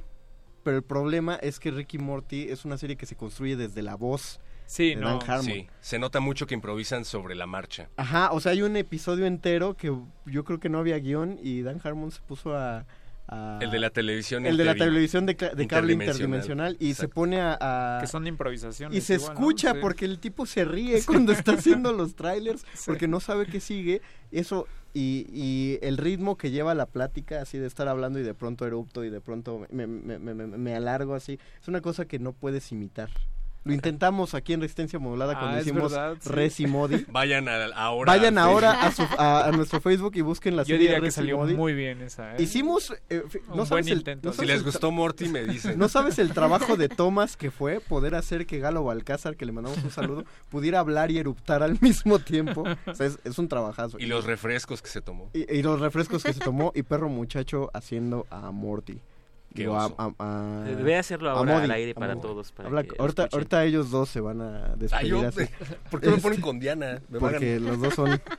[0.64, 3.96] pero el problema es que Ricky Morty es una serie que se construye desde la
[3.96, 4.40] voz
[4.70, 5.18] Sí, de no.
[5.18, 5.46] Dan Harmon.
[5.46, 7.90] Sí, se nota mucho que improvisan sobre la marcha.
[7.98, 9.92] Ajá, o sea, hay un episodio entero que
[10.28, 12.86] yo creo que no había guion y Dan Harmon se puso a...
[13.28, 14.46] a- El de la televisión.
[14.46, 16.78] el de la televisión de, cla- de cable interdimensional.
[16.80, 17.58] y se pone a...
[17.60, 18.96] a- Que son improvisaciones.
[18.96, 19.40] y se igual, ¿no?
[19.40, 19.78] escucha Sí.
[19.82, 22.84] porque el tipo se ríe cuando está haciendo los trailers Sí.
[22.86, 24.04] porque no sabe qué sigue.
[24.32, 28.36] Eso y, y el ritmo que lleva la plática, así de estar hablando y de
[28.36, 32.06] pronto erupto y de pronto me, me, me- me- me alargo así, es una cosa
[32.06, 33.10] que no puedes imitar.
[33.66, 36.30] Lo intentamos aquí en Resistencia Modulada cuando Ah, hicimos verdad, sí.
[36.30, 37.06] Res y Modi.
[37.12, 38.12] Vayan a- ahora.
[38.14, 41.02] Vayan ahora a, su- a- a nuestro Facebook y busquen la Yo serie diría que
[41.02, 41.54] Res y salió Modi.
[41.56, 42.36] muy bien esa.
[42.36, 42.42] ¿eh?
[42.42, 44.30] Hicimos, eh, Un no buen sabes el- intento.
[44.30, 45.78] no Si les el gustó Morty, me dicen.
[45.78, 49.52] no sabes el trabajo de Thomas que fue poder hacer que Galo Balcázar, que le
[49.52, 52.64] mandamos un saludo, pudiera hablar y eruptar al mismo tiempo.
[52.88, 54.00] O sea, es, es un trabajazo.
[54.00, 55.30] Y los refrescos que se tomó.
[55.34, 59.00] Y, y los refrescos que se tomó y perro muchacho haciendo a Morty.
[59.54, 59.96] Qué Digo, a- oso.
[59.98, 62.52] a- a- Debe hacerlo a ahora Modi, al aire para todos.
[62.52, 62.86] Para Habla-
[63.32, 65.42] ahorita, ellos dos se van a despedir yo, así.
[65.92, 67.02] ¿Por qué me Este, ponen con Diana?
[67.10, 68.22] Me van a- Porque los dos son.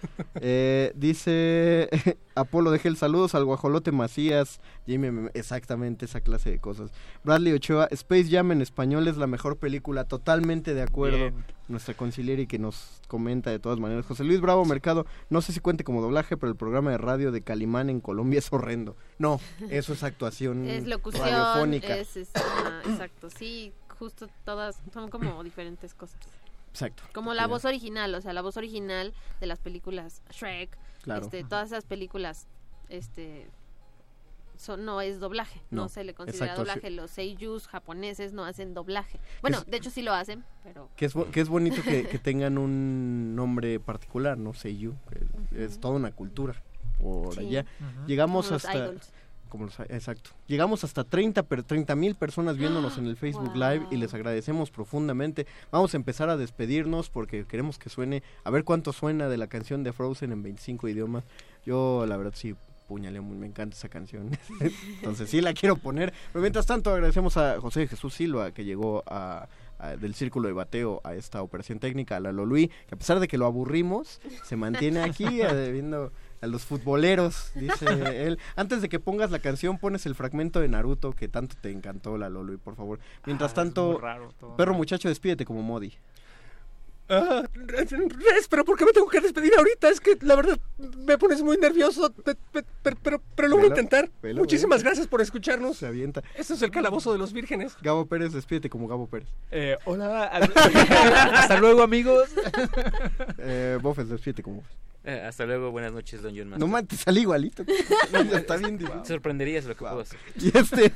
[0.42, 1.88] Eh, dice
[2.36, 4.60] Apolo deje el saludos al guajolote Macías.
[4.86, 6.90] Jimmy, exactamente esa clase de cosas.
[7.24, 10.04] Bradley Ochoa, Space Jam en español es la mejor película.
[10.04, 11.18] Totalmente de acuerdo.
[11.18, 11.44] Bien.
[11.70, 14.04] Nuestra conciliary que nos comenta de todas maneras.
[14.04, 17.30] José Luis Bravo Mercado, no sé si cuente como doblaje, pero el programa de radio
[17.32, 18.96] de Calimán en Colombia es horrendo.
[19.18, 19.40] No,
[19.70, 21.96] eso es actuación Es locución, radiofónica.
[21.96, 26.18] es, es- ah, exacto, sí, justo todas son como diferentes cosas.
[26.72, 27.02] Exacto.
[27.14, 31.22] Como la voz original, o sea, la voz original de las películas Shrek, Claro.
[31.24, 32.46] este, todas esas películas,
[32.88, 33.48] este,
[34.60, 36.68] son, no es doblaje, no, No, se le considera exacto, sí.
[36.70, 36.90] doblaje.
[36.90, 39.18] Los seiyus japoneses no hacen doblaje.
[39.42, 42.18] Bueno, Es- de hecho sí lo hacen, pero Que es, que es bonito que, que
[42.18, 46.54] tengan un nombre particular, no que es toda una cultura
[47.00, 47.40] por Sí.
[47.40, 47.64] allá.
[48.06, 49.12] Llegamos Como los hasta idols.
[49.48, 50.30] como los exacto.
[50.46, 54.70] Llegamos hasta 30 per- 30 mil personas viéndonos en el Facebook Live y les agradecemos
[54.70, 55.46] profundamente.
[55.72, 59.46] Vamos a empezar a despedirnos porque queremos que suene, a ver cuánto suena de la
[59.48, 61.24] canción de Frozen en 25 idiomas.
[61.64, 62.54] Yo la verdad sí
[62.90, 64.30] puñaleo muy, me encanta esa canción.
[64.96, 66.12] Entonces sí la quiero poner.
[66.32, 70.54] Pero mientras tanto agradecemos a José Jesús Silva que llegó a, a- del círculo de
[70.54, 74.20] bateo a esta operación técnica, a Lalo Luis, que a pesar de que lo aburrimos,
[74.44, 76.12] se mantiene aquí eh, viendo
[76.42, 77.86] a los futboleros, dice
[78.26, 78.38] él.
[78.56, 82.18] Antes de que pongas la canción, pones el fragmento de Naruto que tanto te encantó,
[82.18, 82.98] Lalo Luis, por favor.
[83.24, 85.92] Mientras Ah, tanto, raro perro muchacho, despídete como Modi.
[87.10, 89.88] Ah, Res, pero ¿por qué me tengo que despedir ahorita?
[89.88, 90.58] Es que la verdad
[91.04, 94.08] me pones muy nervioso, pe- pe- pero, pero, pero lo voy a intentar.
[94.22, 94.90] velo, Muchísimas velo.
[94.90, 95.76] gracias por escucharnos.
[95.76, 96.22] Se avienta.
[96.36, 97.76] Esto es el calabozo de los vírgenes.
[97.82, 99.28] Gabo Pérez, despídete como Gabo Pérez.
[99.50, 100.24] Eh, hola,
[101.34, 102.28] hasta luego amigos.
[103.38, 104.76] Eh, Bofes, despídete como Bofes.
[105.04, 106.68] Eh, hasta luego, buenas noches, don John No Master.
[106.68, 107.64] man, te salí igualito.
[108.34, 108.78] Está bien.
[108.78, 110.18] Te sorprenderías lo que puedo hacer.
[110.36, 110.92] Y este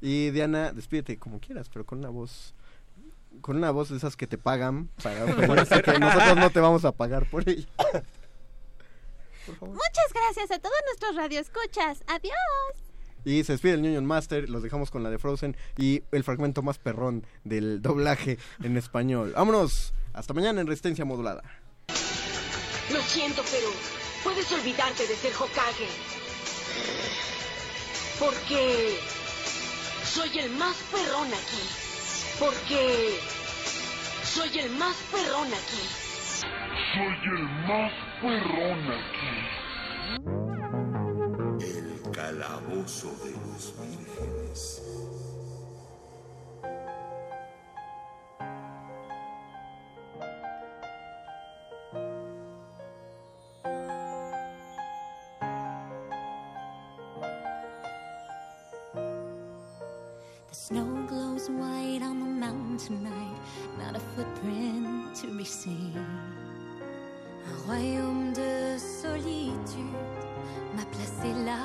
[0.00, 2.54] y Diana, despídete como quieras, pero con una voz
[3.40, 5.46] con una voz de esas que te pagan para que
[5.98, 7.66] nosotros no te vamos a pagar por ello.
[9.60, 12.04] Muchas gracias a todos nuestros radioescuchas.
[12.06, 12.34] Adiós.
[13.24, 16.62] Y se despide el Union Master, los dejamos con la de Frozen y el fragmento
[16.62, 19.32] más perrón del doblaje en español.
[19.34, 21.42] Vámonos, hasta mañana en Resistencia Modulada.
[22.92, 23.68] Lo siento, pero
[24.24, 25.88] puedes olvidarte de ser Hokage.
[28.18, 28.98] Porque
[30.04, 31.87] soy el más perrón aquí.
[32.38, 33.18] Porque
[34.22, 35.82] soy el más perrón aquí.
[36.94, 37.92] Soy el más
[38.22, 39.38] perrón aquí.
[41.64, 44.82] El calabozo de los vírgenes.
[60.68, 63.40] Snow glows white on the mountain tonight,
[63.78, 65.96] not a footprint to be seen.
[67.46, 69.96] Un royaume de solitude
[70.76, 71.64] m'a placé là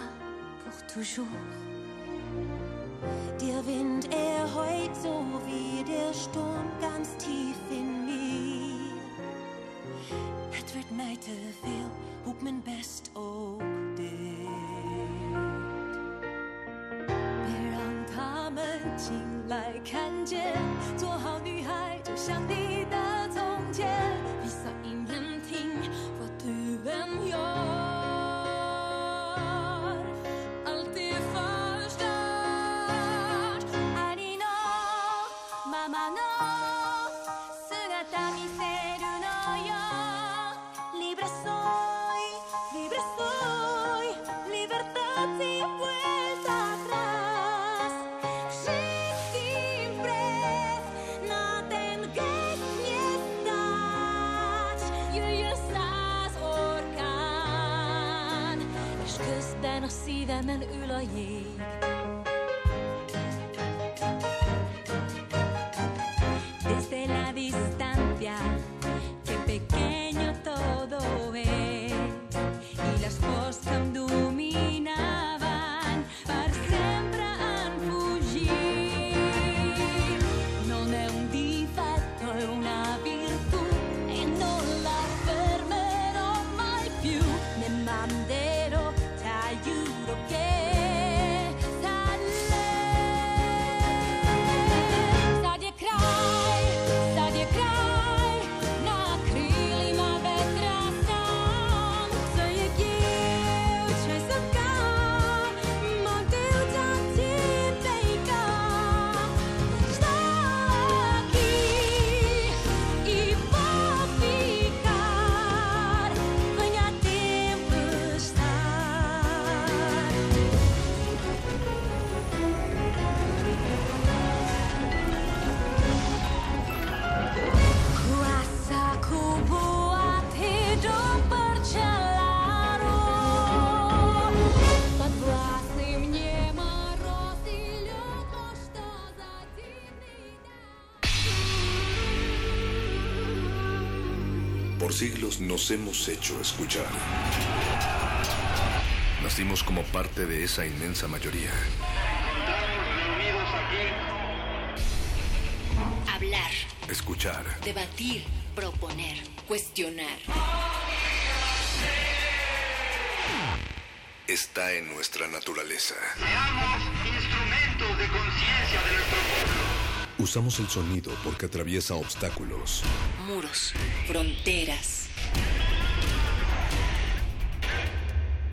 [0.64, 1.26] pour toujours.
[3.42, 4.48] Der Wind, er
[4.94, 8.94] so wie der Sturm ganz tief in mir.
[10.50, 11.90] Het werd mij te veel
[12.24, 13.73] op mijn best ook
[18.96, 19.14] 进
[19.48, 20.54] 来看见，
[20.98, 22.73] 做好女孩就像你。
[60.44, 61.33] Szívemen ül a jég.
[145.64, 146.86] Nos hemos hecho escuchar.
[149.24, 151.52] Nacimos como parte de esa inmensa mayoría.
[156.14, 156.52] Hablar,
[156.90, 157.46] Escuchar.
[157.64, 160.18] debatir, proponer, cuestionar.
[164.28, 165.96] Está en nuestra naturaleza.
[167.06, 169.18] Instrumentos de conciencia de nuestro
[170.18, 172.84] Usamos el sonido porque atraviesa obstáculos.
[173.28, 173.74] Muros,
[174.08, 175.03] fronteras.